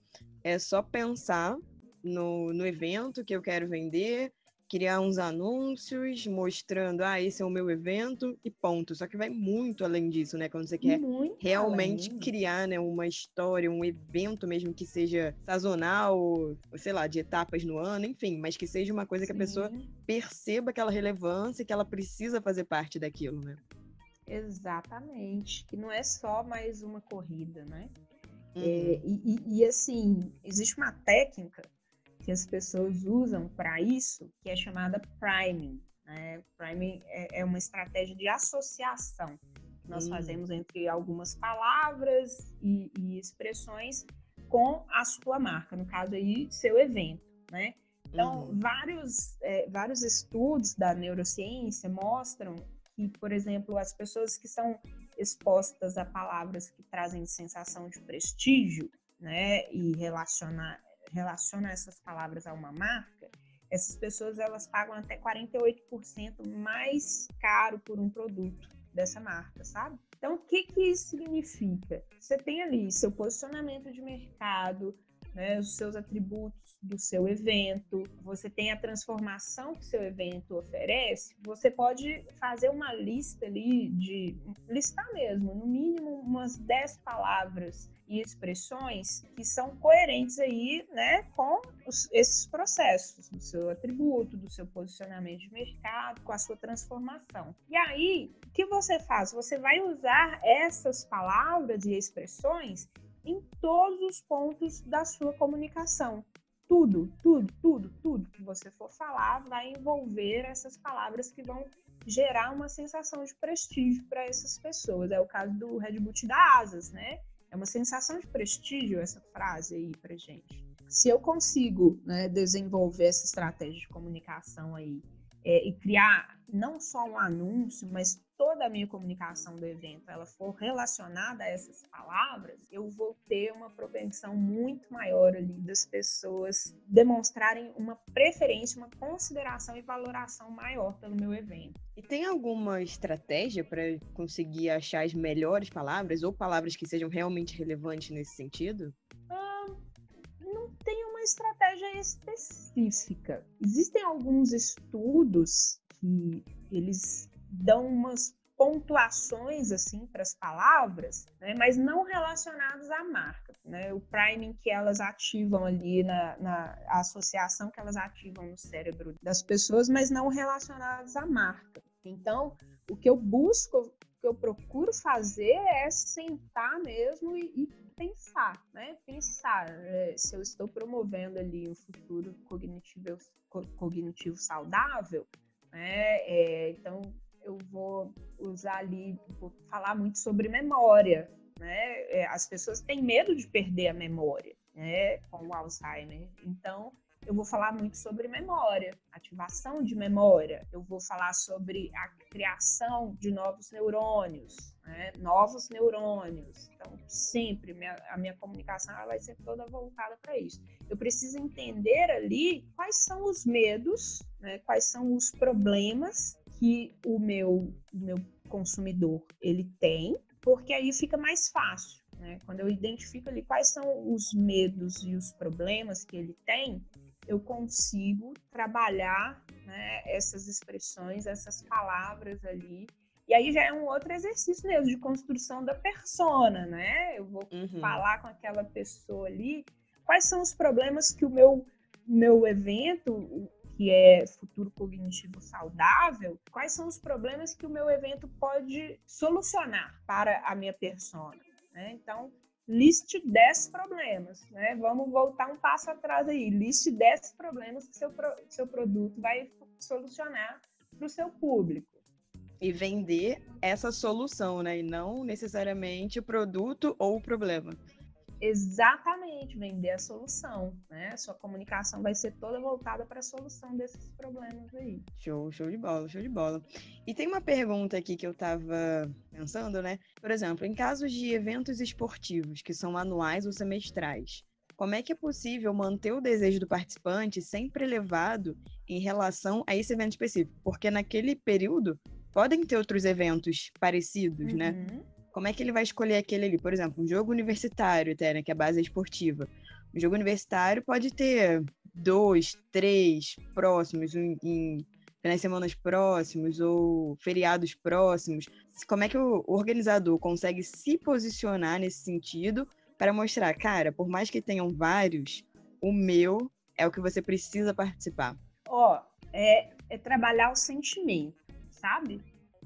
é 0.42 0.58
só 0.58 0.80
pensar 0.80 1.54
no, 2.02 2.52
no 2.54 2.64
evento 2.64 3.24
que 3.24 3.36
eu 3.36 3.42
quero 3.42 3.68
vender, 3.68 4.32
criar 4.68 5.00
uns 5.00 5.18
anúncios 5.18 6.26
mostrando, 6.26 7.02
ah, 7.02 7.20
esse 7.20 7.42
é 7.42 7.44
o 7.44 7.50
meu 7.50 7.70
evento 7.70 8.38
e 8.44 8.50
ponto. 8.50 8.94
Só 8.94 9.06
que 9.06 9.16
vai 9.16 9.30
muito 9.30 9.84
além 9.84 10.10
disso, 10.10 10.36
né? 10.36 10.48
Quando 10.48 10.68
você 10.68 10.76
quer 10.76 10.98
muito 10.98 11.38
realmente 11.40 12.10
além. 12.10 12.20
criar 12.20 12.68
né, 12.68 12.78
uma 12.78 13.06
história, 13.06 13.70
um 13.70 13.84
evento 13.84 14.46
mesmo 14.46 14.74
que 14.74 14.84
seja 14.84 15.34
sazonal, 15.46 16.18
ou, 16.18 16.58
sei 16.76 16.92
lá, 16.92 17.06
de 17.06 17.18
etapas 17.18 17.64
no 17.64 17.78
ano, 17.78 18.04
enfim, 18.04 18.36
mas 18.38 18.56
que 18.56 18.66
seja 18.66 18.92
uma 18.92 19.06
coisa 19.06 19.24
Sim. 19.24 19.32
que 19.32 19.36
a 19.36 19.38
pessoa 19.38 19.72
perceba 20.06 20.70
aquela 20.70 20.90
relevância 20.90 21.62
e 21.62 21.64
que 21.64 21.72
ela 21.72 21.84
precisa 21.84 22.42
fazer 22.42 22.64
parte 22.64 22.98
daquilo, 22.98 23.40
né? 23.40 23.56
Exatamente. 24.26 25.64
Que 25.66 25.76
não 25.76 25.90
é 25.90 26.02
só 26.02 26.42
mais 26.42 26.82
uma 26.82 27.00
corrida, 27.00 27.64
né? 27.64 27.88
É, 28.54 28.58
uhum. 28.58 28.64
É, 28.64 29.00
e, 29.04 29.22
e, 29.24 29.58
e 29.58 29.64
assim, 29.64 30.30
existe 30.44 30.76
uma 30.76 30.92
técnica 30.92 31.62
que 32.28 32.32
as 32.32 32.44
pessoas 32.44 33.06
usam 33.06 33.48
para 33.48 33.80
isso, 33.80 34.30
que 34.42 34.50
é 34.50 34.54
chamada 34.54 35.00
priming. 35.18 35.80
Né? 36.04 36.42
Priming 36.58 37.00
é, 37.06 37.40
é 37.40 37.42
uma 37.42 37.56
estratégia 37.56 38.14
de 38.14 38.28
associação 38.28 39.38
que 39.82 39.88
nós 39.88 40.06
hum. 40.06 40.10
fazemos 40.10 40.50
entre 40.50 40.86
algumas 40.86 41.34
palavras 41.34 42.54
e, 42.60 42.92
e, 42.98 43.18
expressões 43.18 44.04
com 44.46 44.84
a 44.90 45.06
sua 45.06 45.38
marca, 45.38 45.74
no 45.74 45.86
caso 45.86 46.14
aí, 46.14 46.46
seu 46.50 46.78
evento, 46.78 47.24
né? 47.50 47.72
Então, 48.12 48.42
uhum. 48.42 48.60
vários, 48.60 49.38
é, 49.40 49.66
vários 49.70 50.02
estudos 50.02 50.74
da 50.74 50.94
neurociência 50.94 51.88
mostram 51.88 52.56
que, 52.94 53.08
por 53.08 53.32
exemplo, 53.32 53.78
as 53.78 53.94
pessoas 53.94 54.36
que 54.36 54.48
são 54.48 54.78
expostas 55.16 55.96
a 55.96 56.04
palavras 56.04 56.68
que 56.68 56.82
trazem 56.82 57.24
sensação 57.24 57.88
de 57.88 57.98
prestígio, 58.00 58.90
né, 59.18 59.68
e 59.72 59.96
relacionar 59.96 60.78
relaciona 61.12 61.70
essas 61.70 62.00
palavras 62.00 62.46
a 62.46 62.52
uma 62.52 62.72
marca, 62.72 63.30
essas 63.70 63.96
pessoas 63.96 64.38
elas 64.38 64.66
pagam 64.66 64.94
até 64.94 65.18
48% 65.18 66.46
mais 66.46 67.28
caro 67.40 67.78
por 67.78 67.98
um 67.98 68.08
produto 68.08 68.68
dessa 68.94 69.20
marca, 69.20 69.64
sabe? 69.64 69.98
Então, 70.16 70.34
o 70.34 70.38
que, 70.38 70.64
que 70.64 70.90
isso 70.90 71.10
significa? 71.10 72.02
Você 72.18 72.36
tem 72.36 72.62
ali 72.62 72.90
seu 72.90 73.12
posicionamento 73.12 73.92
de 73.92 74.00
mercado, 74.00 74.98
né, 75.34 75.58
os 75.58 75.76
seus 75.76 75.94
atributos 75.96 76.76
do 76.82 76.98
seu 76.98 77.28
evento, 77.28 78.04
você 78.22 78.48
tem 78.48 78.70
a 78.70 78.76
transformação 78.76 79.74
que 79.74 79.84
seu 79.84 80.02
evento 80.02 80.56
oferece, 80.56 81.34
você 81.40 81.70
pode 81.70 82.24
fazer 82.38 82.70
uma 82.70 82.92
lista 82.94 83.46
ali 83.46 83.88
de 83.90 84.36
listar 84.68 85.06
mesmo, 85.12 85.54
no 85.54 85.66
mínimo 85.66 86.20
umas 86.20 86.56
10 86.56 86.98
palavras 86.98 87.90
e 88.08 88.20
expressões 88.20 89.22
que 89.36 89.44
são 89.44 89.76
coerentes 89.76 90.38
aí, 90.38 90.86
né, 90.92 91.24
com 91.36 91.60
os, 91.86 92.08
esses 92.10 92.46
processos 92.46 93.28
do 93.28 93.40
seu 93.40 93.68
atributo, 93.68 94.36
do 94.36 94.50
seu 94.50 94.66
posicionamento 94.66 95.40
de 95.40 95.52
mercado, 95.52 96.22
com 96.22 96.32
a 96.32 96.38
sua 96.38 96.56
transformação. 96.56 97.54
E 97.68 97.76
aí, 97.76 98.32
o 98.46 98.50
que 98.50 98.64
você 98.64 98.98
faz? 99.00 99.32
Você 99.32 99.58
vai 99.58 99.80
usar 99.80 100.40
essas 100.42 101.04
palavras 101.04 101.84
e 101.84 101.94
expressões 101.94 102.88
em 103.24 103.40
todos 103.60 104.00
os 104.00 104.20
pontos 104.20 104.80
da 104.82 105.04
sua 105.04 105.32
comunicação. 105.34 106.24
Tudo, 106.68 107.10
tudo, 107.22 107.52
tudo, 107.62 107.90
tudo 108.02 108.30
que 108.30 108.42
você 108.42 108.70
for 108.72 108.90
falar 108.90 109.40
vai 109.44 109.72
envolver 109.72 110.44
essas 110.44 110.76
palavras 110.76 111.30
que 111.30 111.42
vão 111.42 111.64
gerar 112.06 112.52
uma 112.52 112.68
sensação 112.68 113.24
de 113.24 113.34
prestígio 113.34 114.04
para 114.04 114.24
essas 114.24 114.58
pessoas. 114.58 115.10
É 115.10 115.20
o 115.20 115.26
caso 115.26 115.52
do 115.58 115.78
Red 115.78 115.98
Bull 115.98 116.12
da 116.24 116.58
Asas, 116.58 116.90
né? 116.90 117.20
É 117.50 117.56
uma 117.56 117.66
sensação 117.66 118.18
de 118.18 118.26
prestígio 118.26 119.00
essa 119.00 119.20
frase 119.32 119.74
aí 119.74 119.92
para 119.96 120.16
gente. 120.16 120.62
Se 120.88 121.08
eu 121.08 121.18
consigo 121.18 122.00
né, 122.04 122.28
desenvolver 122.28 123.06
essa 123.06 123.24
estratégia 123.24 123.80
de 123.80 123.88
comunicação 123.88 124.74
aí 124.74 125.02
é, 125.44 125.66
e 125.66 125.72
criar 125.72 126.38
não 126.48 126.80
só 126.80 127.04
um 127.04 127.18
anúncio, 127.18 127.88
mas 127.90 128.20
toda 128.38 128.66
a 128.66 128.70
minha 128.70 128.86
comunicação 128.86 129.56
do 129.56 129.66
evento 129.66 130.08
ela 130.08 130.24
for 130.24 130.52
relacionada 130.52 131.42
a 131.42 131.48
essas 131.48 131.82
palavras, 131.88 132.60
eu 132.70 132.88
vou 132.88 133.18
ter 133.28 133.52
uma 133.52 133.68
propensão 133.68 134.36
muito 134.36 134.90
maior 134.92 135.34
ali 135.36 135.60
das 135.60 135.84
pessoas 135.84 136.72
demonstrarem 136.86 137.72
uma 137.76 137.96
preferência, 138.14 138.78
uma 138.78 138.88
consideração 138.98 139.76
e 139.76 139.82
valoração 139.82 140.50
maior 140.52 140.96
pelo 141.00 141.16
meu 141.16 141.34
evento. 141.34 141.78
E 141.96 142.02
tem 142.02 142.24
alguma 142.24 142.80
estratégia 142.80 143.64
para 143.64 143.82
conseguir 144.14 144.70
achar 144.70 145.04
as 145.04 145.12
melhores 145.12 145.68
palavras 145.68 146.22
ou 146.22 146.32
palavras 146.32 146.76
que 146.76 146.86
sejam 146.86 147.08
realmente 147.08 147.58
relevantes 147.58 148.10
nesse 148.10 148.36
sentido? 148.36 148.94
Não 150.40 150.72
tem 150.84 151.04
uma 151.06 151.22
estratégia 151.22 151.98
específica. 151.98 153.44
Existem 153.60 154.02
alguns 154.04 154.52
estudos 154.52 155.80
que 156.00 156.44
eles 156.70 157.28
dão 157.50 157.86
umas 157.86 158.36
pontuações 158.58 159.70
assim 159.70 160.04
para 160.06 160.22
as 160.22 160.34
palavras, 160.34 161.24
né, 161.40 161.54
mas 161.56 161.76
não 161.76 162.02
relacionadas 162.02 162.90
à 162.90 163.04
marca. 163.04 163.54
Né? 163.64 163.94
O 163.94 164.00
priming 164.00 164.52
que 164.54 164.68
elas 164.68 165.00
ativam 165.00 165.64
ali 165.64 166.02
na, 166.02 166.36
na 166.38 166.78
associação 166.88 167.70
que 167.70 167.78
elas 167.78 167.96
ativam 167.96 168.46
no 168.46 168.58
cérebro 168.58 169.14
das 169.22 169.42
pessoas, 169.42 169.88
mas 169.88 170.10
não 170.10 170.26
relacionadas 170.28 171.14
à 171.14 171.24
marca. 171.24 171.80
Então, 172.04 172.56
o 172.90 172.96
que 172.96 173.08
eu 173.08 173.16
busco, 173.16 173.78
o 173.78 174.20
que 174.20 174.26
eu 174.26 174.34
procuro 174.34 174.92
fazer 174.92 175.54
é 175.54 175.90
sentar 175.90 176.80
mesmo 176.80 177.36
e, 177.36 177.52
e 177.54 177.66
pensar, 177.94 178.60
né? 178.72 178.96
Pensar 179.04 179.68
é, 179.68 180.14
se 180.16 180.34
eu 180.34 180.40
estou 180.40 180.66
promovendo 180.66 181.38
ali 181.38 181.68
um 181.68 181.74
futuro 181.74 182.32
cognitivo, 182.44 183.18
cognitivo 183.76 184.36
saudável, 184.36 185.26
né? 185.70 186.18
É, 186.22 186.70
então, 186.70 187.02
eu 187.48 187.58
vou 187.70 188.14
usar 188.38 188.76
ali, 188.76 189.18
vou 189.40 189.50
falar 189.70 189.94
muito 189.94 190.18
sobre 190.18 190.48
memória, 190.48 191.30
né? 191.58 192.02
É, 192.10 192.26
as 192.26 192.46
pessoas 192.46 192.80
têm 192.80 193.02
medo 193.02 193.34
de 193.34 193.48
perder 193.48 193.88
a 193.88 193.94
memória, 193.94 194.54
né? 194.74 195.18
Com 195.30 195.46
o 195.46 195.54
Alzheimer. 195.54 196.28
Então, 196.44 196.92
eu 197.26 197.34
vou 197.34 197.44
falar 197.44 197.72
muito 197.72 197.98
sobre 197.98 198.28
memória, 198.28 198.96
ativação 199.12 199.82
de 199.82 199.94
memória. 199.94 200.66
Eu 200.72 200.82
vou 200.82 201.00
falar 201.00 201.34
sobre 201.34 201.90
a 201.94 202.08
criação 202.30 203.14
de 203.18 203.30
novos 203.30 203.70
neurônios, 203.70 204.56
né? 204.84 205.12
novos 205.18 205.68
neurônios. 205.68 206.70
Então, 206.70 206.98
sempre 207.06 207.74
minha, 207.74 207.96
a 208.08 208.16
minha 208.16 208.34
comunicação 208.36 208.94
vai 209.06 209.18
ser 209.20 209.36
toda 209.44 209.66
voltada 209.66 210.16
para 210.22 210.38
isso. 210.38 210.62
Eu 210.88 210.96
preciso 210.96 211.38
entender 211.38 212.10
ali 212.10 212.66
quais 212.74 212.96
são 213.04 213.24
os 213.24 213.44
medos, 213.44 214.22
né? 214.40 214.60
quais 214.60 214.84
são 214.84 215.14
os 215.14 215.30
problemas 215.30 216.38
que 216.58 216.92
o 217.06 217.18
meu, 217.18 217.72
meu 217.92 218.16
consumidor 218.48 219.24
ele 219.40 219.70
tem, 219.78 220.18
porque 220.40 220.72
aí 220.72 220.92
fica 220.92 221.16
mais 221.16 221.48
fácil. 221.50 222.02
Né? 222.18 222.38
Quando 222.44 222.60
eu 222.60 222.68
identifico 222.68 223.28
ali 223.28 223.42
quais 223.42 223.72
são 223.72 224.12
os 224.12 224.32
medos 224.34 225.02
e 225.04 225.14
os 225.14 225.32
problemas 225.32 226.04
que 226.04 226.16
ele 226.16 226.36
tem, 226.44 226.84
eu 227.28 227.38
consigo 227.38 228.34
trabalhar 228.50 229.40
né, 229.64 230.02
essas 230.06 230.48
expressões, 230.48 231.26
essas 231.26 231.62
palavras 231.62 232.44
ali. 232.44 232.86
E 233.28 233.34
aí 233.34 233.52
já 233.52 233.62
é 233.62 233.72
um 233.72 233.84
outro 233.84 234.12
exercício 234.12 234.66
mesmo 234.66 234.86
de 234.86 234.96
construção 234.96 235.62
da 235.62 235.74
persona, 235.74 236.66
né? 236.66 237.18
Eu 237.18 237.26
vou 237.26 237.46
uhum. 237.52 237.80
falar 237.80 238.22
com 238.22 238.26
aquela 238.26 238.64
pessoa 238.64 239.28
ali 239.28 239.64
quais 240.04 240.24
são 240.24 240.40
os 240.40 240.54
problemas 240.54 241.12
que 241.12 241.26
o 241.26 241.30
meu, 241.30 241.66
meu 242.06 242.46
evento, 242.46 243.50
que 243.78 243.92
é 243.92 244.26
futuro 244.26 244.72
cognitivo 244.72 245.40
saudável, 245.40 246.36
quais 246.50 246.72
são 246.72 246.88
os 246.88 246.98
problemas 246.98 247.54
que 247.54 247.64
o 247.64 247.70
meu 247.70 247.88
evento 247.88 248.26
pode 248.40 248.98
solucionar 249.06 250.02
para 250.04 250.40
a 250.40 250.56
minha 250.56 250.72
persona. 250.72 251.38
Né? 251.72 251.92
Então, 251.92 252.32
liste 252.66 253.22
10 253.24 253.68
problemas, 253.68 254.44
né? 254.50 254.74
Vamos 254.74 255.08
voltar 255.12 255.48
um 255.48 255.56
passo 255.56 255.92
atrás 255.92 256.26
aí. 256.26 256.50
Liste 256.50 256.90
10 256.90 257.34
problemas 257.34 257.86
que 257.86 257.96
seu, 257.96 258.12
seu 258.48 258.66
produto 258.66 259.20
vai 259.20 259.48
solucionar 259.78 260.60
para 260.98 261.06
o 261.06 261.08
seu 261.08 261.30
público. 261.30 261.86
E 262.60 262.72
vender 262.72 263.40
essa 263.62 263.92
solução, 263.92 264.60
né? 264.60 264.78
E 264.78 264.82
não 264.82 265.22
necessariamente 265.22 266.18
o 266.18 266.22
produto 266.24 266.96
ou 266.98 267.18
o 267.18 267.22
problema. 267.22 267.70
Exatamente, 268.40 269.58
vender 269.58 269.90
a 269.90 269.98
solução, 269.98 270.72
né? 270.88 271.16
Sua 271.16 271.34
comunicação 271.34 272.02
vai 272.02 272.14
ser 272.14 272.32
toda 272.32 272.60
voltada 272.60 273.04
para 273.04 273.18
a 273.18 273.22
solução 273.22 273.76
desses 273.76 274.08
problemas 274.10 274.72
aí. 274.74 275.02
Show, 275.18 275.50
show 275.50 275.70
de 275.70 275.76
bola, 275.76 276.08
show 276.08 276.22
de 276.22 276.28
bola. 276.28 276.62
E 277.06 277.14
tem 277.14 277.26
uma 277.26 277.40
pergunta 277.40 277.96
aqui 277.96 278.16
que 278.16 278.26
eu 278.26 278.30
estava 278.30 279.10
pensando, 279.30 279.82
né? 279.82 279.98
Por 280.20 280.30
exemplo, 280.30 280.64
em 280.64 280.74
casos 280.74 281.12
de 281.12 281.32
eventos 281.32 281.80
esportivos 281.80 282.62
que 282.62 282.72
são 282.72 282.96
anuais 282.96 283.44
ou 283.44 283.52
semestrais, 283.52 284.44
como 284.76 284.94
é 284.94 285.02
que 285.02 285.12
é 285.12 285.16
possível 285.16 285.74
manter 285.74 286.12
o 286.12 286.20
desejo 286.20 286.60
do 286.60 286.68
participante 286.68 287.42
sempre 287.42 287.82
elevado 287.84 288.56
em 288.88 289.00
relação 289.00 289.64
a 289.66 289.74
esse 289.74 289.92
evento 289.92 290.12
específico? 290.12 290.56
Porque 290.62 290.88
naquele 290.88 291.34
período 291.34 291.98
podem 292.32 292.64
ter 292.64 292.76
outros 292.76 293.04
eventos 293.04 293.72
parecidos, 293.80 294.52
né? 294.52 294.70
uhum. 294.70 294.96
né? 294.98 295.17
Como 295.32 295.48
é 295.48 295.52
que 295.52 295.62
ele 295.62 295.72
vai 295.72 295.82
escolher 295.82 296.16
aquele 296.16 296.46
ali? 296.46 296.58
Por 296.58 296.72
exemplo, 296.72 297.02
um 297.02 297.06
jogo 297.06 297.32
universitário, 297.32 298.12
até, 298.12 298.34
né, 298.34 298.42
que 298.42 298.50
é 298.50 298.54
a 298.54 298.56
base 298.56 298.80
esportiva. 298.80 299.48
Um 299.94 300.00
jogo 300.00 300.14
universitário 300.14 300.82
pode 300.82 301.12
ter 301.12 301.64
dois, 301.94 302.56
três 302.70 303.36
próximos, 303.54 304.14
em, 304.14 304.36
em 304.42 304.86
finais 305.20 305.40
de 305.40 305.42
semanas 305.42 305.74
próximos 305.74 306.60
ou 306.60 307.16
feriados 307.16 307.74
próximos. 307.74 308.46
Como 308.86 309.04
é 309.04 309.08
que 309.08 309.18
o 309.18 309.44
organizador 309.46 310.18
consegue 310.18 310.62
se 310.62 310.96
posicionar 310.98 311.80
nesse 311.80 312.04
sentido 312.04 312.66
para 312.96 313.12
mostrar, 313.12 313.54
cara, 313.54 313.92
por 313.92 314.08
mais 314.08 314.30
que 314.30 314.42
tenham 314.42 314.70
vários, 314.70 315.44
o 315.80 315.92
meu 315.92 316.50
é 316.76 316.86
o 316.86 316.90
que 316.90 317.00
você 317.00 317.20
precisa 317.20 317.74
participar? 317.74 318.36
Ó, 318.68 318.96
oh, 318.96 319.26
é, 319.32 319.70
é 319.90 319.98
trabalhar 319.98 320.50
o 320.50 320.56
sentimento, 320.56 321.36
sabe? 321.70 322.20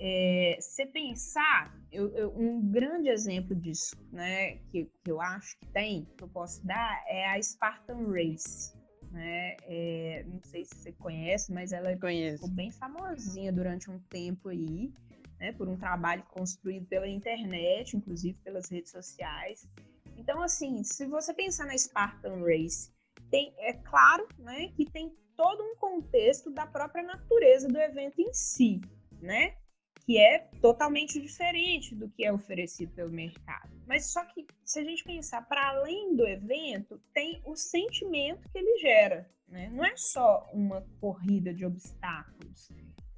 É, 0.05 0.57
se 0.61 0.85
pensar, 0.87 1.73
eu, 1.93 2.13
eu, 2.17 2.37
um 2.37 2.61
grande 2.73 3.09
exemplo 3.09 3.55
disso, 3.55 3.95
né, 4.11 4.57
que, 4.73 4.91
que 5.01 5.09
eu 5.09 5.21
acho 5.21 5.57
que 5.61 5.67
tem, 5.67 6.09
que 6.17 6.25
eu 6.25 6.29
posso 6.29 6.67
dar, 6.67 7.05
é 7.07 7.29
a 7.29 7.41
Spartan 7.41 8.09
Race. 8.09 8.77
Né? 9.13 9.57
É, 9.63 10.25
não 10.27 10.43
sei 10.43 10.65
se 10.65 10.75
você 10.75 10.93
conhece, 10.95 11.53
mas 11.53 11.71
ela 11.71 11.97
Conheço. 11.97 12.39
ficou 12.39 12.51
bem 12.51 12.73
famosinha 12.73 13.53
durante 13.53 13.93
um 13.93 14.01
tempo 14.11 14.49
aí, 14.49 14.93
né, 15.39 15.53
por 15.53 15.69
um 15.69 15.77
trabalho 15.77 16.25
construído 16.25 16.85
pela 16.87 17.07
internet, 17.07 17.97
inclusive 17.97 18.37
pelas 18.43 18.69
redes 18.69 18.91
sociais. 18.91 19.69
Então, 20.17 20.43
assim, 20.43 20.83
se 20.83 21.07
você 21.07 21.33
pensar 21.33 21.65
na 21.67 21.79
Spartan 21.79 22.41
Race, 22.41 22.91
tem, 23.31 23.55
é 23.59 23.73
claro 23.75 24.27
né, 24.37 24.67
que 24.75 24.85
tem 24.85 25.15
todo 25.37 25.63
um 25.63 25.77
contexto 25.77 26.51
da 26.51 26.67
própria 26.67 27.05
natureza 27.05 27.69
do 27.69 27.79
evento 27.79 28.21
em 28.21 28.35
si, 28.35 28.81
né? 29.21 29.62
Que 30.05 30.19
é 30.19 30.39
totalmente 30.61 31.21
diferente 31.21 31.95
do 31.95 32.09
que 32.09 32.25
é 32.25 32.33
oferecido 32.33 32.93
pelo 32.93 33.11
mercado. 33.11 33.71
Mas 33.87 34.13
só 34.13 34.25
que 34.25 34.47
se 34.65 34.81
a 34.81 34.85
gente 34.85 35.05
pensar 35.05 35.43
para 35.49 35.69
além 35.69 36.15
do 36.15 36.27
evento, 36.27 37.01
tem 37.13 37.41
o 37.45 37.55
sentimento 37.57 38.49
que 38.51 38.59
ele 38.59 38.79
gera, 38.79 39.31
né? 39.49 39.71
Não 39.71 39.85
é 39.85 39.97
só 39.97 40.49
uma 40.53 40.85
corrida 41.01 41.53
de 41.55 41.65
obstáculos, 41.65 42.69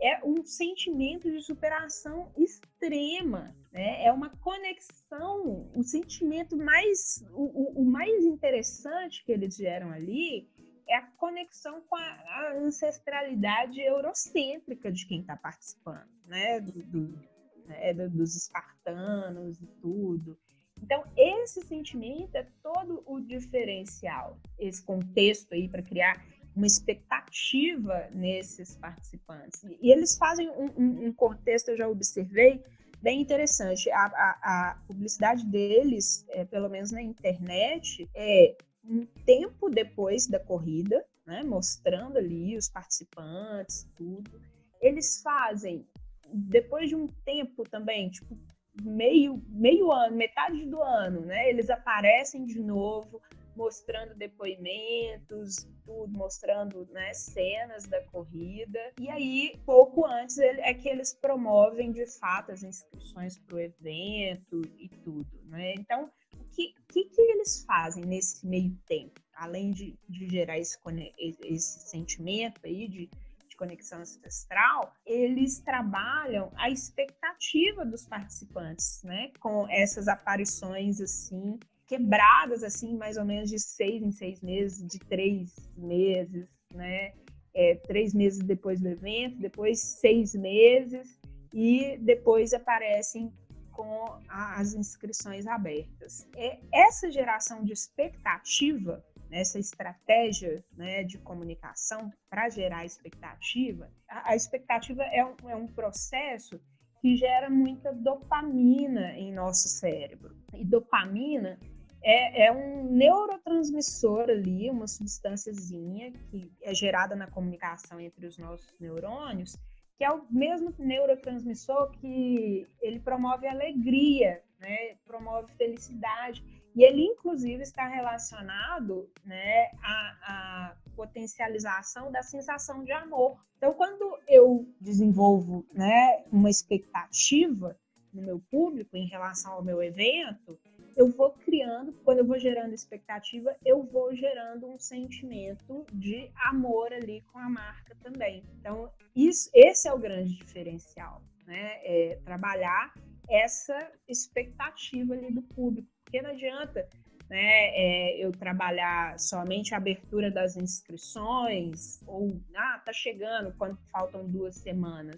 é 0.00 0.20
um 0.22 0.44
sentimento 0.44 1.30
de 1.30 1.42
superação 1.42 2.30
extrema, 2.36 3.56
né? 3.72 4.04
É 4.04 4.12
uma 4.12 4.28
conexão, 4.36 5.70
o 5.74 5.82
sentimento 5.82 6.56
mais, 6.56 7.24
o, 7.32 7.80
o 7.80 7.84
mais 7.84 8.24
interessante 8.24 9.24
que 9.24 9.32
eles 9.32 9.56
geram 9.56 9.90
ali 9.90 10.50
é 10.88 10.96
a 10.96 11.02
conexão 11.16 11.80
com 11.82 11.96
a, 11.96 12.52
ancestralidade 12.56 13.80
eurocêntrica 13.80 14.90
de 14.90 15.06
quem 15.06 15.20
está 15.20 15.36
participando, 15.36 16.08
né? 16.26 16.60
Do, 16.60 16.82
do, 16.84 17.18
né? 17.66 17.92
dos 17.92 18.36
espartanos 18.36 19.60
e 19.60 19.66
tudo. 19.80 20.38
Então, 20.82 21.04
esse 21.16 21.62
sentimento 21.62 22.34
é 22.36 22.46
todo 22.62 23.02
o 23.06 23.20
diferencial, 23.20 24.38
esse 24.58 24.84
contexto 24.84 25.54
aí 25.54 25.68
para 25.68 25.82
criar 25.82 26.22
uma 26.54 26.66
expectativa 26.66 28.08
nesses 28.12 28.76
participantes. 28.76 29.62
E 29.64 29.90
eles 29.90 30.16
fazem 30.16 30.48
um, 30.50 30.70
um, 30.76 31.06
um 31.06 31.12
contexto, 31.12 31.70
eu 31.70 31.76
já 31.76 31.88
observei, 31.88 32.62
bem 33.02 33.20
interessante. 33.20 33.90
A, 33.90 34.04
a, 34.06 34.70
a 34.70 34.74
publicidade 34.86 35.44
deles, 35.46 36.24
é, 36.28 36.44
pelo 36.44 36.68
menos 36.68 36.90
na 36.90 37.02
internet, 37.02 38.08
é 38.14 38.56
um 38.86 39.06
tempo 39.24 39.68
depois 39.70 40.26
da 40.26 40.38
corrida, 40.38 41.04
né, 41.26 41.42
mostrando 41.42 42.18
ali 42.18 42.56
os 42.56 42.68
participantes, 42.68 43.88
tudo. 43.96 44.40
Eles 44.80 45.22
fazem, 45.22 45.86
depois 46.32 46.88
de 46.88 46.96
um 46.96 47.06
tempo 47.24 47.62
também, 47.64 48.10
tipo, 48.10 48.38
meio, 48.82 49.42
meio 49.48 49.90
ano, 49.90 50.16
metade 50.16 50.66
do 50.66 50.82
ano, 50.82 51.20
né, 51.22 51.48
eles 51.48 51.70
aparecem 51.70 52.44
de 52.44 52.60
novo, 52.60 53.22
mostrando 53.56 54.14
depoimentos, 54.14 55.66
tudo, 55.84 56.12
mostrando 56.12 56.86
né, 56.90 57.12
cenas 57.14 57.84
da 57.84 58.02
corrida. 58.06 58.80
E 58.98 59.08
aí, 59.08 59.56
pouco 59.64 60.04
antes, 60.04 60.38
é 60.38 60.74
que 60.74 60.88
eles 60.88 61.14
promovem 61.14 61.92
de 61.92 62.06
fato 62.18 62.52
as 62.52 62.62
inscrições 62.62 63.38
para 63.38 63.56
o 63.56 63.60
evento 63.60 64.62
e 64.76 64.88
tudo. 64.88 65.30
Né? 65.44 65.74
Então, 65.74 66.10
que, 66.54 67.04
que, 67.04 67.20
eles 67.20 67.64
fazem 67.64 68.04
nesse 68.04 68.46
meio 68.46 68.76
tempo? 68.86 69.20
Além 69.34 69.72
de, 69.72 69.98
de 70.08 70.28
gerar 70.28 70.58
esse, 70.58 70.78
esse 71.18 71.88
sentimento 71.88 72.60
aí 72.64 72.88
de, 72.88 73.10
de 73.48 73.56
conexão 73.56 74.00
ancestral, 74.00 74.92
eles 75.04 75.60
trabalham 75.60 76.52
a 76.56 76.70
expectativa 76.70 77.84
dos 77.84 78.06
participantes, 78.06 79.02
né? 79.02 79.32
Com 79.40 79.68
essas 79.68 80.08
aparições 80.08 81.00
assim 81.00 81.58
quebradas, 81.86 82.62
assim, 82.62 82.96
mais 82.96 83.16
ou 83.16 83.24
menos 83.24 83.50
de 83.50 83.58
seis 83.58 84.02
em 84.02 84.10
seis 84.10 84.40
meses, 84.40 84.86
de 84.86 84.98
três 84.98 85.54
meses, 85.76 86.48
né? 86.72 87.12
É, 87.52 87.76
três 87.86 88.12
meses 88.14 88.40
depois 88.40 88.80
do 88.80 88.88
evento, 88.88 89.38
depois 89.38 89.80
seis 89.80 90.34
meses, 90.34 91.20
e 91.52 91.96
depois 91.98 92.52
aparecem 92.52 93.32
com 93.74 94.22
as 94.28 94.72
inscrições 94.74 95.46
abertas. 95.46 96.26
É, 96.36 96.58
essa 96.72 97.10
geração 97.10 97.62
de 97.64 97.72
expectativa, 97.72 99.04
né, 99.28 99.40
essa 99.40 99.58
estratégia 99.58 100.64
né, 100.76 101.02
de 101.02 101.18
comunicação 101.18 102.12
para 102.30 102.48
gerar 102.48 102.84
expectativa, 102.84 103.90
a, 104.08 104.30
a 104.32 104.36
expectativa 104.36 105.02
é 105.02 105.24
um, 105.24 105.50
é 105.50 105.56
um 105.56 105.66
processo 105.66 106.60
que 107.00 107.16
gera 107.16 107.50
muita 107.50 107.92
dopamina 107.92 109.12
em 109.12 109.32
nosso 109.32 109.68
cérebro. 109.68 110.34
E 110.54 110.64
dopamina 110.64 111.58
é, 112.02 112.46
é 112.46 112.52
um 112.52 112.84
neurotransmissor 112.92 114.30
ali, 114.30 114.70
uma 114.70 114.86
substânciazinha 114.86 116.12
que 116.30 116.50
é 116.62 116.74
gerada 116.74 117.16
na 117.16 117.26
comunicação 117.26 117.98
entre 117.98 118.26
os 118.26 118.38
nossos 118.38 118.74
neurônios, 118.78 119.56
que 119.96 120.04
é 120.04 120.10
o 120.10 120.26
mesmo 120.30 120.74
neurotransmissor 120.78 121.90
que 121.92 122.66
ele 122.80 123.00
promove 123.00 123.46
alegria, 123.46 124.42
né? 124.58 124.96
promove 125.04 125.52
felicidade. 125.54 126.44
E 126.74 126.82
ele, 126.82 127.02
inclusive, 127.02 127.62
está 127.62 127.86
relacionado 127.86 129.08
né, 129.24 129.70
à, 129.80 130.16
à, 130.22 130.76
potencialização 130.96 132.10
da 132.10 132.22
sensação 132.22 132.82
de 132.82 132.90
amor. 132.90 133.38
Então, 133.56 133.72
quando 133.74 134.18
eu 134.26 134.68
desenvolvo 134.80 135.64
né, 135.72 136.24
uma 136.32 136.50
expectativa 136.50 137.78
no 138.12 138.22
meu 138.22 138.40
público 138.50 138.96
em 138.96 139.06
relação 139.06 139.52
ao 139.52 139.64
meu 139.64 139.80
evento, 139.82 140.58
eu 140.96 141.08
vou 141.10 141.30
criando, 141.30 141.92
quando 142.04 142.18
eu 142.18 142.26
vou 142.26 142.38
gerando 142.38 142.74
expectativa, 142.74 143.56
eu 143.64 143.82
vou 143.82 144.14
gerando 144.14 144.66
um 144.66 144.78
sentimento 144.78 145.84
de 145.92 146.30
amor 146.36 146.92
ali 146.92 147.22
com 147.32 147.38
a 147.38 147.48
marca 147.48 147.96
também. 148.02 148.44
Então, 148.58 148.90
isso, 149.14 149.50
esse 149.54 149.88
é 149.88 149.92
o 149.92 149.98
grande 149.98 150.34
diferencial, 150.34 151.22
né? 151.46 151.80
É 151.84 152.18
trabalhar 152.24 152.92
essa 153.28 153.90
expectativa 154.08 155.14
ali 155.14 155.32
do 155.32 155.42
público, 155.42 155.88
porque 156.04 156.20
não 156.20 156.30
adianta 156.30 156.88
né, 157.28 157.70
é, 157.74 158.18
eu 158.18 158.30
trabalhar 158.32 159.18
somente 159.18 159.74
a 159.74 159.78
abertura 159.78 160.30
das 160.30 160.56
inscrições 160.56 162.02
ou 162.06 162.40
ah, 162.54 162.82
tá 162.84 162.92
chegando 162.92 163.54
quando 163.56 163.78
faltam 163.90 164.28
duas 164.28 164.56
semanas. 164.56 165.16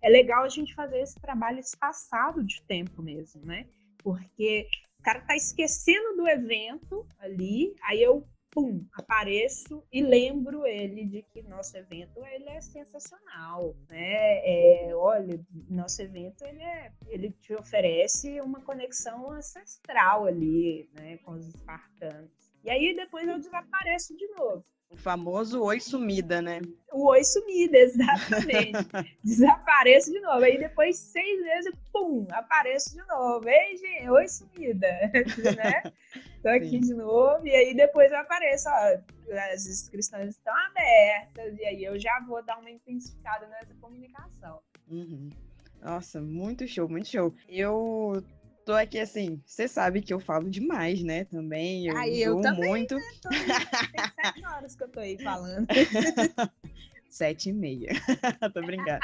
É 0.00 0.08
legal 0.08 0.44
a 0.44 0.48
gente 0.48 0.74
fazer 0.74 1.00
esse 1.00 1.20
trabalho 1.20 1.58
espaçado 1.58 2.44
de 2.44 2.62
tempo 2.62 3.02
mesmo, 3.02 3.44
né? 3.44 3.66
Porque 3.98 4.68
o 4.98 5.02
cara 5.02 5.20
tá 5.20 5.36
esquecendo 5.36 6.16
do 6.16 6.28
evento 6.28 7.06
ali, 7.18 7.74
aí 7.82 8.02
eu 8.02 8.26
pum, 8.50 8.84
apareço 8.94 9.84
e 9.92 10.02
lembro 10.02 10.66
ele 10.66 11.04
de 11.04 11.22
que 11.22 11.42
nosso 11.42 11.76
evento 11.76 12.24
ele 12.26 12.48
é 12.48 12.60
sensacional, 12.60 13.76
né? 13.88 14.88
É, 14.88 14.90
olha, 14.94 15.40
nosso 15.68 16.02
evento 16.02 16.44
ele, 16.44 16.62
é, 16.62 16.92
ele 17.06 17.30
te 17.30 17.54
oferece 17.54 18.40
uma 18.40 18.60
conexão 18.62 19.30
ancestral 19.30 20.26
ali, 20.26 20.90
né, 20.94 21.18
com 21.18 21.32
os 21.32 21.46
espartanos. 21.46 22.30
E 22.64 22.70
aí 22.70 22.94
depois 22.94 23.28
eu 23.28 23.38
desapareço 23.38 24.16
de 24.16 24.26
novo. 24.28 24.64
O 24.98 25.00
famoso 25.00 25.62
oi 25.62 25.78
sumida, 25.78 26.42
né? 26.42 26.60
O 26.92 27.06
oi 27.10 27.22
sumida, 27.22 27.78
exatamente. 27.78 28.72
Desapareço 29.22 30.10
de 30.10 30.20
novo. 30.20 30.44
Aí 30.44 30.58
depois, 30.58 30.98
seis 30.98 31.40
meses, 31.40 31.72
pum, 31.92 32.26
apareço 32.32 32.96
de 32.96 33.06
novo. 33.06 33.48
Ei, 33.48 33.76
gente, 33.76 34.10
oi 34.10 34.26
sumida, 34.26 34.88
né? 35.56 35.92
Tô 36.42 36.48
aqui 36.48 36.70
Sim. 36.70 36.80
de 36.80 36.94
novo. 36.94 37.46
E 37.46 37.54
aí 37.54 37.76
depois 37.76 38.10
eu 38.10 38.18
apareço, 38.18 38.68
ó, 38.68 39.32
as 39.52 39.66
inscrições 39.66 40.30
estão 40.30 40.52
abertas. 40.66 41.56
E 41.58 41.64
aí 41.64 41.84
eu 41.84 41.96
já 41.96 42.20
vou 42.26 42.44
dar 42.44 42.58
uma 42.58 42.70
intensificada 42.70 43.46
nessa 43.46 43.74
comunicação. 43.80 44.60
Uhum. 44.90 45.30
Nossa, 45.80 46.20
muito 46.20 46.66
show, 46.66 46.88
muito 46.88 47.06
show. 47.06 47.32
Eu 47.48 48.20
tô 48.68 48.74
aqui 48.74 48.98
assim, 48.98 49.40
você 49.46 49.66
sabe 49.66 50.02
que 50.02 50.12
eu 50.12 50.20
falo 50.20 50.50
demais, 50.50 51.02
né? 51.02 51.24
Também. 51.24 51.86
Eu, 51.86 51.96
Aí, 51.96 52.22
eu 52.22 52.38
também, 52.42 52.68
muito. 52.68 52.96
Né? 52.96 53.02
Tô, 53.22 53.28
tem 53.30 53.40
sete 53.40 54.46
horas 54.46 54.76
que 54.76 54.84
eu 54.84 54.88
tô 54.90 55.00
aí 55.00 55.16
falando. 55.16 55.66
sete 57.08 57.48
e 57.48 57.52
meia. 57.54 57.88
tô 58.52 58.60
brincando. 58.60 59.00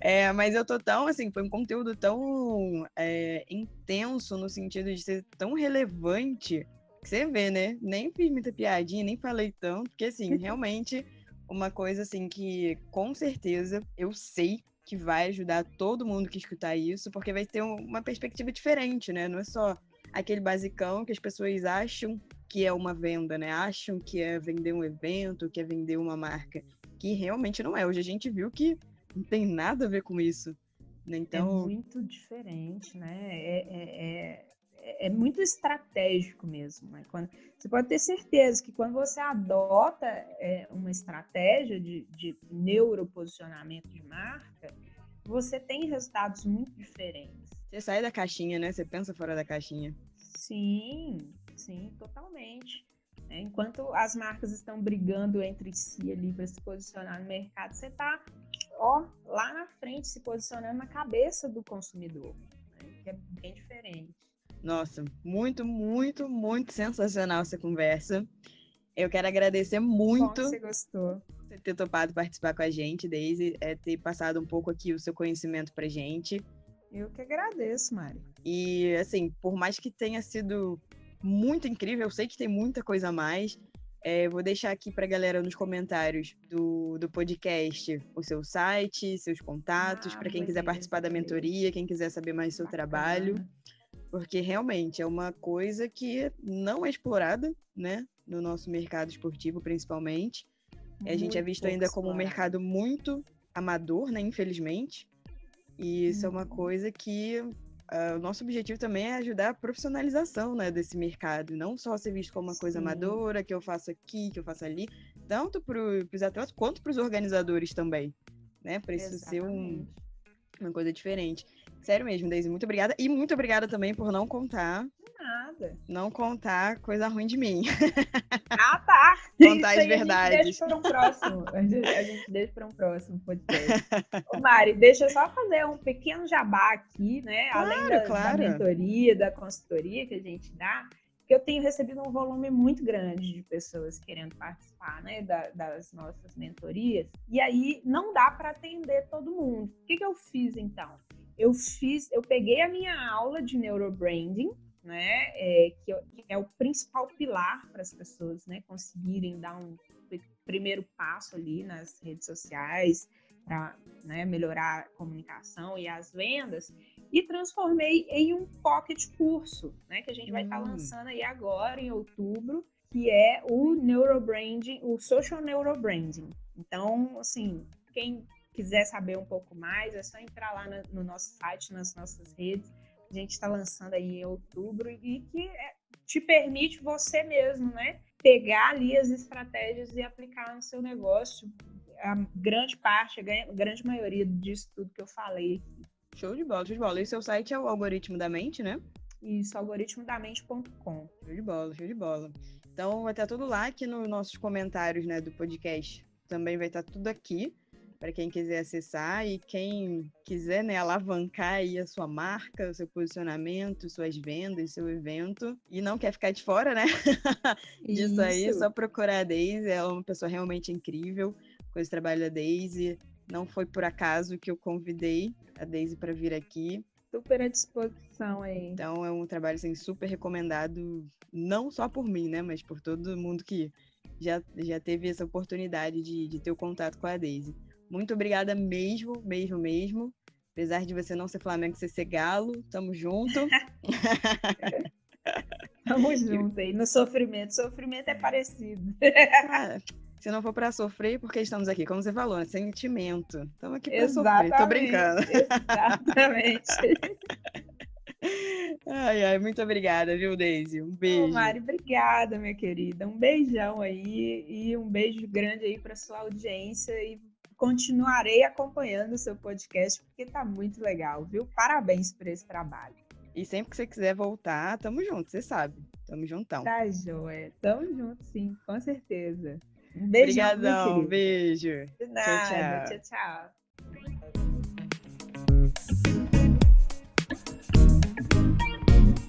É, 0.00 0.32
mas 0.32 0.54
eu 0.54 0.64
tô 0.64 0.78
tão, 0.78 1.06
assim, 1.06 1.30
foi 1.30 1.42
um 1.42 1.50
conteúdo 1.50 1.94
tão 1.94 2.88
é, 2.96 3.44
intenso 3.50 4.38
no 4.38 4.48
sentido 4.48 4.86
de 4.94 5.02
ser 5.02 5.22
tão 5.36 5.52
relevante 5.52 6.66
que 7.02 7.08
você 7.10 7.26
vê, 7.26 7.50
né? 7.50 7.76
Nem 7.82 8.10
fiz 8.10 8.30
muita 8.30 8.50
piadinha, 8.50 9.04
nem 9.04 9.18
falei 9.18 9.52
tanto, 9.60 9.90
porque, 9.90 10.06
assim, 10.06 10.34
realmente 10.40 11.04
uma 11.46 11.70
coisa, 11.70 12.02
assim, 12.02 12.26
que 12.26 12.78
com 12.90 13.12
certeza 13.12 13.82
eu 13.98 14.14
sei 14.14 14.62
que 14.88 14.96
vai 14.96 15.28
ajudar 15.28 15.64
todo 15.76 16.06
mundo 16.06 16.30
que 16.30 16.38
escutar 16.38 16.74
isso, 16.74 17.10
porque 17.10 17.30
vai 17.30 17.44
ter 17.44 17.60
uma 17.60 18.02
perspectiva 18.02 18.50
diferente, 18.50 19.12
né? 19.12 19.28
Não 19.28 19.38
é 19.38 19.44
só 19.44 19.76
aquele 20.14 20.40
basicão 20.40 21.04
que 21.04 21.12
as 21.12 21.18
pessoas 21.18 21.62
acham 21.66 22.18
que 22.48 22.64
é 22.64 22.72
uma 22.72 22.94
venda, 22.94 23.36
né? 23.36 23.52
Acham 23.52 24.00
que 24.00 24.22
é 24.22 24.40
vender 24.40 24.72
um 24.72 24.82
evento, 24.82 25.50
que 25.50 25.60
é 25.60 25.64
vender 25.64 25.98
uma 25.98 26.16
marca, 26.16 26.64
que 26.98 27.12
realmente 27.12 27.62
não 27.62 27.76
é. 27.76 27.86
Hoje 27.86 28.00
a 28.00 28.02
gente 28.02 28.30
viu 28.30 28.50
que 28.50 28.78
não 29.14 29.22
tem 29.22 29.44
nada 29.44 29.84
a 29.84 29.88
ver 29.90 30.02
com 30.02 30.18
isso. 30.18 30.56
Né? 31.06 31.18
Então... 31.18 31.46
É 31.46 31.64
muito 31.64 32.02
diferente, 32.02 32.96
né? 32.96 33.18
É, 33.30 33.58
é, 33.68 34.06
é, 34.06 34.47
é 34.98 35.10
muito 35.10 35.40
estratégico 35.40 36.46
mesmo. 36.46 36.90
Né? 36.90 37.04
Quando, 37.10 37.28
você 37.58 37.68
pode 37.68 37.88
ter 37.88 37.98
certeza 37.98 38.62
que 38.62 38.72
quando 38.72 38.94
você 38.94 39.20
adota 39.20 40.06
é, 40.06 40.66
uma 40.70 40.90
estratégia 40.90 41.80
de, 41.80 42.06
de 42.10 42.38
neuroposicionamento 42.50 43.88
de 43.88 44.02
marca, 44.02 44.74
você 45.24 45.60
tem 45.60 45.86
resultados 45.86 46.44
muito 46.44 46.72
diferentes. 46.72 47.50
Você 47.68 47.80
sai 47.80 48.00
da 48.00 48.10
caixinha, 48.10 48.58
né? 48.58 48.72
Você 48.72 48.84
pensa 48.84 49.12
fora 49.12 49.34
da 49.34 49.44
caixinha. 49.44 49.94
Sim, 50.16 51.18
sim, 51.54 51.92
totalmente. 51.98 52.86
É, 53.28 53.38
enquanto 53.38 53.92
as 53.94 54.16
marcas 54.16 54.52
estão 54.52 54.80
brigando 54.82 55.42
entre 55.42 55.74
si 55.74 56.10
ali 56.10 56.32
para 56.32 56.46
se 56.46 56.58
posicionar 56.62 57.20
no 57.20 57.28
mercado, 57.28 57.74
você 57.74 57.88
está 57.88 58.24
ó, 58.78 59.06
lá 59.26 59.52
na 59.52 59.66
frente 59.66 60.08
se 60.08 60.20
posicionando 60.20 60.78
na 60.78 60.86
cabeça 60.86 61.48
do 61.48 61.62
consumidor, 61.62 62.34
né? 62.82 63.00
que 63.02 63.10
é 63.10 63.12
bem 63.12 63.52
diferente. 63.52 64.14
Nossa, 64.62 65.04
muito, 65.24 65.64
muito, 65.64 66.28
muito 66.28 66.72
sensacional 66.72 67.42
essa 67.42 67.56
conversa. 67.58 68.26
Eu 68.96 69.08
quero 69.08 69.28
agradecer 69.28 69.78
muito. 69.78 70.42
Bom, 70.42 70.48
você 70.48 70.58
gostou. 70.58 71.22
Você 71.48 71.58
ter 71.58 71.74
topado 71.74 72.12
participar 72.12 72.52
com 72.54 72.62
a 72.62 72.70
gente, 72.70 73.08
Daisy, 73.08 73.56
é, 73.60 73.76
ter 73.76 73.96
passado 73.98 74.40
um 74.40 74.46
pouco 74.46 74.70
aqui 74.70 74.92
o 74.92 74.98
seu 74.98 75.14
conhecimento 75.14 75.72
pra 75.72 75.88
gente. 75.88 76.40
Eu 76.90 77.08
que 77.10 77.22
agradeço, 77.22 77.94
Mari. 77.94 78.20
E, 78.44 78.94
assim, 78.96 79.30
por 79.40 79.54
mais 79.54 79.78
que 79.78 79.90
tenha 79.90 80.20
sido 80.20 80.80
muito 81.22 81.68
incrível, 81.68 82.06
eu 82.06 82.10
sei 82.10 82.26
que 82.26 82.36
tem 82.36 82.48
muita 82.48 82.82
coisa 82.82 83.08
a 83.08 83.12
mais. 83.12 83.58
É, 84.04 84.28
vou 84.28 84.42
deixar 84.42 84.70
aqui 84.70 84.92
para 84.92 85.04
a 85.04 85.08
galera 85.08 85.42
nos 85.42 85.54
comentários 85.54 86.36
do, 86.48 86.98
do 86.98 87.10
podcast 87.10 88.00
o 88.14 88.22
seu 88.22 88.44
site, 88.44 89.18
seus 89.18 89.40
contatos, 89.40 90.14
ah, 90.14 90.18
para 90.18 90.30
quem 90.30 90.44
quiser 90.44 90.62
participar 90.62 91.00
da 91.00 91.10
mentoria, 91.10 91.72
quem 91.72 91.84
quiser 91.84 92.08
saber 92.10 92.32
mais 92.32 92.54
do 92.54 92.56
seu 92.56 92.64
Bacana. 92.64 92.88
trabalho. 92.88 93.48
Porque 94.10 94.40
realmente 94.40 95.02
é 95.02 95.06
uma 95.06 95.32
coisa 95.32 95.88
que 95.88 96.32
não 96.42 96.84
é 96.84 96.90
explorada, 96.90 97.54
né? 97.76 98.06
No 98.26 98.40
nosso 98.40 98.70
mercado 98.70 99.10
esportivo, 99.10 99.60
principalmente. 99.60 100.46
Muito 101.00 101.12
a 101.12 101.16
gente 101.16 101.38
é 101.38 101.42
visto 101.42 101.66
ainda 101.66 101.88
como 101.88 102.10
um 102.10 102.14
mercado 102.14 102.58
muito 102.58 103.24
amador, 103.54 104.10
né? 104.10 104.20
Infelizmente. 104.20 105.06
E 105.78 106.08
isso 106.08 106.26
é 106.26 106.28
uma 106.28 106.42
uhum. 106.42 106.48
coisa 106.48 106.90
que 106.90 107.40
uh, 107.40 108.16
o 108.16 108.18
nosso 108.18 108.42
objetivo 108.42 108.78
também 108.78 109.06
é 109.06 109.14
ajudar 109.14 109.50
a 109.50 109.54
profissionalização 109.54 110.54
né, 110.54 110.70
desse 110.70 110.96
mercado, 110.96 111.56
não 111.56 111.76
só 111.76 111.96
ser 111.96 112.12
visto 112.12 112.32
como 112.32 112.48
uma 112.48 112.54
Sim. 112.54 112.60
coisa 112.60 112.78
amadora, 112.80 113.44
que 113.44 113.54
eu 113.54 113.60
faço 113.60 113.90
aqui, 113.90 114.30
que 114.30 114.40
eu 114.40 114.44
faço 114.44 114.64
ali, 114.64 114.88
tanto 115.28 115.60
para 115.60 115.80
os 115.80 116.22
atletas 116.22 116.52
quanto 116.52 116.82
para 116.82 116.90
os 116.90 116.98
organizadores 116.98 117.72
também, 117.72 118.12
né? 118.62 118.80
Para 118.80 118.94
isso 118.94 119.18
ser 119.18 119.42
um, 119.42 119.86
uma 120.60 120.72
coisa 120.72 120.92
diferente. 120.92 121.46
Sério 121.82 122.04
mesmo, 122.04 122.28
Deise, 122.28 122.48
muito 122.48 122.64
obrigada. 122.64 122.94
E 122.98 123.08
muito 123.08 123.34
obrigada 123.34 123.68
também 123.68 123.94
por 123.94 124.12
não 124.12 124.26
contar 124.26 124.86
nada. 125.28 125.76
Não 125.88 126.10
contar 126.10 126.78
coisa 126.80 127.08
ruim 127.08 127.26
de 127.26 127.36
mim. 127.36 127.62
Ah, 128.50 128.78
tá. 128.80 129.14
Contar 129.38 129.78
as 129.78 129.86
verdades. 129.86 130.40
A 130.40 130.42
gente 130.42 130.44
deixa 130.44 130.66
para 130.66 130.76
um 130.76 130.82
próximo. 130.82 131.44
A 131.52 131.62
gente 131.62 132.30
deixa 132.30 132.52
para 132.52 132.66
um 132.66 132.72
próximo 132.72 133.20
podcast. 133.20 133.84
Ô, 134.34 134.40
Mari, 134.40 134.72
deixa 134.72 135.04
eu 135.04 135.10
só 135.10 135.28
fazer 135.28 135.64
um 135.66 135.76
pequeno 135.76 136.26
jabá 136.26 136.72
aqui, 136.72 137.22
né? 137.22 137.50
Claro, 137.52 137.70
Além 137.70 137.88
da, 137.88 138.00
claro. 138.06 138.38
da 138.38 138.48
mentoria, 138.48 139.16
da 139.16 139.30
consultoria 139.30 140.06
que 140.06 140.14
a 140.14 140.20
gente 140.20 140.50
dá 140.54 140.88
que 141.28 141.34
eu 141.34 141.40
tenho 141.40 141.62
recebido 141.62 142.00
um 142.00 142.10
volume 142.10 142.48
muito 142.48 142.82
grande 142.82 143.34
de 143.34 143.42
pessoas 143.42 144.00
querendo 144.00 144.34
participar 144.36 145.02
né, 145.02 145.20
da, 145.20 145.50
das 145.50 145.92
nossas 145.92 146.34
mentorias, 146.34 147.06
e 147.28 147.38
aí 147.38 147.82
não 147.84 148.14
dá 148.14 148.30
para 148.30 148.50
atender 148.50 149.06
todo 149.10 149.30
mundo. 149.30 149.70
O 149.82 149.84
que, 149.84 149.98
que 149.98 150.04
eu 150.04 150.14
fiz 150.14 150.56
então? 150.56 150.98
Eu 151.36 151.52
fiz, 151.52 152.10
eu 152.12 152.22
peguei 152.22 152.62
a 152.62 152.68
minha 152.68 152.98
aula 153.10 153.42
de 153.42 153.58
neurobranding, 153.58 154.50
né? 154.82 155.26
É, 155.34 155.74
que, 155.84 155.94
é 156.30 156.38
o 156.38 156.44
principal 156.56 157.06
pilar 157.06 157.70
para 157.70 157.82
as 157.82 157.92
pessoas, 157.92 158.46
né? 158.46 158.62
Conseguirem 158.66 159.38
dar 159.38 159.60
um 159.60 159.76
primeiro 160.46 160.82
passo 160.96 161.36
ali 161.36 161.62
nas 161.62 162.00
redes 162.02 162.24
sociais 162.24 163.06
para 163.44 163.76
né, 164.02 164.24
melhorar 164.24 164.80
a 164.80 164.88
comunicação 164.96 165.76
e 165.76 165.86
as 165.86 166.10
vendas 166.10 166.72
e 167.12 167.22
transformei 167.22 168.06
em 168.10 168.34
um 168.34 168.46
pocket 168.62 169.06
curso, 169.16 169.74
né? 169.88 170.02
Que 170.02 170.10
a 170.10 170.14
gente 170.14 170.30
vai 170.30 170.44
estar 170.44 170.56
tá 170.56 170.62
hum. 170.62 170.68
lançando 170.68 171.08
aí 171.08 171.22
agora 171.22 171.80
em 171.80 171.90
outubro, 171.90 172.66
que 172.90 173.10
é 173.10 173.42
o 173.50 173.74
neurobranding, 173.74 174.80
o 174.82 174.98
social 174.98 175.40
neurobranding. 175.40 176.30
Então, 176.56 177.18
assim, 177.18 177.66
quem 177.92 178.26
quiser 178.52 178.84
saber 178.84 179.16
um 179.16 179.24
pouco 179.24 179.54
mais, 179.54 179.94
é 179.94 180.02
só 180.02 180.18
entrar 180.18 180.52
lá 180.52 180.66
no, 180.66 180.82
no 181.00 181.04
nosso 181.04 181.36
site, 181.36 181.72
nas 181.72 181.94
nossas 181.94 182.32
redes 182.32 182.72
a 183.10 183.14
gente 183.14 183.30
está 183.30 183.46
lançando 183.46 183.94
aí 183.94 184.20
em 184.20 184.24
outubro 184.24 184.90
e 184.90 185.20
que 185.20 185.48
é, 185.48 185.74
te 186.06 186.20
permite 186.20 186.82
você 186.82 187.22
mesmo, 187.22 187.72
né, 187.72 188.00
pegar 188.22 188.70
ali 188.70 188.96
as 188.96 189.10
estratégias 189.10 189.94
e 189.94 190.02
aplicar 190.02 190.54
no 190.54 190.62
seu 190.62 190.82
negócio. 190.82 191.50
A 192.00 192.14
grande 192.36 192.76
parte, 192.76 193.20
a 193.20 193.52
grande 193.52 193.84
maioria 193.84 194.24
disso 194.24 194.70
tudo 194.74 194.92
que 194.92 195.02
eu 195.02 195.06
falei 195.06 195.56
aqui. 195.56 195.87
Show 196.18 196.34
de 196.34 196.42
bola, 196.42 196.66
show 196.66 196.74
de 196.74 196.80
bola. 196.80 197.00
E 197.00 197.06
seu 197.06 197.22
site 197.22 197.54
é 197.54 197.58
o 197.60 197.68
Algoritmo 197.68 198.18
da 198.18 198.28
Mente, 198.28 198.60
né? 198.60 198.80
Isso, 199.22 199.56
algoritmodamente.com. 199.56 201.08
Show 201.24 201.32
de 201.32 201.40
bola, 201.40 201.72
show 201.72 201.86
de 201.86 201.94
bola. 201.94 202.32
Então 202.72 203.04
vai 203.04 203.12
estar 203.12 203.28
tudo 203.28 203.46
lá 203.46 203.66
aqui 203.66 203.86
nos 203.86 204.08
nossos 204.08 204.36
comentários, 204.36 205.06
né, 205.06 205.20
do 205.20 205.30
podcast. 205.30 206.04
Também 206.26 206.58
vai 206.58 206.66
estar 206.66 206.82
tudo 206.82 207.06
aqui 207.06 207.54
para 208.00 208.10
quem 208.10 208.28
quiser 208.28 208.58
acessar 208.58 209.24
e 209.28 209.38
quem 209.38 210.10
quiser 210.24 210.64
né, 210.64 210.76
alavancar 210.76 211.54
aí 211.54 211.78
a 211.78 211.86
sua 211.86 212.08
marca, 212.08 212.68
o 212.68 212.74
seu 212.74 212.88
posicionamento, 212.88 213.88
suas 213.88 214.16
vendas, 214.16 214.72
seu 214.72 214.88
evento 214.88 215.56
e 215.70 215.80
não 215.80 215.96
quer 215.96 216.10
ficar 216.10 216.32
de 216.32 216.42
fora, 216.42 216.74
né? 216.74 216.86
Disso 217.86 218.14
Isso. 218.14 218.20
aí, 218.20 218.44
é 218.44 218.52
só 218.52 218.68
procurar 218.68 219.20
a 219.20 219.24
Daisy, 219.24 219.68
ela 219.68 219.90
é 219.90 219.92
uma 219.92 220.02
pessoa 220.02 220.28
realmente 220.28 220.72
incrível 220.72 221.32
com 221.72 221.78
esse 221.78 221.90
trabalho 221.90 222.22
da 222.22 222.28
Daisy. 222.28 222.98
Não 223.30 223.46
foi 223.46 223.66
por 223.66 223.84
acaso 223.84 224.38
que 224.38 224.50
eu 224.50 224.56
convidei 224.56 225.34
a 225.58 225.64
Daisy 225.64 225.96
para 225.96 226.12
vir 226.12 226.32
aqui. 226.32 226.84
Super 227.10 227.42
à 227.42 227.48
disposição 227.48 228.42
aí. 228.42 228.70
Então 228.72 229.04
é 229.04 229.10
um 229.10 229.26
trabalho 229.26 229.56
assim, 229.56 229.74
super 229.74 230.06
recomendado, 230.06 231.06
não 231.32 231.70
só 231.70 231.88
por 231.88 232.04
mim, 232.04 232.28
né? 232.28 232.42
Mas 232.42 232.62
por 232.62 232.80
todo 232.80 233.16
mundo 233.16 233.44
que 233.44 233.70
já, 234.20 234.42
já 234.56 234.80
teve 234.80 235.08
essa 235.08 235.24
oportunidade 235.24 236.02
de, 236.02 236.28
de 236.28 236.40
ter 236.40 236.50
o 236.50 236.56
contato 236.56 236.98
com 236.98 237.06
a 237.06 237.16
Daisy. 237.16 237.54
Muito 237.90 238.12
obrigada 238.14 238.54
mesmo, 238.54 239.22
mesmo, 239.24 239.58
mesmo. 239.58 240.12
Apesar 240.52 240.84
de 240.84 240.92
você 240.92 241.14
não 241.14 241.28
ser 241.28 241.40
Flamengo, 241.40 241.76
você 241.76 241.88
ser 241.88 242.04
Galo, 242.04 242.62
tamo 242.64 242.92
junto. 242.92 243.48
tamo 245.86 246.14
junto 246.16 246.58
aí, 246.60 246.72
no 246.72 246.86
sofrimento. 246.86 247.54
Sofrimento 247.54 248.08
é 248.08 248.14
parecido. 248.14 248.94
Se 250.20 250.30
não 250.30 250.42
for 250.42 250.52
para 250.52 250.72
sofrer, 250.72 251.18
porque 251.20 251.40
estamos 251.40 251.68
aqui, 251.68 251.86
como 251.86 252.02
você 252.02 252.12
falou, 252.12 252.38
né? 252.38 252.44
sentimento. 252.44 253.38
Estamos 253.54 253.76
aqui 253.76 253.90
para 253.90 254.08
sofrer. 254.08 254.56
Tô 254.56 254.66
brincando. 254.66 255.20
Exatamente. 255.22 256.66
Ai, 258.84 259.24
ai, 259.24 259.38
muito 259.38 259.62
obrigada, 259.62 260.16
viu, 260.16 260.36
Deise? 260.36 260.82
Um 260.82 260.90
beijo. 260.90 261.26
Ô, 261.26 261.28
Mari, 261.28 261.60
obrigada, 261.60 262.36
minha 262.36 262.54
querida. 262.54 263.06
Um 263.06 263.16
beijão 263.16 263.80
aí 263.80 264.44
e 264.48 264.76
um 264.76 264.88
beijo 264.88 265.26
grande 265.28 265.64
aí 265.64 265.78
para 265.78 265.94
sua 265.94 266.18
audiência 266.18 266.92
e 266.92 267.20
continuarei 267.56 268.42
acompanhando 268.42 269.12
o 269.12 269.18
seu 269.18 269.36
podcast, 269.36 270.02
porque 270.02 270.26
tá 270.26 270.44
muito 270.44 270.80
legal, 270.80 271.24
viu? 271.24 271.46
Parabéns 271.54 272.12
por 272.12 272.26
esse 272.26 272.44
trabalho. 272.44 272.96
E 273.36 273.44
sempre 273.44 273.70
que 273.70 273.76
você 273.76 273.86
quiser 273.86 274.14
voltar, 274.14 274.78
tamo 274.78 275.04
junto, 275.04 275.30
você 275.30 275.40
sabe. 275.40 275.80
Tamo 276.06 276.26
juntão. 276.26 276.64
Tá, 276.64 276.90
Joé. 276.90 277.52
Tamo 277.60 277.86
junto, 277.94 278.24
sim, 278.24 278.56
com 278.66 278.80
certeza. 278.80 279.60
Um 279.96 280.08
beijo. 280.08 280.30
Obrigadão, 280.30 281.04
beijo. 281.06 281.86
De 281.98 282.06
nada. 282.06 282.84
tchau. 282.84 283.00
tchau. 283.00 283.00
tchau, 283.00 284.30
tchau. 284.32 284.47